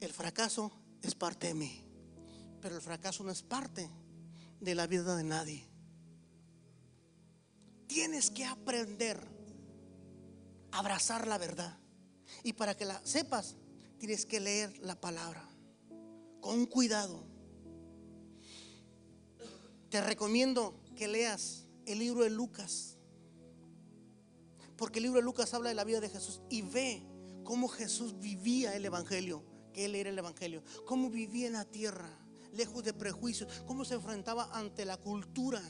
el 0.00 0.12
fracaso 0.12 0.70
es 1.02 1.14
parte 1.14 1.48
de 1.48 1.54
mí. 1.54 1.82
Pero 2.60 2.76
el 2.76 2.82
fracaso 2.82 3.24
no 3.24 3.32
es 3.32 3.42
parte 3.42 3.90
de 4.60 4.74
la 4.74 4.86
vida 4.86 5.16
de 5.16 5.24
nadie. 5.24 5.68
Tienes 7.88 8.30
que 8.30 8.44
aprender 8.44 9.18
a 10.70 10.78
abrazar 10.78 11.26
la 11.26 11.38
verdad. 11.38 11.78
Y 12.44 12.52
para 12.52 12.76
que 12.76 12.84
la 12.84 13.00
sepas, 13.04 13.56
tienes 13.98 14.26
que 14.26 14.40
leer 14.40 14.76
la 14.78 15.00
palabra 15.00 15.48
con 16.40 16.66
cuidado 16.66 17.35
te 19.96 20.02
recomiendo 20.02 20.78
que 20.94 21.08
leas 21.08 21.64
el 21.86 22.00
libro 22.00 22.22
de 22.22 22.28
Lucas. 22.28 22.98
Porque 24.76 24.98
el 24.98 25.04
libro 25.04 25.20
de 25.20 25.24
Lucas 25.24 25.54
habla 25.54 25.70
de 25.70 25.74
la 25.74 25.84
vida 25.84 26.00
de 26.00 26.10
Jesús 26.10 26.42
y 26.50 26.60
ve 26.60 27.02
cómo 27.44 27.66
Jesús 27.66 28.18
vivía 28.18 28.76
el 28.76 28.84
Evangelio, 28.84 29.42
que 29.72 29.86
Él 29.86 29.94
el 29.94 30.18
Evangelio, 30.18 30.62
cómo 30.84 31.08
vivía 31.08 31.46
en 31.46 31.54
la 31.54 31.64
tierra, 31.64 32.10
lejos 32.52 32.84
de 32.84 32.92
prejuicios, 32.92 33.62
cómo 33.66 33.86
se 33.86 33.94
enfrentaba 33.94 34.50
ante 34.52 34.84
la 34.84 34.98
cultura. 34.98 35.62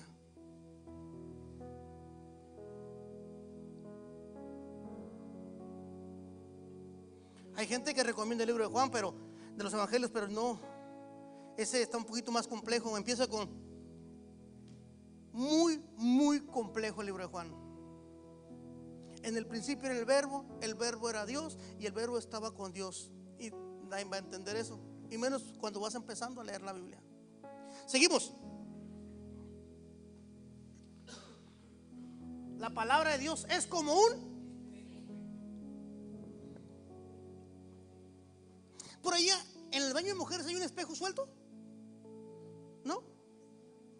Hay 7.55 7.69
gente 7.69 7.95
que 7.95 8.03
recomienda 8.03 8.43
el 8.43 8.49
libro 8.49 8.65
de 8.65 8.73
Juan, 8.73 8.91
pero 8.91 9.15
de 9.55 9.63
los 9.63 9.73
evangelios, 9.73 10.11
pero 10.11 10.27
no. 10.27 10.59
ese 11.57 11.81
está 11.81 11.97
un 11.97 12.05
poquito 12.05 12.33
más 12.33 12.49
complejo. 12.49 12.97
Empieza 12.97 13.29
con 13.29 13.66
muy, 15.37 15.85
muy 15.99 16.41
complejo 16.47 17.03
el 17.03 17.09
libro 17.09 17.23
de 17.23 17.29
Juan. 17.29 17.55
En 19.23 19.37
el 19.37 19.47
principio 19.47 19.91
era 19.91 19.99
el 19.99 20.07
verbo, 20.07 20.47
el 20.63 20.75
verbo 20.75 21.11
era 21.11 21.27
Dios 21.27 21.59
y 21.79 21.85
el 21.85 21.93
verbo 21.93 22.17
estaba 22.17 22.55
con 22.55 22.73
Dios. 22.73 23.11
Y 23.39 23.51
nadie 23.85 24.05
va 24.05 24.17
a 24.17 24.21
entender 24.21 24.57
eso. 24.57 24.81
Y 25.11 25.19
menos 25.19 25.55
cuando 25.61 25.79
vas 25.79 25.95
empezando 25.95 26.41
a 26.41 26.45
leer 26.45 26.63
la 26.63 26.73
Biblia. 26.73 27.03
Seguimos. 27.87 28.33
La 32.57 32.71
palabra 32.71 33.13
de 33.13 33.19
Dios 33.19 33.47
es 33.51 33.67
como 33.67 33.93
un... 33.93 34.37
Por 39.03 39.13
allá, 39.13 39.37
en 39.71 39.83
el 39.83 39.93
baño 39.93 40.09
de 40.09 40.15
mujeres 40.15 40.47
hay 40.47 40.57
un 40.57 40.63
espejo 40.63 40.95
suelto. 40.95 41.29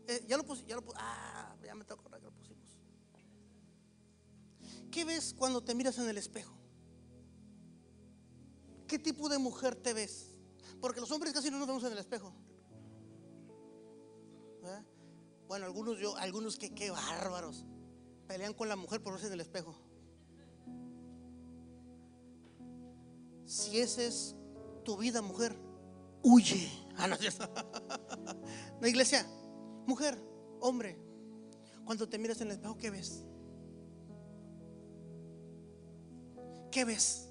Eh, 0.09 0.25
ya 0.29 0.37
lo 0.37 0.45
puse, 0.45 0.65
ya 0.67 0.77
lo 0.77 0.83
puse. 0.83 0.97
Ah, 1.01 1.55
ya 1.65 1.75
me 1.75 1.85
tengo 1.85 2.03
que 2.03 2.11
que 2.11 2.25
lo 2.25 2.33
pusimos. 2.33 2.79
¿Qué 4.91 5.05
ves 5.05 5.35
cuando 5.37 5.63
te 5.63 5.75
miras 5.75 5.99
en 5.99 6.09
el 6.09 6.17
espejo? 6.17 6.55
¿Qué 8.87 8.99
tipo 8.99 9.29
de 9.29 9.39
mujer 9.39 9.75
te 9.75 9.93
ves? 9.93 10.37
Porque 10.81 11.01
los 11.01 11.11
hombres 11.11 11.33
casi 11.33 11.51
no 11.51 11.59
nos 11.59 11.67
vemos 11.67 11.85
en 11.85 11.93
el 11.93 11.99
espejo. 11.99 12.33
¿Eh? 14.65 14.83
Bueno, 15.49 15.67
algunos 15.67 15.99
yo, 15.99 16.17
algunos 16.17 16.57
que 16.57 16.75
qué 16.75 16.91
bárbaros. 16.91 17.65
Pelean 18.29 18.55
con 18.55 18.69
la 18.69 18.77
mujer 18.77 19.03
por 19.03 19.13
verse 19.13 19.27
en 19.27 19.35
el 19.35 19.41
espejo. 19.41 19.77
Si 23.45 23.79
esa 23.79 24.03
es 24.03 24.35
tu 24.85 24.97
vida, 24.97 25.23
mujer, 25.23 25.57
huye. 26.23 26.71
Ah, 26.97 27.07
no, 27.07 27.17
iglesia, 28.89 29.27
mujer, 29.87 30.19
hombre, 30.61 30.99
cuando 31.85 32.09
te 32.09 32.19
miras 32.19 32.41
en 32.41 32.49
el 32.49 32.55
espejo, 32.55 32.77
¿qué 32.77 32.91
ves? 32.91 33.25
¿Qué 36.71 36.85
ves? 36.85 37.23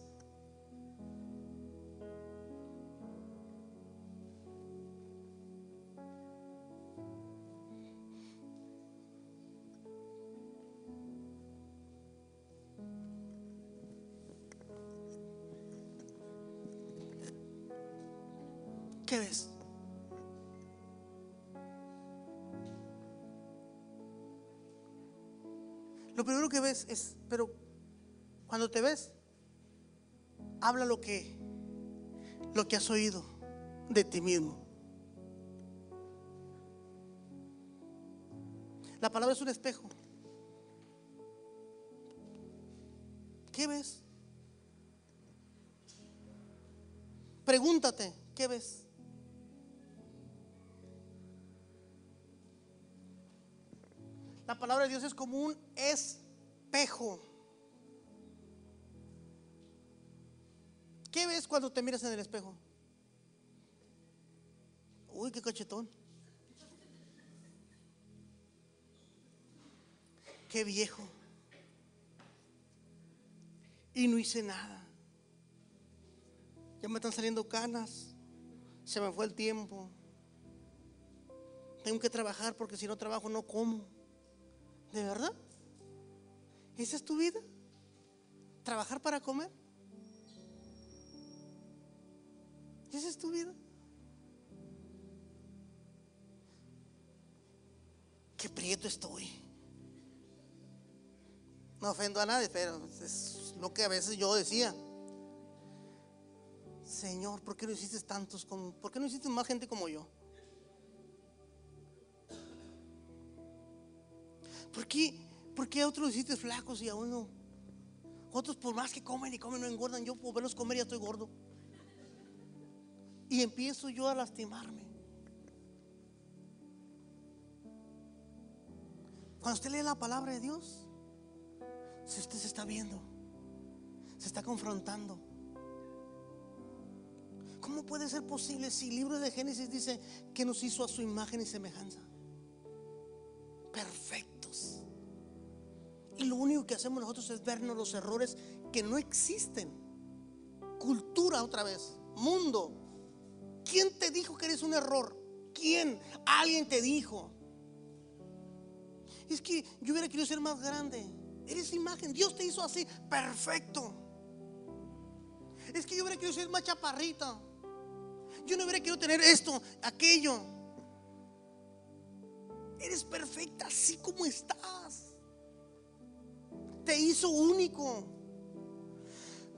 ¿Qué 19.06 19.20
ves? 19.20 19.55
Lo 26.16 26.24
primero 26.24 26.48
que 26.50 26.62
ves 26.62 26.86
es, 26.90 27.16
pero 27.30 27.52
cuando 28.48 28.70
te 28.70 28.82
ves, 28.82 29.12
habla 30.62 30.86
lo 30.86 31.02
que 31.02 31.36
lo 32.54 32.68
que 32.68 32.78
has 32.78 32.90
oído 32.90 33.22
de 33.90 34.06
ti 34.06 34.22
mismo. 34.22 34.58
La 39.02 39.12
palabra 39.12 39.34
es 39.34 39.42
un 39.42 39.50
espejo. 39.50 39.90
¿Qué 43.52 43.68
ves? 43.68 44.02
Pregúntate, 47.44 48.14
¿qué 48.34 48.48
ves? 48.48 48.85
La 54.56 54.60
palabra 54.60 54.86
de 54.86 54.92
Dios 54.92 55.04
es 55.04 55.14
como 55.14 55.38
un 55.38 55.58
espejo. 55.76 57.20
¿Qué 61.12 61.28
ves 61.28 61.46
cuando 61.46 61.70
te 61.70 61.82
miras 61.82 62.02
en 62.06 62.14
el 62.14 62.20
espejo? 62.20 62.56
Uy, 65.10 65.30
qué 65.30 65.42
cachetón. 65.42 65.90
Qué 70.48 70.64
viejo. 70.64 71.04
Y 73.94 74.08
no 74.08 74.18
hice 74.18 74.42
nada. 74.42 74.88
Ya 76.82 76.88
me 76.88 76.96
están 76.96 77.12
saliendo 77.12 77.46
canas. 77.46 78.16
Se 78.86 79.02
me 79.02 79.12
fue 79.12 79.26
el 79.26 79.34
tiempo. 79.34 79.90
Tengo 81.84 82.00
que 82.00 82.10
trabajar 82.10 82.56
porque 82.56 82.78
si 82.78 82.88
no 82.88 82.98
trabajo 82.98 83.28
no 83.28 83.42
como. 83.42 83.95
¿De 84.96 85.04
verdad? 85.04 85.34
¿Esa 86.78 86.96
es 86.96 87.04
tu 87.04 87.18
vida? 87.18 87.42
¿Trabajar 88.64 89.02
para 89.02 89.20
comer? 89.20 89.52
¿Esa 92.94 93.10
es 93.10 93.18
tu 93.18 93.30
vida? 93.30 93.54
Qué 98.38 98.48
prieto 98.48 98.88
estoy. 98.88 99.30
No 101.82 101.92
ofendo 101.92 102.22
a 102.22 102.26
nadie, 102.26 102.48
pero 102.48 102.88
es 103.04 103.54
lo 103.60 103.74
que 103.74 103.84
a 103.84 103.90
veces 103.90 104.16
yo 104.16 104.34
decía. 104.34 104.74
Señor, 106.86 107.42
¿por 107.42 107.58
qué 107.58 107.66
no 107.66 107.74
hiciste 107.74 108.00
tantos 108.00 108.46
como, 108.46 108.72
por 108.72 108.94
qué 108.94 109.02
no 109.02 109.08
hiciste 109.08 109.28
más 109.28 109.46
gente 109.46 109.68
como 109.68 109.90
yo? 109.90 110.08
¿Por 114.76 114.86
qué, 114.88 115.18
¿Por 115.56 115.70
qué 115.70 115.82
a 115.82 115.88
otros 115.88 116.10
hiciste 116.10 116.36
flacos 116.36 116.82
y 116.82 116.90
a 116.90 116.96
uno? 116.96 117.30
Otros 118.34 118.58
por 118.58 118.76
más 118.76 118.92
que 118.92 119.02
comen 119.02 119.34
y 119.34 119.40
comen 119.40 119.62
no 119.62 119.68
engordan. 119.68 120.04
Yo 120.04 120.18
por 120.18 120.34
verlos 120.34 120.54
comer 120.54 120.78
ya 120.78 120.84
estoy 120.84 121.00
gordo. 121.00 121.30
Y 123.30 123.42
empiezo 123.42 123.88
yo 123.90 124.10
a 124.10 124.14
lastimarme. 124.14 124.84
Cuando 129.40 129.56
usted 129.56 129.72
lee 129.72 129.82
la 129.82 129.96
palabra 129.96 130.34
de 130.34 130.42
Dios, 130.42 130.86
si 132.06 132.20
usted 132.20 132.38
se 132.38 132.48
está 132.48 132.66
viendo, 132.66 133.00
se 134.18 134.28
está 134.28 134.44
confrontando. 134.44 135.18
¿Cómo 137.62 137.86
puede 137.86 138.10
ser 138.10 138.28
posible 138.28 138.70
si 138.70 138.90
el 138.90 138.96
libro 138.98 139.20
de 139.20 139.32
Génesis 139.32 139.70
dice 139.70 140.00
que 140.34 140.44
nos 140.44 140.62
hizo 140.64 140.84
a 140.84 140.88
su 140.88 141.02
imagen 141.02 141.42
y 141.42 141.46
semejanza? 141.46 142.00
Perfectos. 143.72 144.35
Lo 146.26 146.36
único 146.36 146.66
que 146.66 146.76
hacemos 146.76 147.02
nosotros 147.02 147.30
es 147.30 147.44
vernos 147.44 147.76
los 147.76 147.94
errores 147.94 148.38
que 148.72 148.84
no 148.84 148.98
existen. 148.98 149.72
Cultura 150.80 151.44
otra 151.44 151.64
vez, 151.64 151.98
mundo. 152.16 152.72
¿Quién 153.64 153.98
te 153.98 154.12
dijo 154.12 154.38
que 154.38 154.46
eres 154.46 154.62
un 154.62 154.74
error? 154.74 155.16
¿Quién? 155.54 156.00
Alguien 156.26 156.68
te 156.68 156.82
dijo. 156.82 157.32
Es 159.30 159.42
que 159.42 159.64
yo 159.82 159.94
hubiera 159.94 160.08
querido 160.08 160.26
ser 160.26 160.40
más 160.40 160.62
grande. 160.62 161.04
Eres 161.48 161.74
imagen. 161.74 162.14
Dios 162.14 162.36
te 162.36 162.46
hizo 162.46 162.62
así. 162.62 162.86
Perfecto. 163.10 163.94
Es 165.74 165.86
que 165.86 165.96
yo 165.96 166.04
hubiera 166.04 166.20
querido 166.20 166.34
ser 166.34 166.50
más 166.50 166.64
chaparrita. 166.64 167.40
Yo 168.46 168.58
no 168.58 168.64
hubiera 168.64 168.80
querido 168.80 169.00
tener 169.00 169.22
esto, 169.22 169.60
aquello. 169.82 170.40
Eres 172.80 173.04
perfecta 173.04 173.66
así 173.68 173.98
como 173.98 174.26
estás. 174.26 175.05
Te 176.86 176.98
hizo 176.98 177.30
único. 177.30 178.06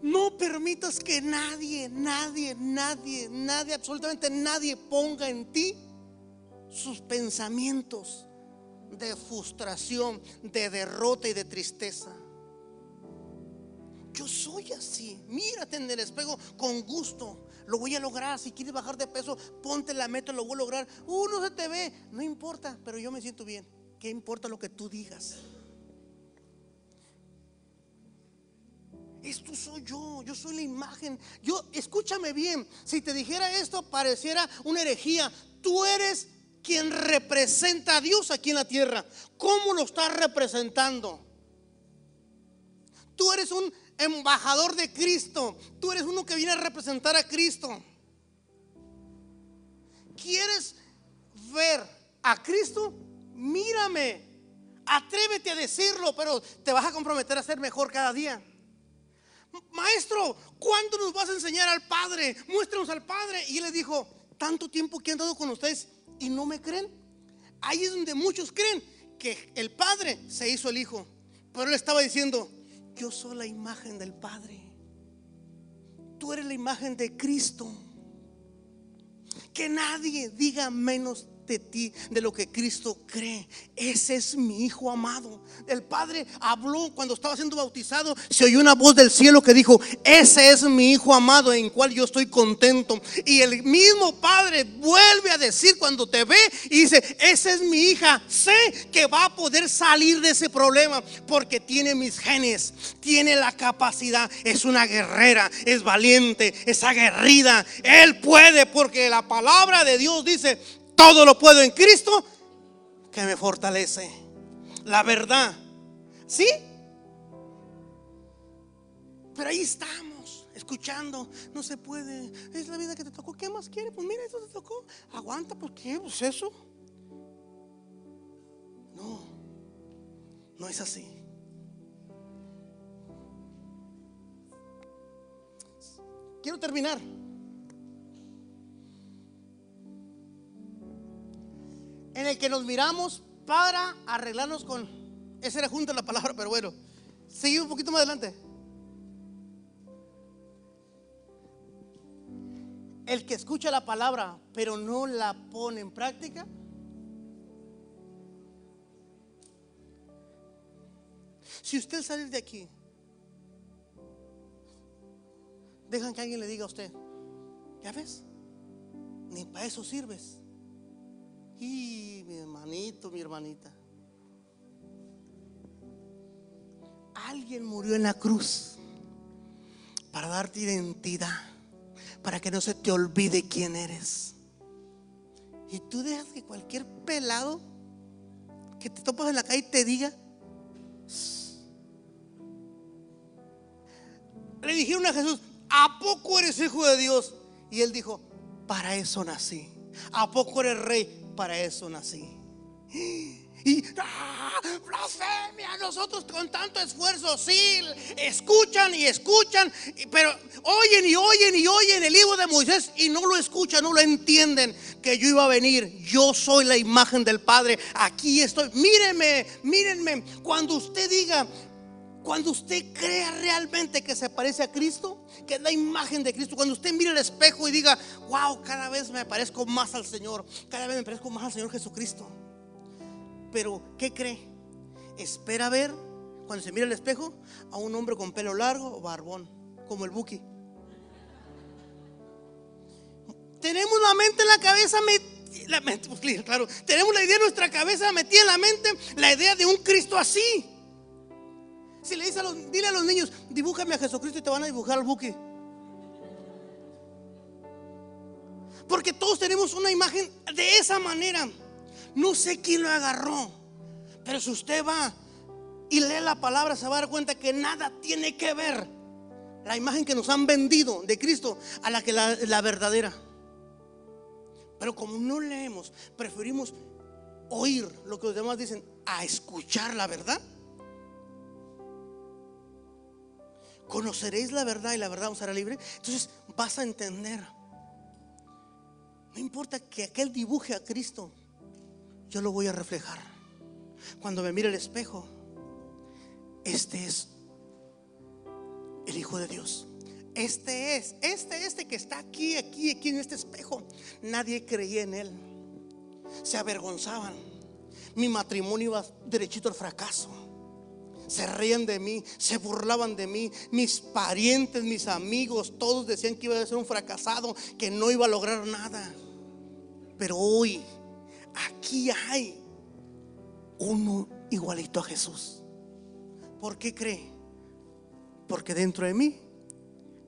No 0.02 0.38
permitas 0.38 1.00
que 1.00 1.22
nadie, 1.22 1.90
nadie, 1.90 2.56
nadie, 2.56 3.28
nadie, 3.30 3.74
absolutamente 3.74 4.30
nadie 4.30 4.78
ponga 4.78 5.28
en 5.28 5.52
ti 5.52 5.76
sus 6.70 7.02
pensamientos 7.02 8.26
de 8.92 9.16
frustración, 9.16 10.22
de 10.44 10.70
derrota 10.70 11.28
y 11.28 11.34
de 11.34 11.46
tristeza. 11.46 12.16
Yo 14.14 14.28
soy 14.28 14.72
así. 14.72 15.22
Mírate 15.28 15.78
en 15.78 15.90
el 15.90 16.00
espejo 16.00 16.40
con 16.58 16.82
gusto. 16.82 17.46
Lo 17.68 17.78
voy 17.78 17.96
a 17.96 18.00
lograr. 18.00 18.40
Si 18.40 18.52
quieres 18.52 18.74
bajar 18.74 18.98
de 18.98 19.08
peso, 19.08 19.38
ponte 19.62 19.94
la 19.94 20.08
meta, 20.08 20.32
lo 20.32 20.46
voy 20.46 20.56
a 20.56 20.58
lograr. 20.58 20.88
Uno 21.06 21.42
se 21.44 21.52
te 21.52 21.68
ve. 21.68 21.92
No 22.12 22.22
importa, 22.22 22.80
pero 22.84 22.98
yo 22.98 23.12
me 23.12 23.22
siento 23.22 23.46
bien. 23.46 23.68
¿Qué 24.00 24.10
importa 24.10 24.48
lo 24.48 24.58
que 24.58 24.70
tú 24.70 24.90
digas? 24.90 25.38
Esto 29.24 29.56
soy 29.56 29.84
yo, 29.84 30.24
yo 30.24 30.36
soy 30.36 30.56
la 30.56 30.62
imagen. 30.62 31.20
Yo, 31.42 31.66
escúchame 31.74 32.34
bien, 32.34 32.68
si 32.84 33.02
te 33.02 33.14
dijera 33.14 33.52
esto 33.58 33.82
pareciera 33.84 34.48
una 34.64 34.82
herejía. 34.82 35.32
Tú 35.62 35.84
eres 35.86 36.28
quien 36.64 36.92
representa 36.92 37.98
a 37.98 38.02
Dios 38.02 38.32
aquí 38.32 38.50
en 38.50 38.58
la 38.58 38.68
tierra. 38.68 39.06
¿Cómo 39.38 39.74
lo 39.74 39.84
estás 39.84 40.14
representando? 40.16 41.26
Tú 43.16 43.32
eres 43.32 43.52
un 43.52 43.74
embajador 43.98 44.76
de 44.76 44.92
Cristo. 44.92 45.58
Tú 45.80 45.92
eres 45.92 46.04
uno 46.04 46.26
que 46.26 46.36
viene 46.36 46.52
a 46.52 46.58
representar 46.58 47.16
a 47.16 47.28
Cristo. 47.28 47.84
¿Quieres 50.22 50.76
ver 51.54 51.84
a 52.22 52.42
Cristo? 52.42 52.94
Mírame. 53.34 54.26
Atrévete 54.86 55.52
a 55.52 55.56
decirlo, 55.56 56.16
pero 56.16 56.42
te 56.42 56.72
vas 56.72 56.86
a 56.86 56.92
comprometer 56.92 57.38
a 57.38 57.44
ser 57.44 57.60
mejor 57.60 57.92
cada 57.92 58.14
día. 58.14 58.42
Maestro, 59.72 60.36
¿cuándo 60.60 60.98
nos 60.98 61.14
vas 61.14 61.30
a 61.30 61.34
enseñar 61.34 61.68
al 61.70 61.88
Padre? 61.88 62.36
Muéstranos 62.48 62.90
al 62.90 63.06
Padre. 63.06 63.44
Y 63.50 63.58
él 63.58 63.64
le 63.64 63.72
dijo, 63.72 64.08
tanto 64.38 64.70
tiempo 64.70 65.00
que 65.00 65.12
he 65.12 65.14
andado 65.14 65.36
con 65.36 65.50
ustedes 65.50 65.88
y 66.20 66.30
no 66.30 66.46
me 66.46 66.62
creen. 66.62 66.90
Ahí 67.62 67.84
es 67.84 67.92
donde 67.92 68.14
muchos 68.14 68.52
creen 68.52 68.84
que 69.18 69.52
el 69.56 69.72
Padre 69.72 70.20
se 70.30 70.50
hizo 70.50 70.70
el 70.70 70.78
Hijo. 70.78 71.08
Pero 71.52 71.70
él 71.70 71.74
estaba 71.74 72.02
diciendo, 72.02 72.50
yo 72.96 73.12
soy 73.12 73.36
la 73.36 73.46
imagen 73.46 73.98
del 73.98 74.14
Padre. 74.14 74.62
Tú 76.20 76.34
eres 76.34 76.46
la 76.46 76.54
imagen 76.54 76.98
de 76.98 77.16
Cristo. 77.16 77.72
Que 79.54 79.70
nadie 79.70 80.30
diga 80.30 80.70
menos 80.70 81.28
de 81.48 81.60
ti, 81.60 81.94
de 82.12 82.22
lo 82.22 82.32
que 82.32 82.48
Cristo 82.48 82.98
cree. 83.08 83.48
Ese 83.76 84.16
es 84.16 84.36
mi 84.36 84.66
Hijo 84.66 84.92
amado. 84.92 85.42
El 85.68 85.84
Padre 85.84 86.28
habló 86.40 86.92
cuando 86.94 87.14
estaba 87.14 87.36
siendo 87.36 87.56
bautizado. 87.56 88.16
Se 88.30 88.46
oyó 88.46 88.60
una 88.60 88.76
voz 88.76 88.96
del 88.96 89.10
cielo 89.10 89.42
que 89.42 89.54
dijo, 89.54 89.80
ese 90.04 90.52
es 90.52 90.64
mi 90.64 90.92
Hijo 90.92 91.14
amado 91.14 91.54
en 91.54 91.70
cual 91.70 91.92
yo 91.92 92.04
estoy 92.04 92.28
contento. 92.28 93.02
Y 93.26 93.42
el 93.42 93.64
mismo 93.64 94.20
Padre 94.20 94.64
vuelve 94.64 95.32
a 95.32 95.38
decir 95.38 95.78
cuando 95.78 96.08
te 96.08 96.24
ve 96.26 96.38
y 96.66 96.82
dice, 96.82 97.02
esa 97.20 97.54
es 97.54 97.62
mi 97.62 97.92
hija. 97.92 98.22
Sé 98.28 98.88
que 98.92 99.08
va 99.08 99.26
a 99.26 99.36
poder 99.36 99.70
salir 99.70 100.22
de 100.22 100.32
ese 100.32 100.50
problema 100.50 101.02
porque 101.28 101.60
tiene 101.60 101.96
mis 101.96 102.20
genes, 102.20 102.74
tiene 103.00 103.36
la 103.36 103.52
capacidad. 103.52 104.30
Es 104.44 104.66
una 104.66 104.86
guerrera, 104.86 105.50
es 105.66 105.84
valiente, 105.84 106.54
es 106.66 106.84
aguerrida. 106.84 107.66
Él 107.84 108.20
puede 108.20 108.66
porque 108.66 109.10
la 109.10 109.28
palabra 109.28 109.84
de 109.84 109.98
Dios 109.98 110.26
dice, 110.26 110.60
todo 110.98 111.24
lo 111.24 111.40
puedo 111.40 111.62
en 111.62 111.72
Cristo 111.72 112.12
que 113.12 113.24
me 113.24 113.38
fortalece. 113.38 114.12
La 114.84 115.04
verdad. 115.04 115.56
¿Sí? 116.26 116.48
Pero 119.36 119.50
ahí 119.50 119.62
estamos, 119.62 120.48
escuchando. 120.54 121.30
No 121.54 121.64
se 121.64 121.78
puede. 121.78 122.32
Es 122.54 122.68
la 122.68 122.78
vida 122.78 122.96
que 122.96 123.06
te 123.06 123.12
tocó. 123.12 123.34
¿Qué 123.34 123.48
más 123.50 123.70
quiere? 123.70 123.92
Pues 123.92 124.06
mira, 124.06 124.24
eso 124.26 124.40
te 124.40 124.52
tocó. 124.52 124.84
Aguanta, 125.14 125.56
¿por 125.56 125.74
qué? 125.74 126.00
Pues 126.00 126.22
eso. 126.24 126.52
No, 128.96 129.20
no 130.58 130.68
es 130.68 130.82
así. 130.82 131.08
Quiero 136.42 136.60
terminar. 136.60 137.00
En 142.18 142.26
el 142.26 142.40
que 142.40 142.50
nos 142.50 142.66
miramos 142.66 143.22
para 143.46 143.96
arreglarnos 144.08 144.66
con... 144.66 144.90
Esa 145.40 145.60
era 145.60 145.70
junto 145.70 145.94
la 145.94 146.02
palabra, 146.02 146.34
pero 146.36 146.50
bueno. 146.50 146.74
Seguimos 147.28 147.66
un 147.66 147.70
poquito 147.70 147.92
más 147.92 148.02
adelante. 148.02 148.34
El 153.06 153.24
que 153.24 153.36
escucha 153.36 153.70
la 153.70 153.86
palabra, 153.86 154.36
pero 154.52 154.78
no 154.78 155.06
la 155.06 155.36
pone 155.52 155.80
en 155.80 155.92
práctica. 155.92 156.48
Si 161.62 161.78
usted 161.78 162.02
sale 162.02 162.26
de 162.26 162.38
aquí, 162.38 162.68
dejan 165.88 166.16
que 166.16 166.22
alguien 166.22 166.40
le 166.40 166.48
diga 166.48 166.64
a 166.64 166.68
usted, 166.68 166.92
¿ya 167.84 167.92
ves? 167.92 168.24
Ni 169.30 169.46
para 169.46 169.66
eso 169.66 169.84
sirves. 169.84 170.40
Y 171.60 172.24
mi 172.28 172.36
hermanito, 172.36 173.10
mi 173.10 173.22
hermanita. 173.22 173.72
Alguien 177.16 177.66
murió 177.66 177.96
en 177.96 178.04
la 178.04 178.14
cruz 178.14 178.76
para 180.12 180.28
darte 180.28 180.60
identidad, 180.60 181.42
para 182.22 182.40
que 182.40 182.52
no 182.52 182.62
se 182.62 182.76
te 182.76 182.92
olvide 182.92 183.48
quién 183.48 183.76
eres. 183.76 184.36
Y 185.70 185.80
tú 185.80 186.04
dejas 186.04 186.28
que 186.28 186.44
cualquier 186.44 186.86
pelado 187.06 187.60
que 188.80 188.90
te 188.90 189.02
topas 189.02 189.30
en 189.30 189.36
la 189.36 189.44
calle 189.44 189.64
te 189.64 189.84
diga. 189.84 190.14
Le 194.62 194.74
dijeron 194.74 195.06
a 195.06 195.14
Jesús, 195.14 195.40
¿a 195.70 195.98
poco 196.00 196.40
eres 196.40 196.60
hijo 196.60 196.86
de 196.86 196.98
Dios? 196.98 197.34
Y 197.72 197.82
él 197.82 197.92
dijo, 197.92 198.22
para 198.68 198.96
eso 198.96 199.24
nací. 199.24 199.70
¿A 200.12 200.30
poco 200.30 200.62
eres 200.62 200.80
rey? 200.80 201.27
Para 201.38 201.58
eso 201.58 201.90
nací. 201.90 202.28
Y 203.64 203.84
¡ah! 203.98 204.62
blasfemia, 204.86 205.78
nosotros 205.80 206.26
con 206.26 206.50
tanto 206.50 206.80
esfuerzo, 206.80 207.38
sí, 207.38 207.82
escuchan 208.18 208.96
y 208.96 209.06
escuchan, 209.06 209.72
pero 210.10 210.34
oyen 210.64 211.06
y 211.06 211.16
oyen 211.16 211.56
y 211.56 211.68
oyen 211.68 212.04
el 212.04 212.14
libro 212.14 212.38
de 212.38 212.48
Moisés 212.48 212.92
y 212.96 213.10
no 213.10 213.26
lo 213.26 213.36
escuchan, 213.36 213.84
no 213.84 213.94
lo 213.94 214.00
entienden, 214.00 214.76
que 215.02 215.18
yo 215.18 215.28
iba 215.28 215.46
a 215.46 215.50
venir, 215.50 215.98
yo 216.00 216.34
soy 216.34 216.66
la 216.66 216.78
imagen 216.78 217.24
del 217.24 217.42
Padre, 217.42 217.78
aquí 217.94 218.42
estoy, 218.42 218.70
mírenme, 218.74 219.46
mírenme, 219.64 220.24
cuando 220.44 220.76
usted 220.76 221.10
diga, 221.10 221.46
cuando 222.28 222.52
usted 222.52 222.92
crea 222.92 223.32
realmente 223.40 224.04
que 224.04 224.14
se 224.14 224.30
parece 224.30 224.62
a 224.62 224.70
Cristo, 224.70 225.26
que 225.48 225.56
es 225.56 225.62
la 225.62 225.72
imagen 225.72 226.24
de 226.24 226.34
Cristo, 226.34 226.58
cuando 226.58 226.74
usted 226.74 226.92
mire 226.92 227.12
el 227.12 227.18
espejo 227.18 227.70
y 227.70 227.72
diga, 227.72 227.98
wow, 228.28 228.62
cada 228.64 228.90
vez 228.90 229.10
me 229.12 229.24
parezco 229.24 229.66
más 229.66 229.96
al 229.96 230.06
Señor, 230.06 230.46
cada 230.68 230.88
vez 230.88 230.98
me 230.98 231.04
parezco 231.04 231.30
más 231.30 231.46
al 231.46 231.54
Señor 231.54 231.72
Jesucristo. 231.72 232.30
Pero, 233.54 233.82
¿qué 233.98 234.14
cree? 234.14 234.46
Espera 235.18 235.70
ver, 235.70 235.94
cuando 236.48 236.66
se 236.66 236.74
mira 236.74 236.86
el 236.86 236.92
espejo, 236.92 237.34
a 237.72 237.78
un 237.78 237.96
hombre 237.96 238.18
con 238.18 238.34
pelo 238.34 238.54
largo 238.54 238.98
o 238.98 239.00
barbón, 239.00 239.50
como 239.88 240.04
el 240.04 240.12
Buki. 240.12 240.42
Tenemos 243.62 244.02
la 244.02 244.14
mente 244.16 244.42
en 244.42 244.48
la 244.50 244.60
cabeza 244.60 244.98
la 245.68 245.80
mente, 245.80 246.10
pues, 246.10 246.44
claro, 246.44 246.68
tenemos 246.86 247.14
la 247.14 247.24
idea 247.24 247.38
en 247.38 247.44
nuestra 247.44 247.72
cabeza 247.72 248.12
metida 248.12 248.42
en 248.42 248.48
la 248.48 248.58
mente, 248.58 248.90
la 249.16 249.32
idea 249.32 249.56
de 249.56 249.66
un 249.66 249.78
Cristo 249.78 250.18
así. 250.18 250.77
Si 252.08 252.16
le 252.16 252.24
dice 252.26 252.40
a 252.40 252.44
los, 252.44 252.56
niños, 253.04 253.34
dibújame 253.50 253.96
a 253.96 253.98
Jesucristo 253.98 254.40
y 254.40 254.42
te 254.42 254.50
van 254.50 254.64
a 254.64 254.68
dibujar 254.68 254.98
al 254.98 255.04
buque. 255.04 255.36
Porque 258.88 259.12
todos 259.12 259.40
tenemos 259.40 259.74
una 259.74 259.92
imagen 259.92 260.32
de 260.56 260.78
esa 260.78 261.00
manera. 261.00 261.50
No 262.16 262.34
sé 262.34 262.62
quién 262.62 262.84
lo 262.84 262.90
agarró, 262.90 263.52
pero 264.24 264.40
si 264.40 264.52
usted 264.52 264.86
va 264.86 265.14
y 265.90 266.00
lee 266.00 266.22
la 266.22 266.40
palabra, 266.40 266.78
se 266.78 266.88
va 266.88 266.98
a 266.98 267.02
dar 267.02 267.10
cuenta 267.10 267.36
que 267.36 267.52
nada 267.52 267.92
tiene 268.02 268.38
que 268.38 268.54
ver 268.54 268.88
la 269.66 269.76
imagen 269.76 270.06
que 270.06 270.16
nos 270.16 270.30
han 270.30 270.48
vendido 270.48 271.04
de 271.04 271.20
Cristo 271.20 271.60
a 271.84 271.90
la 271.90 272.02
que 272.02 272.14
la 272.14 272.62
verdadera. 272.62 273.14
Pero 274.80 274.96
como 274.96 275.18
no 275.18 275.42
leemos, 275.42 275.92
preferimos 276.16 276.74
oír 277.50 277.86
lo 278.06 278.18
que 278.18 278.28
los 278.28 278.36
demás 278.36 278.58
dicen 278.58 278.82
a 279.06 279.26
escuchar 279.26 279.94
la 279.94 280.08
verdad. 280.08 280.40
Conoceréis 283.88 284.52
la 284.52 284.64
verdad 284.64 284.94
y 284.94 284.98
la 284.98 285.08
verdad 285.08 285.30
os 285.30 285.42
hará 285.42 285.54
libre. 285.54 285.78
Entonces 285.98 286.30
vas 286.56 286.78
a 286.80 286.84
entender. 286.84 287.42
No 289.34 289.40
importa 289.40 289.80
que 289.80 290.04
aquel 290.04 290.34
dibuje 290.34 290.74
a 290.74 290.84
Cristo, 290.84 291.32
yo 292.30 292.42
lo 292.42 292.52
voy 292.52 292.68
a 292.68 292.72
reflejar. 292.72 293.20
Cuando 294.20 294.44
me 294.44 294.52
mire 294.52 294.70
el 294.70 294.76
espejo, 294.76 295.28
este 296.64 297.06
es 297.06 297.30
el 299.06 299.18
Hijo 299.18 299.38
de 299.38 299.48
Dios. 299.48 299.88
Este 300.36 300.98
es, 300.98 301.16
este, 301.22 301.66
este 301.66 301.88
que 301.88 301.96
está 301.96 302.20
aquí, 302.20 302.58
aquí, 302.58 302.92
aquí 302.92 303.10
en 303.10 303.20
este 303.20 303.36
espejo. 303.36 303.84
Nadie 304.22 304.66
creía 304.66 305.04
en 305.04 305.14
él. 305.14 305.32
Se 306.44 306.58
avergonzaban. 306.58 307.34
Mi 308.16 308.28
matrimonio 308.28 308.92
iba 308.92 309.06
derechito 309.26 309.70
al 309.70 309.76
fracaso 309.76 310.47
se 311.28 311.46
reían 311.46 311.86
de 311.86 312.00
mí, 312.00 312.24
se 312.38 312.58
burlaban 312.58 313.16
de 313.16 313.28
mí, 313.28 313.52
mis 313.72 314.00
parientes, 314.00 314.84
mis 314.84 315.08
amigos, 315.08 315.78
todos 315.78 316.08
decían 316.08 316.36
que 316.36 316.48
iba 316.48 316.60
a 316.60 316.66
ser 316.66 316.78
un 316.78 316.86
fracasado, 316.86 317.56
que 317.78 317.92
no 317.92 318.10
iba 318.12 318.26
a 318.26 318.30
lograr 318.30 318.66
nada. 318.66 319.14
Pero 320.18 320.38
hoy, 320.38 320.84
aquí 321.54 322.10
hay 322.10 322.60
uno 323.80 324.28
igualito 324.50 325.00
a 325.00 325.04
Jesús. 325.04 325.62
¿Por 326.62 326.78
qué 326.78 326.96
cree? 326.96 327.32
Porque 328.48 328.74
dentro 328.74 329.06
de 329.06 329.14
mí 329.14 329.40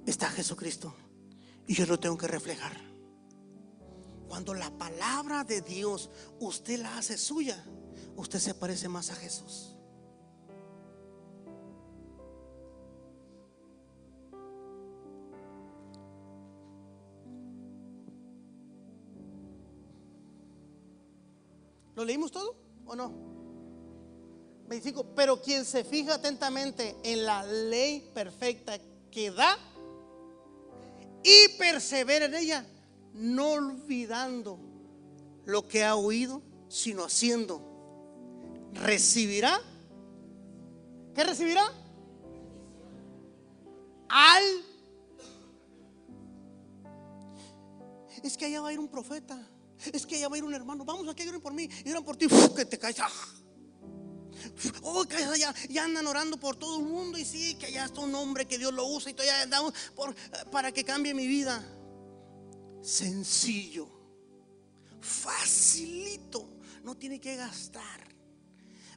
está 0.05 0.29
Jesucristo 0.29 0.93
y 1.65 1.73
yo 1.73 1.85
lo 1.85 1.99
tengo 1.99 2.17
que 2.17 2.27
reflejar. 2.27 2.77
Cuando 4.27 4.53
la 4.53 4.69
palabra 4.77 5.43
de 5.43 5.61
Dios 5.61 6.09
usted 6.39 6.79
la 6.79 6.97
hace 6.97 7.17
suya, 7.17 7.65
usted 8.15 8.39
se 8.39 8.53
parece 8.53 8.87
más 8.87 9.09
a 9.09 9.15
Jesús. 9.15 9.78
¿Lo 21.99 22.05
leímos 22.05 22.31
todo 22.31 22.55
o 22.85 22.95
no? 22.95 23.11
25. 24.69 25.15
Pero 25.15 25.41
quien 25.41 25.65
se 25.65 25.83
fija 25.83 26.13
atentamente 26.13 26.95
en 27.03 27.25
la 27.25 27.43
ley 27.43 28.09
perfecta 28.13 28.79
que 29.11 29.31
da 29.31 29.57
y 31.21 31.57
persevera 31.57 32.27
en 32.27 32.35
ella, 32.35 32.65
no 33.11 33.51
olvidando 33.51 34.57
lo 35.43 35.67
que 35.67 35.83
ha 35.83 35.97
oído, 35.97 36.41
sino 36.69 37.03
haciendo, 37.03 37.61
recibirá. 38.75 39.59
¿Qué 41.13 41.25
recibirá? 41.25 41.65
Al. 44.07 44.43
Es 48.23 48.37
que 48.37 48.45
allá 48.45 48.61
va 48.61 48.69
a 48.69 48.71
ir 48.71 48.79
un 48.79 48.87
profeta. 48.87 49.37
Es 49.93 50.05
que 50.05 50.15
allá 50.15 50.27
va 50.27 50.35
a 50.35 50.37
ir 50.37 50.43
un 50.43 50.53
hermano. 50.53 50.85
Vamos 50.85 51.07
a 51.07 51.15
que 51.15 51.25
lloren 51.25 51.41
por 51.41 51.53
mí. 51.53 51.69
Y 51.85 51.91
oran 51.91 52.03
por 52.03 52.17
ti. 52.17 52.27
que 52.55 52.65
te 52.65 52.77
caes. 52.77 52.99
¡ah! 52.99 53.11
Oh, 54.83 55.03
que 55.05 55.17
allá, 55.17 55.53
ya 55.69 55.83
andan 55.83 56.07
orando 56.07 56.39
por 56.39 56.55
todo 56.55 56.79
el 56.79 56.85
mundo. 56.85 57.17
Y 57.17 57.25
sí, 57.25 57.55
que 57.55 57.67
allá 57.67 57.85
está 57.85 58.01
un 58.01 58.13
hombre 58.15 58.45
que 58.45 58.57
Dios 58.57 58.73
lo 58.73 58.85
usa. 58.87 59.11
Y 59.11 59.13
todavía 59.13 59.41
andamos 59.41 59.73
por, 59.95 60.15
para 60.51 60.71
que 60.71 60.83
cambie 60.83 61.13
mi 61.13 61.27
vida. 61.27 61.63
Sencillo. 62.81 63.89
Facilito. 65.01 66.57
No 66.83 66.95
tiene 66.95 67.19
que 67.19 67.35
gastar 67.35 68.09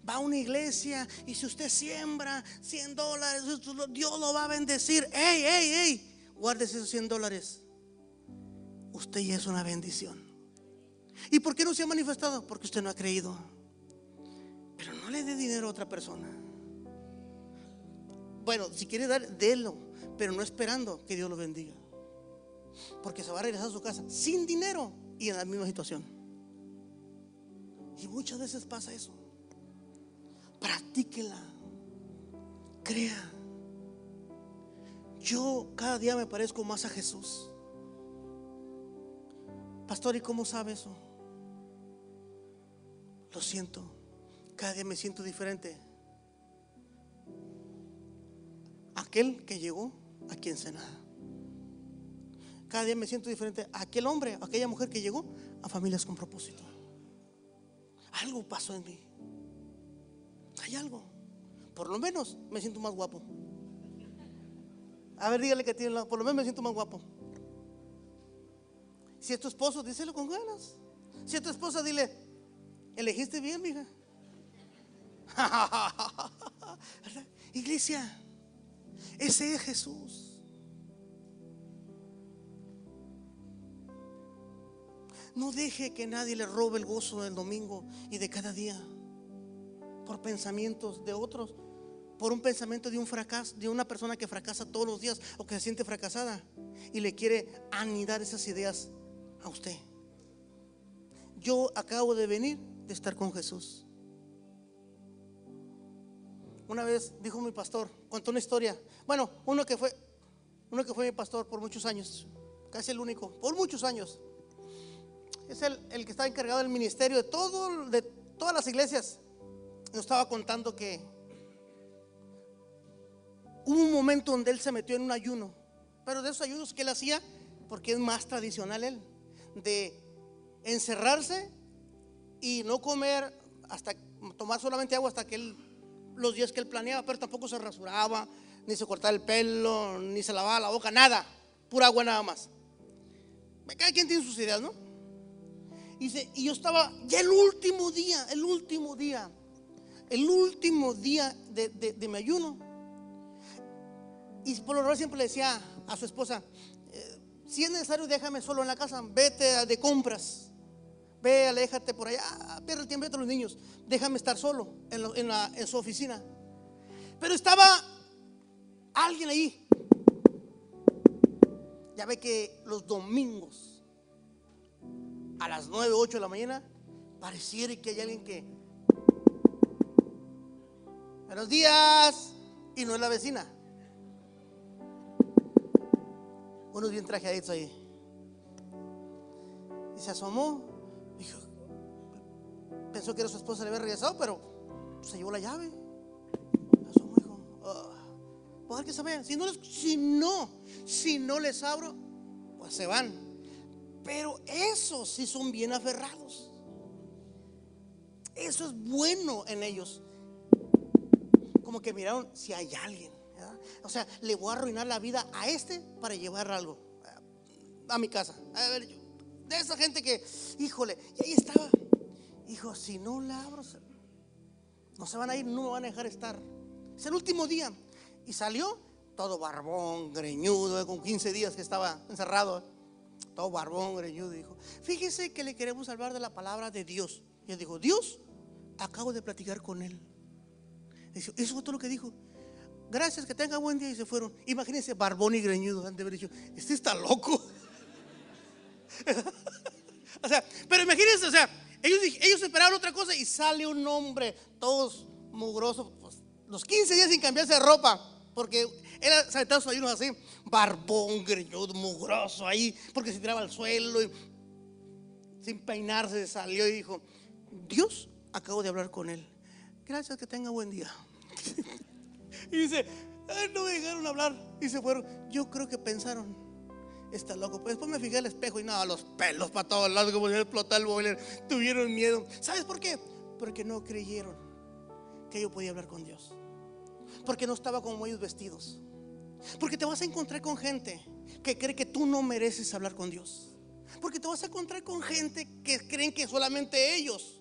va 0.09 0.15
a 0.15 0.19
una 0.19 0.37
iglesia 0.37 1.07
y 1.27 1.35
si 1.35 1.47
usted 1.47 1.69
siembra 1.69 2.43
100 2.61 2.97
dólares, 2.97 3.43
Dios 3.91 4.19
lo 4.19 4.35
va 4.35 4.45
a 4.45 4.49
bendecir. 4.49 5.09
Ey, 5.13 5.45
ey, 5.45 5.73
ey, 5.73 6.33
guárdese 6.37 6.79
esos 6.79 6.91
100 6.91 7.09
dólares. 7.09 7.61
Usted 8.93 9.21
ya 9.21 9.37
es 9.37 9.47
una 9.47 9.63
bendición. 9.63 10.32
¿Y 11.31 11.41
por 11.41 11.55
qué 11.55 11.65
no 11.65 11.75
se 11.75 11.83
ha 11.83 11.87
manifestado? 11.87 12.47
Porque 12.47 12.67
usted 12.67 12.83
no 12.83 12.91
ha 12.91 12.95
creído. 12.95 13.37
Pero 14.77 14.95
no 14.95 15.11
le 15.11 15.23
dé 15.23 15.37
dinero 15.37 15.67
a 15.67 15.71
otra 15.71 15.89
persona. 15.89 16.29
Bueno, 18.45 18.67
si 18.73 18.87
quiere 18.87 19.07
dar, 19.07 19.37
délo, 19.39 19.77
pero 20.19 20.33
no 20.33 20.43
esperando 20.43 21.05
que 21.05 21.17
Dios 21.17 21.31
lo 21.31 21.37
bendiga. 21.37 21.75
Porque 23.03 23.23
se 23.23 23.31
va 23.31 23.41
a 23.41 23.43
regresar 23.43 23.69
a 23.69 23.73
su 23.73 23.81
casa 23.81 24.03
sin 24.09 24.47
dinero 24.47 24.93
y 25.19 25.29
en 25.29 25.37
la 25.37 25.45
misma 25.45 25.67
situación. 25.67 26.05
Y 27.99 28.09
muchas 28.09 28.39
veces 28.39 28.65
pasa 28.65 28.93
eso. 28.93 29.13
Practíquela. 30.59 31.39
Crea. 32.83 33.31
Yo 35.21 35.71
cada 35.77 35.99
día 35.99 36.17
me 36.17 36.27
parezco 36.27 36.65
más 36.65 36.85
a 36.85 36.89
Jesús. 36.89 37.49
Pastor, 39.87 40.17
¿y 40.17 40.21
cómo 40.21 40.45
sabe 40.45 40.73
eso? 40.73 40.97
Lo 43.33 43.41
siento. 43.41 43.83
Cada 44.57 44.75
día 44.75 44.85
me 44.85 44.97
siento 44.97 45.23
diferente. 45.23 45.77
Aquel 48.95 49.45
que 49.45 49.59
llegó 49.59 49.93
aquí 50.31 50.51
en 50.51 50.57
Senada. 50.57 51.01
Cada 52.69 52.85
día 52.85 52.97
me 52.97 53.07
siento 53.07 53.29
diferente. 53.29 53.67
Aquel 53.73 54.07
hombre, 54.07 54.39
aquella 54.41 54.69
mujer 54.69 54.89
que 54.89 55.01
llegó 55.01 55.25
a 55.63 55.69
familias 55.69 56.05
con 56.07 56.15
propósito. 56.15 56.63
Algo 58.13 58.43
pasó 58.47 58.75
en 58.75 58.85
mí. 58.85 59.01
Hay 60.63 60.77
algo. 60.77 61.03
Por 61.75 61.89
lo 61.89 61.99
menos 61.99 62.37
me 62.51 62.61
siento 62.61 62.81
más 62.81 62.93
guapo. 62.93 63.23
A 65.19 65.31
ver, 65.31 65.41
dígale 65.41 65.65
que 65.65 65.75
tiene, 65.75 66.05
por 66.05 66.19
lo 66.19 66.25
menos 66.25 66.37
me 66.37 66.43
siento 66.43 66.63
más 66.63 66.73
guapo. 66.73 67.01
Si 69.21 69.33
es 69.33 69.41
tu 69.41 69.49
esposo, 69.49 69.83
díselo 69.83 70.13
con 70.13 70.29
ganas. 70.29 70.77
Si 71.25 71.37
es 71.37 71.43
tu 71.43 71.49
esposa, 71.49 71.83
dile, 71.83 72.11
elegiste 72.97 73.41
bien, 73.41 73.63
mija. 73.63 73.87
Iglesia, 77.55 78.19
ese 79.19 79.55
es 79.55 79.61
Jesús. 79.61 80.29
No 85.35 85.51
deje 85.51 85.95
que 85.95 86.07
nadie 86.07 86.37
le 86.37 86.45
robe 86.45 86.79
el 86.79 86.85
gozo 86.85 87.23
del 87.23 87.35
domingo 87.35 87.85
y 88.11 88.19
de 88.19 88.29
cada 88.29 88.53
día 88.53 88.79
por 90.07 90.21
pensamientos 90.21 91.05
de 91.05 91.15
otros, 91.15 91.55
por 92.19 92.33
un 92.33 92.41
pensamiento 92.41 92.91
de 92.91 92.99
un 92.99 93.07
fracaso, 93.07 93.57
de 93.57 93.69
una 93.69 93.87
persona 93.89 94.17
que 94.17 94.29
fracasa 94.29 94.67
todos 94.67 94.87
los 94.87 95.01
días 95.01 95.21
o 95.39 95.47
que 95.47 95.55
se 95.55 95.61
siente 95.63 95.85
fracasada 95.85 96.43
y 96.93 97.01
le 97.01 97.15
quiere 97.15 97.49
anidar 97.71 98.21
esas 98.21 98.47
ideas 98.47 98.91
a 99.43 99.49
usted. 99.49 99.77
Yo 101.39 101.73
acabo 101.75 102.15
de 102.15 102.27
venir 102.27 102.59
de 102.87 102.95
estar 102.95 103.15
con 103.15 103.33
Jesús. 103.33 103.87
Una 106.69 106.85
vez 106.85 107.13
dijo 107.21 107.41
mi 107.41 107.53
pastor, 107.53 107.91
contó 108.09 108.31
una 108.31 108.41
historia. 108.41 108.81
Bueno, 109.07 109.31
uno 109.47 109.67
que 109.67 109.77
fue, 109.77 109.95
uno 110.71 110.85
que 110.85 110.95
fue 110.95 111.07
mi 111.07 111.13
pastor 111.13 111.47
por 111.47 111.61
muchos 111.61 111.85
años, 111.85 112.27
casi 112.71 112.91
el 112.91 113.01
único, 113.01 113.31
por 113.41 113.55
muchos 113.55 113.85
años. 113.85 114.21
Es 115.49 115.61
el, 115.63 115.79
el 115.91 116.05
que 116.05 116.13
está 116.13 116.27
encargado 116.27 116.59
del 116.59 116.69
ministerio 116.69 117.19
de 117.19 117.25
todo, 117.25 117.91
de 117.91 118.03
todas 118.03 118.55
las 118.55 118.67
iglesias 118.67 119.19
nos 119.93 120.01
estaba 120.01 120.29
contando 120.29 120.75
que 120.75 121.01
hubo 123.67 123.83
un 123.83 123.93
momento 123.93 124.33
donde 124.33 124.51
él 124.51 124.59
se 124.59 124.73
metió 124.73 124.97
en 124.97 125.03
un 125.03 125.13
ayuno, 125.13 125.55
pero 126.05 126.23
de 126.23 126.31
esos 126.31 126.43
ayunos 126.43 126.73
que 126.73 126.83
él 126.83 126.89
hacía, 126.89 127.21
porque 127.69 127.93
es 127.93 127.99
más 127.99 128.27
tradicional 128.27 128.85
él, 128.85 129.03
de 129.55 129.93
encerrarse 130.65 131.51
y 132.43 132.63
no 132.65 132.81
comer 132.81 133.33
hasta 133.71 133.95
tomar 134.37 134.61
solamente 134.61 134.95
agua 134.95 135.09
hasta 135.09 135.27
que 135.27 135.55
los 136.17 136.35
días 136.35 136.53
que 136.53 136.61
él 136.61 136.67
planeaba, 136.67 137.07
pero 137.07 137.19
tampoco 137.19 137.49
se 137.49 137.59
rasuraba, 137.59 138.29
ni 138.67 138.77
se 138.77 138.85
cortaba 138.85 139.15
el 139.15 139.23
pelo, 139.23 139.99
ni 139.99 140.23
se 140.23 140.33
lavaba 140.35 140.61
la 140.61 140.69
boca, 140.69 140.91
nada, 140.91 141.25
pura 141.71 141.87
agua 141.87 142.05
nada 142.05 142.23
más. 142.23 142.51
Cada 143.79 143.93
quien 143.93 144.07
tiene 144.07 144.23
sus 144.23 144.37
ideas, 144.39 144.61
¿no? 144.61 144.73
Y, 145.99 146.43
yo 146.43 146.53
estaba 146.53 146.93
ya 147.07 147.21
el 147.21 147.29
último 147.29 147.93
día, 147.93 148.27
el 148.31 148.45
último 148.45 148.97
día, 148.97 149.31
el 150.11 150.29
último 150.29 150.95
día 150.95 151.35
de, 151.51 152.09
mi 152.09 152.19
ayuno. 152.19 152.59
Y 154.45 154.55
por 154.63 154.75
lo 154.75 154.83
general 154.83 154.97
siempre 154.97 155.19
le 155.19 155.25
decía 155.25 155.61
a 155.87 155.97
su 155.97 156.05
esposa, 156.05 156.43
eh, 156.91 157.21
si 157.47 157.63
es 157.63 157.71
necesario 157.71 158.09
déjame 158.09 158.43
solo 158.43 158.63
en 158.63 158.69
la 158.69 158.75
casa, 158.75 159.01
vete 159.01 159.65
de 159.65 159.79
compras, 159.79 160.42
ve, 161.23 161.49
aléjate 161.49 161.95
por 161.95 162.09
allá, 162.09 162.21
pierde 162.67 162.83
el 162.83 162.89
tiempo 162.89 163.09
de 163.09 163.17
los 163.17 163.27
niños, 163.27 163.57
déjame 163.87 164.17
estar 164.17 164.37
solo 164.37 164.75
en, 164.91 165.67
su 165.67 165.77
oficina. 165.77 166.23
Pero 167.21 167.35
estaba 167.35 167.65
alguien 168.95 169.29
ahí. 169.29 169.67
Ya 171.97 172.07
ve 172.07 172.19
que 172.19 172.63
los 172.65 172.87
domingos 172.87 173.85
a 175.39 175.49
las 175.49 175.69
9, 175.69 175.93
8 175.95 176.17
de 176.17 176.21
la 176.21 176.29
mañana 176.29 176.63
pareciera 177.21 177.77
que 177.77 177.91
hay 177.91 178.01
alguien 178.01 178.25
que 178.25 178.45
Buenos 181.33 181.49
días. 181.49 182.35
Y 182.77 182.85
no 182.85 182.95
es 182.95 183.01
la 183.01 183.09
vecina. 183.09 183.47
Unos 186.75 186.91
bien 186.91 187.07
trajeaditos 187.07 187.49
ahí. 187.49 187.73
Y 189.97 189.99
se 189.99 190.11
asomó. 190.11 190.72
Pensó 192.93 193.15
que 193.15 193.23
era 193.23 193.31
su 193.31 193.37
esposa, 193.37 193.63
le 193.63 193.69
había 193.69 193.81
regresado, 193.81 194.17
pero 194.19 195.01
se 195.03 195.17
llevó 195.17 195.31
la 195.31 195.39
llave. 195.39 195.71
Asomó, 196.89 197.15
dijo, 197.17 197.41
oh, 198.69 198.83
que 198.85 198.93
se 198.93 199.03
vayan. 199.03 199.25
Si 199.25 199.37
no, 199.37 200.49
si 200.85 201.19
no, 201.19 201.41
les 201.41 201.63
abro, 201.63 201.95
pues 202.59 202.75
se 202.75 202.87
van. 202.87 203.13
Pero 204.05 204.41
esos 204.47 205.09
sí 205.09 205.27
son 205.27 205.53
bien 205.53 205.73
aferrados. 205.73 206.51
Eso 208.35 208.67
es 208.67 208.73
bueno 208.75 209.45
en 209.47 209.63
ellos 209.63 210.03
como 211.73 211.81
que 211.81 211.95
miraron 211.95 212.29
si 212.35 212.53
hay 212.53 212.75
alguien. 212.75 213.11
O 213.83 213.89
sea, 213.89 214.07
le 214.21 214.35
voy 214.35 214.53
a 214.53 214.59
arruinar 214.59 214.87
la 214.87 214.99
vida 214.99 215.27
a 215.33 215.49
este 215.49 215.81
para 216.03 216.15
llevar 216.15 216.51
algo 216.51 216.79
a 217.89 217.99
mi 217.99 218.09
casa. 218.09 218.35
A 218.55 218.69
ver, 218.69 218.87
esa 219.61 219.77
gente 219.77 220.03
que, 220.03 220.25
híjole, 220.59 220.97
y 221.19 221.25
ahí 221.25 221.33
estaba. 221.33 221.69
Hijo, 222.49 222.75
si 222.75 222.99
no 222.99 223.21
la 223.21 223.43
abro, 223.45 223.63
no 224.99 225.07
se 225.07 225.17
van 225.17 225.31
a 225.31 225.37
ir, 225.37 225.47
no 225.47 225.63
me 225.63 225.69
van 225.71 225.85
a 225.85 225.89
dejar 225.89 226.07
estar. 226.07 226.39
Es 226.97 227.07
el 227.07 227.15
último 227.15 227.47
día. 227.47 227.73
Y 228.27 228.33
salió 228.33 228.79
todo 229.17 229.39
barbón, 229.39 230.13
greñudo, 230.13 230.81
eh, 230.81 230.87
con 230.87 231.03
15 231.03 231.33
días 231.33 231.55
que 231.55 231.63
estaba 231.63 232.01
encerrado. 232.09 232.65
Todo 233.35 233.51
barbón, 233.51 233.97
greñudo. 233.97 234.31
Dijo, 234.31 234.57
fíjese 234.83 235.33
que 235.33 235.45
le 235.45 235.55
queremos 235.55 235.89
hablar 235.89 236.13
de 236.13 236.21
la 236.21 236.35
palabra 236.35 236.71
de 236.71 236.85
Dios. 236.85 237.23
Y 237.47 237.53
él 237.53 237.59
dijo, 237.59 237.79
Dios, 237.79 238.21
acabo 238.79 239.13
de 239.13 239.23
platicar 239.23 239.63
con 239.63 239.83
él. 239.83 240.01
Eso 241.15 241.33
fue 241.55 241.63
todo 241.63 241.73
lo 241.73 241.79
que 241.79 241.89
dijo. 241.89 242.13
Gracias, 242.91 243.25
que 243.25 243.35
tenga 243.35 243.57
buen 243.57 243.79
día 243.79 243.91
y 243.91 243.95
se 243.95 244.05
fueron. 244.05 244.35
Imagínense, 244.47 244.95
barbón 244.95 245.35
y 245.35 245.41
greñudo. 245.41 245.87
Han 245.87 245.97
de 245.97 246.03
haber 246.03 246.13
dicho, 246.13 246.29
este 246.57 246.75
está 246.75 246.95
loco. 246.95 247.43
o 250.23 250.29
sea, 250.29 250.45
pero 250.69 250.83
imagínense, 250.83 251.27
o 251.27 251.31
sea, 251.31 251.49
Ellos, 251.83 252.01
ellos 252.21 252.43
esperaban 252.43 252.75
otra 252.75 252.93
cosa 252.93 253.15
y 253.15 253.25
sale 253.25 253.67
un 253.67 253.87
hombre, 253.87 254.37
todos 254.61 255.07
mugrosos, 255.33 255.93
pues, 256.01 256.17
los 256.47 256.65
15 256.65 256.95
días 256.95 257.11
sin 257.11 257.21
cambiarse 257.21 257.55
de 257.55 257.61
ropa, 257.61 258.01
porque 258.35 258.67
era 259.01 259.29
sentado 259.31 259.69
ahí 259.71 259.81
así, 259.89 260.11
barbón, 260.45 261.25
greñudo, 261.25 261.75
mugroso 261.75 262.47
ahí, 262.47 262.77
porque 262.95 263.13
se 263.13 263.19
tiraba 263.19 263.41
al 263.41 263.51
suelo 263.51 264.01
y 264.01 264.11
sin 265.41 265.59
peinarse 265.59 266.27
salió 266.29 266.69
y 266.69 266.73
dijo, 266.73 267.03
Dios 267.69 268.09
acabo 268.33 268.63
de 268.63 268.69
hablar 268.69 268.91
con 268.91 269.11
él. 269.11 269.27
Gracias, 269.85 270.17
que 270.17 270.27
tenga 270.27 270.51
buen 270.51 270.71
día. 270.71 270.91
y 272.53 272.57
dice, 272.57 272.87
no 273.53 273.65
me 273.65 273.73
dejaron 273.73 274.07
hablar 274.07 274.57
y 274.61 274.69
se 274.69 274.81
fueron. 274.81 275.05
Yo 275.31 275.51
creo 275.51 275.69
que 275.69 275.79
pensaron, 275.79 276.37
está 277.13 277.37
loco. 277.37 277.63
Pues 277.63 277.77
después 277.77 277.91
me 277.91 278.01
fijé 278.01 278.19
al 278.19 278.27
espejo 278.27 278.61
y 278.61 278.65
nada, 278.65 278.85
los 278.85 279.03
pelos 279.03 279.51
para 279.51 279.69
todos 279.69 279.91
lados, 279.91 280.13
como 280.13 280.29
si 280.29 280.35
explotar 280.35 280.81
el 280.81 280.87
boiler. 280.87 281.19
Tuvieron 281.49 281.95
miedo. 281.95 282.27
¿Sabes 282.41 282.65
por 282.65 282.81
qué? 282.81 282.99
Porque 283.39 283.65
no 283.65 283.85
creyeron 283.85 284.37
que 285.31 285.41
yo 285.41 285.51
podía 285.51 285.71
hablar 285.71 285.89
con 285.89 286.05
Dios. 286.05 286.35
Porque 287.25 287.47
no 287.47 287.55
estaba 287.55 287.83
como 287.83 288.07
ellos 288.07 288.21
vestidos. 288.21 288.81
Porque 289.59 289.77
te 289.77 289.85
vas 289.85 290.01
a 290.01 290.05
encontrar 290.05 290.41
con 290.41 290.57
gente 290.57 291.01
que 291.43 291.59
cree 291.59 291.75
que 291.75 291.87
tú 291.87 292.07
no 292.07 292.23
mereces 292.23 292.73
hablar 292.75 292.95
con 292.95 293.11
Dios. 293.11 293.49
Porque 294.01 294.21
te 294.21 294.29
vas 294.29 294.43
a 294.43 294.47
encontrar 294.47 294.83
con 294.83 295.03
gente 295.03 295.49
que 295.63 295.87
creen 295.87 296.13
que 296.13 296.27
solamente 296.27 296.95
ellos 296.95 297.41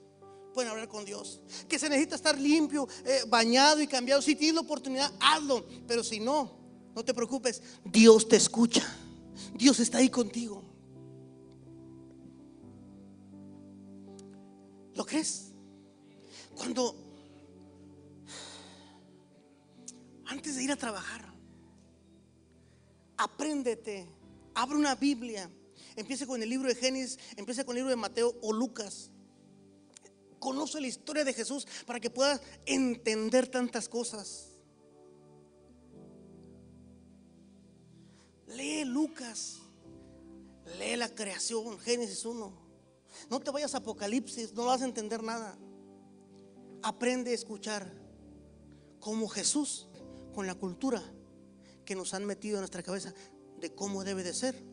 pueden 0.53 0.71
hablar 0.71 0.87
con 0.87 1.05
Dios. 1.05 1.41
Que 1.67 1.79
se 1.79 1.89
necesita 1.89 2.15
estar 2.15 2.37
limpio, 2.37 2.87
eh, 3.05 3.21
bañado 3.27 3.81
y 3.81 3.87
cambiado. 3.87 4.21
Si 4.21 4.35
tienes 4.35 4.55
la 4.55 4.61
oportunidad, 4.61 5.11
hazlo. 5.19 5.65
Pero 5.87 6.03
si 6.03 6.19
no, 6.19 6.59
no 6.95 7.05
te 7.05 7.13
preocupes. 7.13 7.61
Dios 7.85 8.27
te 8.27 8.35
escucha. 8.35 8.83
Dios 9.53 9.79
está 9.79 9.99
ahí 9.99 10.09
contigo. 10.09 10.63
¿Lo 14.95 15.05
crees? 15.05 15.53
Cuando 16.55 16.95
antes 20.25 20.55
de 20.55 20.63
ir 20.63 20.71
a 20.71 20.75
trabajar, 20.75 21.25
apréndete, 23.17 24.07
abre 24.53 24.77
una 24.77 24.95
Biblia, 24.95 25.49
empieza 25.95 26.25
con 26.25 26.41
el 26.41 26.49
libro 26.49 26.67
de 26.67 26.75
Génesis, 26.75 27.19
empieza 27.35 27.63
con 27.63 27.75
el 27.75 27.79
libro 27.79 27.89
de 27.89 27.95
Mateo 27.95 28.35
o 28.41 28.53
Lucas. 28.53 29.11
Conoce 30.39 30.81
la 30.81 30.87
historia 30.87 31.23
de 31.23 31.33
Jesús 31.33 31.67
para 31.85 31.99
que 31.99 32.09
puedas 32.09 32.41
entender 32.65 33.47
tantas 33.47 33.87
cosas. 33.87 34.50
Lee 38.61 38.85
Lucas, 38.85 39.57
lee 40.77 40.95
la 40.95 41.09
creación, 41.09 41.79
Génesis 41.79 42.23
1. 42.25 42.53
No 43.27 43.39
te 43.39 43.49
vayas 43.49 43.73
a 43.73 43.79
Apocalipsis, 43.79 44.53
no 44.53 44.65
vas 44.65 44.83
a 44.83 44.85
entender 44.85 45.23
nada. 45.23 45.57
Aprende 46.83 47.31
a 47.31 47.33
escuchar 47.33 47.91
como 48.99 49.27
Jesús 49.29 49.87
con 50.35 50.45
la 50.45 50.53
cultura 50.53 51.01
que 51.85 51.95
nos 51.95 52.13
han 52.13 52.23
metido 52.23 52.57
en 52.57 52.61
nuestra 52.61 52.83
cabeza 52.83 53.15
de 53.59 53.73
cómo 53.73 54.03
debe 54.03 54.23
de 54.23 54.33
ser 54.35 54.63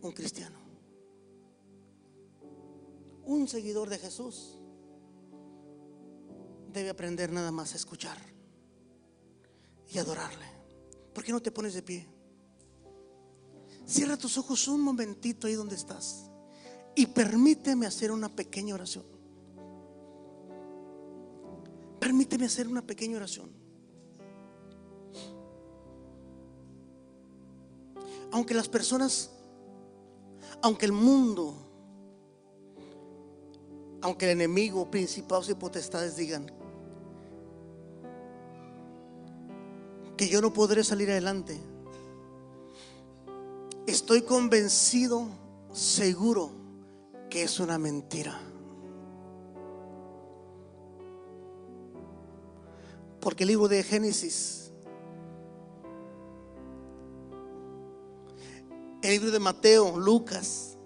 un 0.00 0.12
cristiano. 0.12 0.58
Un 3.24 3.46
seguidor 3.46 3.90
de 3.90 3.98
Jesús 3.98 4.58
debe 6.72 6.88
aprender 6.88 7.30
nada 7.30 7.52
más 7.52 7.74
a 7.74 7.76
escuchar 7.76 8.16
y 9.92 9.98
adorarle. 9.98 10.46
¿Por 11.12 11.24
qué 11.24 11.32
no 11.32 11.42
te 11.42 11.52
pones 11.52 11.74
de 11.74 11.82
pie? 11.82 12.17
Cierra 13.88 14.18
tus 14.18 14.36
ojos 14.36 14.68
un 14.68 14.82
momentito 14.82 15.46
ahí 15.46 15.54
donde 15.54 15.74
estás 15.74 16.30
y 16.94 17.06
permíteme 17.06 17.86
hacer 17.86 18.12
una 18.12 18.28
pequeña 18.28 18.74
oración. 18.74 19.04
Permíteme 21.98 22.44
hacer 22.44 22.68
una 22.68 22.82
pequeña 22.82 23.16
oración. 23.16 23.50
Aunque 28.30 28.52
las 28.52 28.68
personas, 28.68 29.30
aunque 30.60 30.84
el 30.84 30.92
mundo, 30.92 31.54
aunque 34.02 34.26
el 34.26 34.32
enemigo, 34.32 34.90
principados 34.90 35.48
y 35.48 35.54
potestades 35.54 36.14
digan 36.14 36.52
que 40.14 40.28
yo 40.28 40.42
no 40.42 40.52
podré 40.52 40.84
salir 40.84 41.10
adelante. 41.10 41.58
Estoy 43.88 44.20
convencido, 44.20 45.28
seguro, 45.72 46.50
que 47.30 47.44
es 47.44 47.58
una 47.58 47.78
mentira. 47.78 48.38
Porque 53.18 53.44
el 53.44 53.48
libro 53.48 53.66
de 53.66 53.82
Génesis, 53.82 54.70
el 59.00 59.10
libro 59.10 59.30
de 59.30 59.38
Mateo, 59.38 59.98
Lucas, 59.98 60.76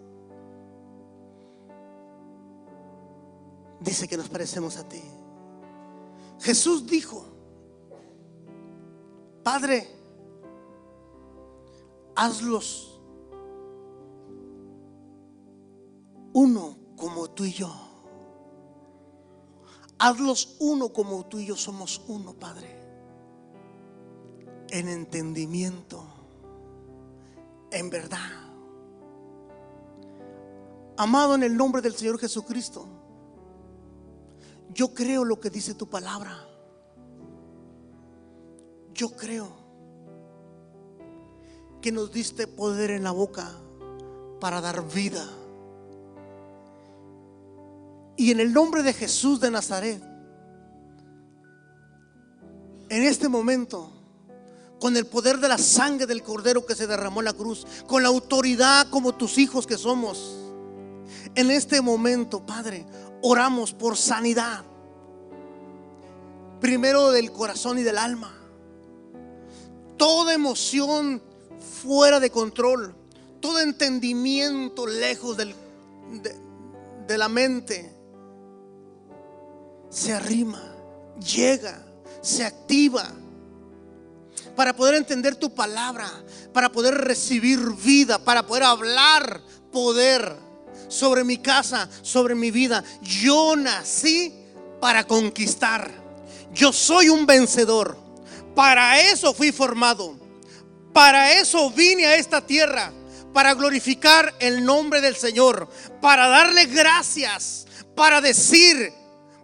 dice 3.81 4.07
que 4.07 4.17
nos 4.17 4.29
parecemos 4.29 4.77
a 4.77 4.89
ti. 4.89 5.03
Jesús 6.39 6.87
dijo, 6.87 7.27
Padre, 9.43 9.89
hazlos 12.15 12.92
uno 16.33 16.77
como 16.97 17.31
tú 17.31 17.45
y 17.45 17.53
yo. 17.53 17.73
Hazlos 19.99 20.57
uno 20.59 20.93
como 20.93 21.27
tú 21.27 21.39
y 21.39 21.47
yo 21.47 21.57
somos 21.57 22.03
uno, 22.09 22.35
Padre. 22.35 22.81
En 24.71 24.89
entendimiento, 24.89 26.05
en 27.71 27.91
verdad. 27.91 28.19
Amado 30.97 31.35
en 31.35 31.43
el 31.43 31.57
nombre 31.57 31.83
del 31.83 31.95
Señor 31.95 32.19
Jesucristo, 32.19 32.87
yo 34.75 34.95
creo 34.95 35.25
lo 35.25 35.39
que 35.39 35.51
dice 35.51 35.75
tu 35.75 35.89
palabra. 35.89 36.37
Yo 38.95 39.11
creo 39.11 39.49
que 41.81 41.93
nos 41.93 42.13
diste 42.13 42.47
poder 42.47 42.91
en 42.91 43.03
la 43.03 43.11
boca 43.11 43.51
para 44.41 44.61
dar 44.61 44.87
vida. 44.89 45.25
Y 48.17 48.31
en 48.31 48.41
el 48.41 48.53
nombre 48.53 48.83
de 48.83 48.93
Jesús 48.93 49.41
de 49.41 49.51
Nazaret, 49.51 50.03
en 52.89 53.03
este 53.03 53.29
momento, 53.29 53.91
con 54.79 54.97
el 54.97 55.07
poder 55.07 55.39
de 55.39 55.49
la 55.49 55.59
sangre 55.59 56.07
del 56.07 56.23
cordero 56.23 56.67
que 56.67 56.75
se 56.75 56.87
derramó 56.87 57.21
en 57.21 57.27
la 57.27 57.33
cruz, 57.33 57.67
con 57.87 58.03
la 58.03 58.09
autoridad 58.09 58.89
como 58.91 59.15
tus 59.15 59.39
hijos 59.39 59.67
que 59.67 59.79
somos, 59.79 60.39
en 61.35 61.51
este 61.51 61.81
momento, 61.81 62.45
Padre, 62.45 62.85
oramos 63.23 63.73
por 63.73 63.97
sanidad, 63.97 64.65
primero 66.61 67.11
del 67.11 67.33
corazón 67.33 67.79
y 67.79 67.83
del 67.83 67.99
alma. 67.99 68.35
Toda 69.97 70.35
emoción 70.35 71.23
fuera 71.83 72.21
de 72.21 72.31
control, 72.31 72.95
todo 73.41 73.61
entendimiento 73.61 74.87
lejos 74.87 75.37
de, 75.37 75.55
la 77.17 77.29
mente, 77.29 77.92
se 79.93 80.13
arrima, 80.13 80.63
llega, 81.19 81.85
se 82.23 82.45
activa 82.45 83.13
para 84.57 84.75
poder 84.75 84.95
entender 84.95 85.37
tu 85.37 85.55
palabra, 85.55 86.11
para 86.53 86.71
poder 86.73 86.95
recibir 86.95 87.59
vida, 87.75 88.19
para 88.19 88.47
poder 88.47 88.65
hablar 88.65 89.43
poder 89.71 90.37
sobre 90.89 91.25
mi 91.25 91.39
casa, 91.39 91.89
sobre 92.03 92.35
mi 92.35 92.51
vida. 92.51 92.85
Yo 93.01 93.57
nací 93.57 94.33
para 94.81 95.05
conquistar. 95.05 95.91
Yo 96.53 96.73
soy 96.73 97.09
un 97.09 97.27
vencedor. 97.27 97.97
Para 98.55 99.01
eso 99.01 99.33
fui 99.33 99.51
formado. 99.51 100.19
Para 100.93 101.33
eso 101.33 101.71
vine 101.71 102.07
a 102.07 102.17
esta 102.17 102.47
tierra. 102.47 102.93
Para 103.33 103.55
glorificar 103.55 104.35
el 104.39 104.65
nombre 104.65 105.01
del 105.01 105.17
Señor. 105.17 105.69
Para 106.01 106.29
darle 106.29 106.67
gracias. 106.67 107.67
Para 107.97 108.21
decir, 108.21 108.93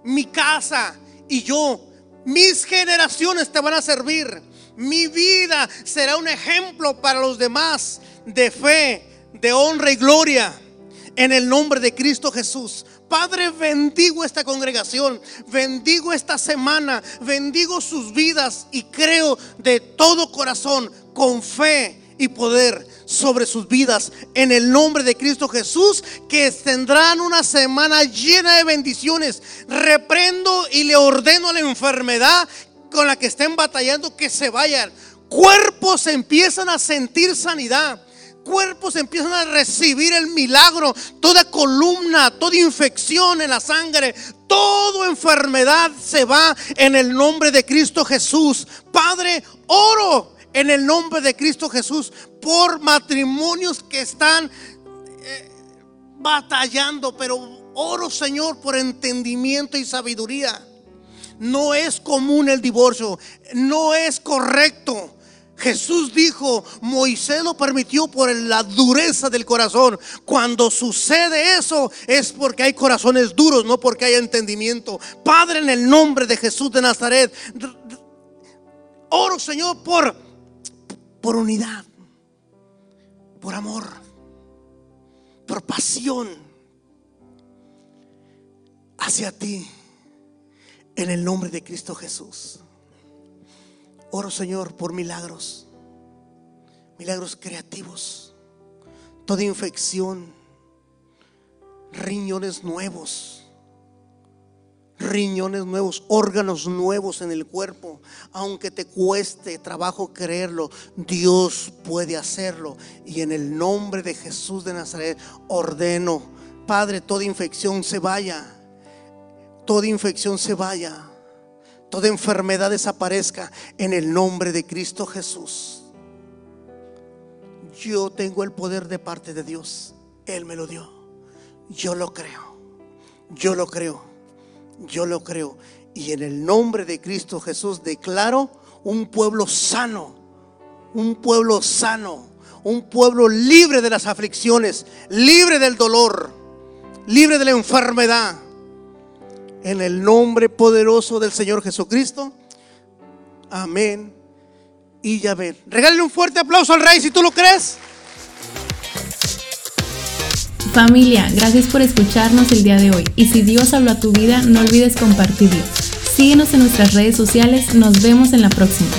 mi 0.09 0.25
casa 0.25 0.97
y 1.29 1.43
yo, 1.43 1.81
mis 2.25 2.65
generaciones 2.65 3.53
te 3.53 3.61
van 3.61 3.75
a 3.75 3.83
servir. 3.83 4.43
Mi 4.77 5.07
vida 5.07 5.69
será 5.85 6.17
un 6.17 6.27
ejemplo 6.27 7.01
para 7.01 7.21
los 7.21 7.37
demás 7.37 8.01
de 8.25 8.51
fe, 8.51 9.05
de 9.35 9.53
honra 9.53 9.91
y 9.93 9.97
gloria. 9.97 10.59
En 11.15 11.33
el 11.33 11.49
nombre 11.49 11.81
de 11.81 11.95
Cristo 11.95 12.31
Jesús. 12.31 12.87
Padre, 13.09 13.51
bendigo 13.51 14.25
esta 14.25 14.45
congregación, 14.45 15.21
bendigo 15.49 16.13
esta 16.13 16.39
semana, 16.39 17.03
bendigo 17.23 17.81
sus 17.81 18.13
vidas 18.13 18.67
y 18.71 18.85
creo 18.85 19.39
de 19.59 19.81
todo 19.81 20.31
corazón, 20.31 20.91
con 21.15 21.43
fe 21.43 22.01
y 22.19 22.29
poder, 22.29 22.87
sobre 23.09 23.47
sus 23.47 23.67
vidas 23.69 24.13
en 24.35 24.53
el 24.53 24.71
nombre 24.71 25.03
de 25.03 25.17
Cristo 25.17 25.49
Jesús, 25.49 26.05
que 26.29 26.53
tendrán 26.53 27.21
una 27.23 27.43
semana 27.43 28.05
llena 28.05 28.57
de 28.57 28.65
bendiciones. 28.65 29.43
Reprendo 29.67 30.67
y 30.71 30.85
le 30.85 30.95
ordeno 30.95 31.49
a 31.49 31.55
la 31.55 31.61
enfermedad 31.61 32.47
con 32.91 33.07
la 33.07 33.17
que 33.17 33.27
estén 33.27 33.57
batallando 33.57 34.15
que 34.15 34.29
se 34.29 34.51
vayan. 34.51 34.93
Cuerpos 35.31 36.07
empiezan 36.07 36.69
a 36.69 36.79
sentir 36.79 37.35
sanidad 37.35 38.03
cuerpos 38.45 38.97
empiezan 38.97 39.33
a 39.35 39.45
recibir 39.45 40.11
el 40.15 40.29
milagro. 40.29 40.95
Toda 41.21 41.45
columna, 41.45 42.31
toda 42.31 42.57
infección 42.57 43.43
en 43.43 43.51
la 43.51 43.61
sangre, 43.61 44.15
toda 44.47 45.07
enfermedad 45.07 45.91
se 46.03 46.25
va 46.25 46.57
en 46.77 46.97
el 46.97 47.13
nombre 47.13 47.51
de 47.51 47.67
Cristo 47.67 48.07
Jesús. 48.07 48.67
Padre, 48.91 49.45
oro 49.67 50.38
en 50.61 50.71
el 50.71 50.85
nombre 50.85 51.21
de 51.21 51.37
Cristo 51.37 51.69
Jesús 51.69 52.13
por 52.43 52.81
matrimonios 52.81 53.83
que 53.83 54.01
están 54.01 54.51
eh, 55.23 55.51
batallando, 56.19 57.17
pero 57.17 57.37
oro 57.75 58.11
Señor 58.11 58.59
por 58.59 58.77
entendimiento 58.77 59.79
y 59.79 59.85
sabiduría. 59.85 60.65
No 61.39 61.75
es 61.75 62.01
común 62.01 62.49
el 62.49 62.61
divorcio, 62.61 63.19
no 63.55 63.95
es 63.95 64.19
correcto. 64.19 65.15
Jesús 65.57 66.13
dijo, 66.13 66.65
Moisés 66.81 67.43
lo 67.43 67.57
permitió 67.57 68.09
por 68.09 68.33
la 68.35 68.63
dureza 68.63 69.31
del 69.31 69.45
corazón. 69.45 69.99
Cuando 70.25 70.71
sucede 70.71 71.57
eso 71.57 71.91
es 72.07 72.33
porque 72.33 72.65
hay 72.65 72.73
corazones 72.75 73.35
duros, 73.35 73.65
no 73.65 73.79
porque 73.79 74.07
hay 74.07 74.15
entendimiento. 74.15 75.01
Padre, 75.25 75.61
en 75.61 75.69
el 75.69 75.89
nombre 75.89 76.27
de 76.27 76.37
Jesús 76.37 76.71
de 76.71 76.83
Nazaret, 76.83 77.33
oro 79.11 79.39
Señor 79.39 79.83
por, 79.83 80.28
por 81.21 81.37
unidad, 81.37 81.85
por 83.41 83.55
amor, 83.55 83.85
por 85.47 85.63
pasión 85.63 86.29
hacia 88.99 89.33
ti, 89.33 89.67
en 90.97 91.11
el 91.11 91.25
nombre 91.25 91.51
de 91.51 91.63
Cristo 91.63 91.95
Jesús. 91.95 92.61
Oro, 94.11 94.31
Señor, 94.31 94.75
por 94.75 94.93
milagros, 94.93 95.67
milagros 96.99 97.37
creativos, 97.37 98.35
toda 99.27 99.45
infección, 99.45 100.33
riñones 101.93 102.65
nuevos, 102.65 103.48
riñones 104.99 105.65
nuevos, 105.65 106.05
órganos 106.09 106.67
nuevos 106.67 107.23
en 107.23 107.33
el 107.33 107.47
cuerpo. 107.47 108.01
Aunque 108.33 108.71
te 108.71 108.85
cueste 108.85 109.59
trabajo 109.59 110.13
creerlo, 110.13 110.71
Dios 110.97 111.73
puede 111.85 112.17
hacerlo. 112.17 112.77
Y 113.07 113.21
en 113.23 113.33
el 113.33 113.57
nombre 113.57 114.03
de 114.03 114.15
Jesús 114.15 114.65
de 114.65 114.75
Nazaret 114.75 115.19
ordeno, 115.49 116.23
Padre, 116.67 117.01
toda 117.01 117.25
infección 117.25 117.83
se 117.83 117.99
vaya, 117.99 118.45
toda 119.67 119.87
infección 119.87 120.39
se 120.39 120.55
vaya 120.55 121.09
toda 121.91 122.09
enfermedad 122.09 122.71
desaparezca 122.71 123.51
en 123.79 123.93
el 123.93 124.13
nombre 124.13 124.53
de 124.53 124.65
Cristo 124.65 125.07
Jesús. 125.07 125.83
Yo 127.81 128.11
tengo 128.11 128.43
el 128.43 128.53
poder 128.53 128.89
de 128.89 128.99
parte 128.99 129.35
de 129.35 129.43
Dios. 129.43 129.95
Él 130.27 130.45
me 130.45 130.57
lo 130.57 130.67
dio. 130.67 130.91
Yo 131.69 131.95
lo 131.95 132.13
creo. 132.13 132.57
Yo 133.31 133.55
lo 133.55 133.67
creo. 133.67 134.08
Yo 134.87 135.07
lo 135.07 135.23
creo. 135.23 135.57
Y 135.95 136.13
en 136.13 136.23
el 136.23 136.45
nombre 136.45 136.85
de 136.85 137.01
Cristo 137.01 137.41
Jesús 137.41 137.83
declaro 137.83 138.51
un 138.85 139.07
pueblo 139.07 139.47
sano. 139.47 140.15
Un 140.95 141.17
pueblo 141.17 141.63
sano. 141.63 142.27
Un 142.65 142.89
pueblo 142.89 143.29
libre 143.29 143.81
de 143.81 143.91
las 143.91 144.07
aflicciones. 144.07 144.87
Libre 145.11 145.59
del 145.59 145.77
dolor. 145.77 146.31
Libre 147.07 147.39
de 147.39 147.45
la 147.45 147.51
enfermedad 147.53 148.37
en 149.63 149.81
el 149.81 150.03
nombre 150.03 150.49
poderoso 150.49 151.19
del 151.19 151.33
Señor 151.33 151.63
Jesucristo. 151.63 152.33
Amén. 153.51 154.13
Y 155.03 155.21
ya 155.21 155.35
ven. 155.35 155.57
Regálale 155.67 156.03
un 156.03 156.11
fuerte 156.11 156.41
aplauso 156.41 156.75
al 156.75 156.83
Rey 156.83 157.01
si 157.01 157.11
tú 157.11 157.23
lo 157.23 157.31
crees. 157.31 157.79
Familia, 160.73 161.29
gracias 161.35 161.67
por 161.67 161.83
escucharnos 161.83 162.53
el 162.53 162.63
día 162.63 162.77
de 162.77 162.91
hoy. 162.91 163.05
Y 163.17 163.27
si 163.27 163.43
Dios 163.43 163.73
habló 163.75 163.93
a 163.93 164.01
tu 164.01 164.13
vida, 164.13 164.43
no 164.43 164.61
olvides 164.61 164.97
compartirlo. 164.97 165.63
Síguenos 166.15 166.53
en 166.53 166.61
nuestras 166.61 166.95
redes 166.95 167.17
sociales. 167.17 167.75
Nos 167.75 168.03
vemos 168.03 168.33
en 168.33 168.43
la 168.43 168.49
próxima. 168.49 168.91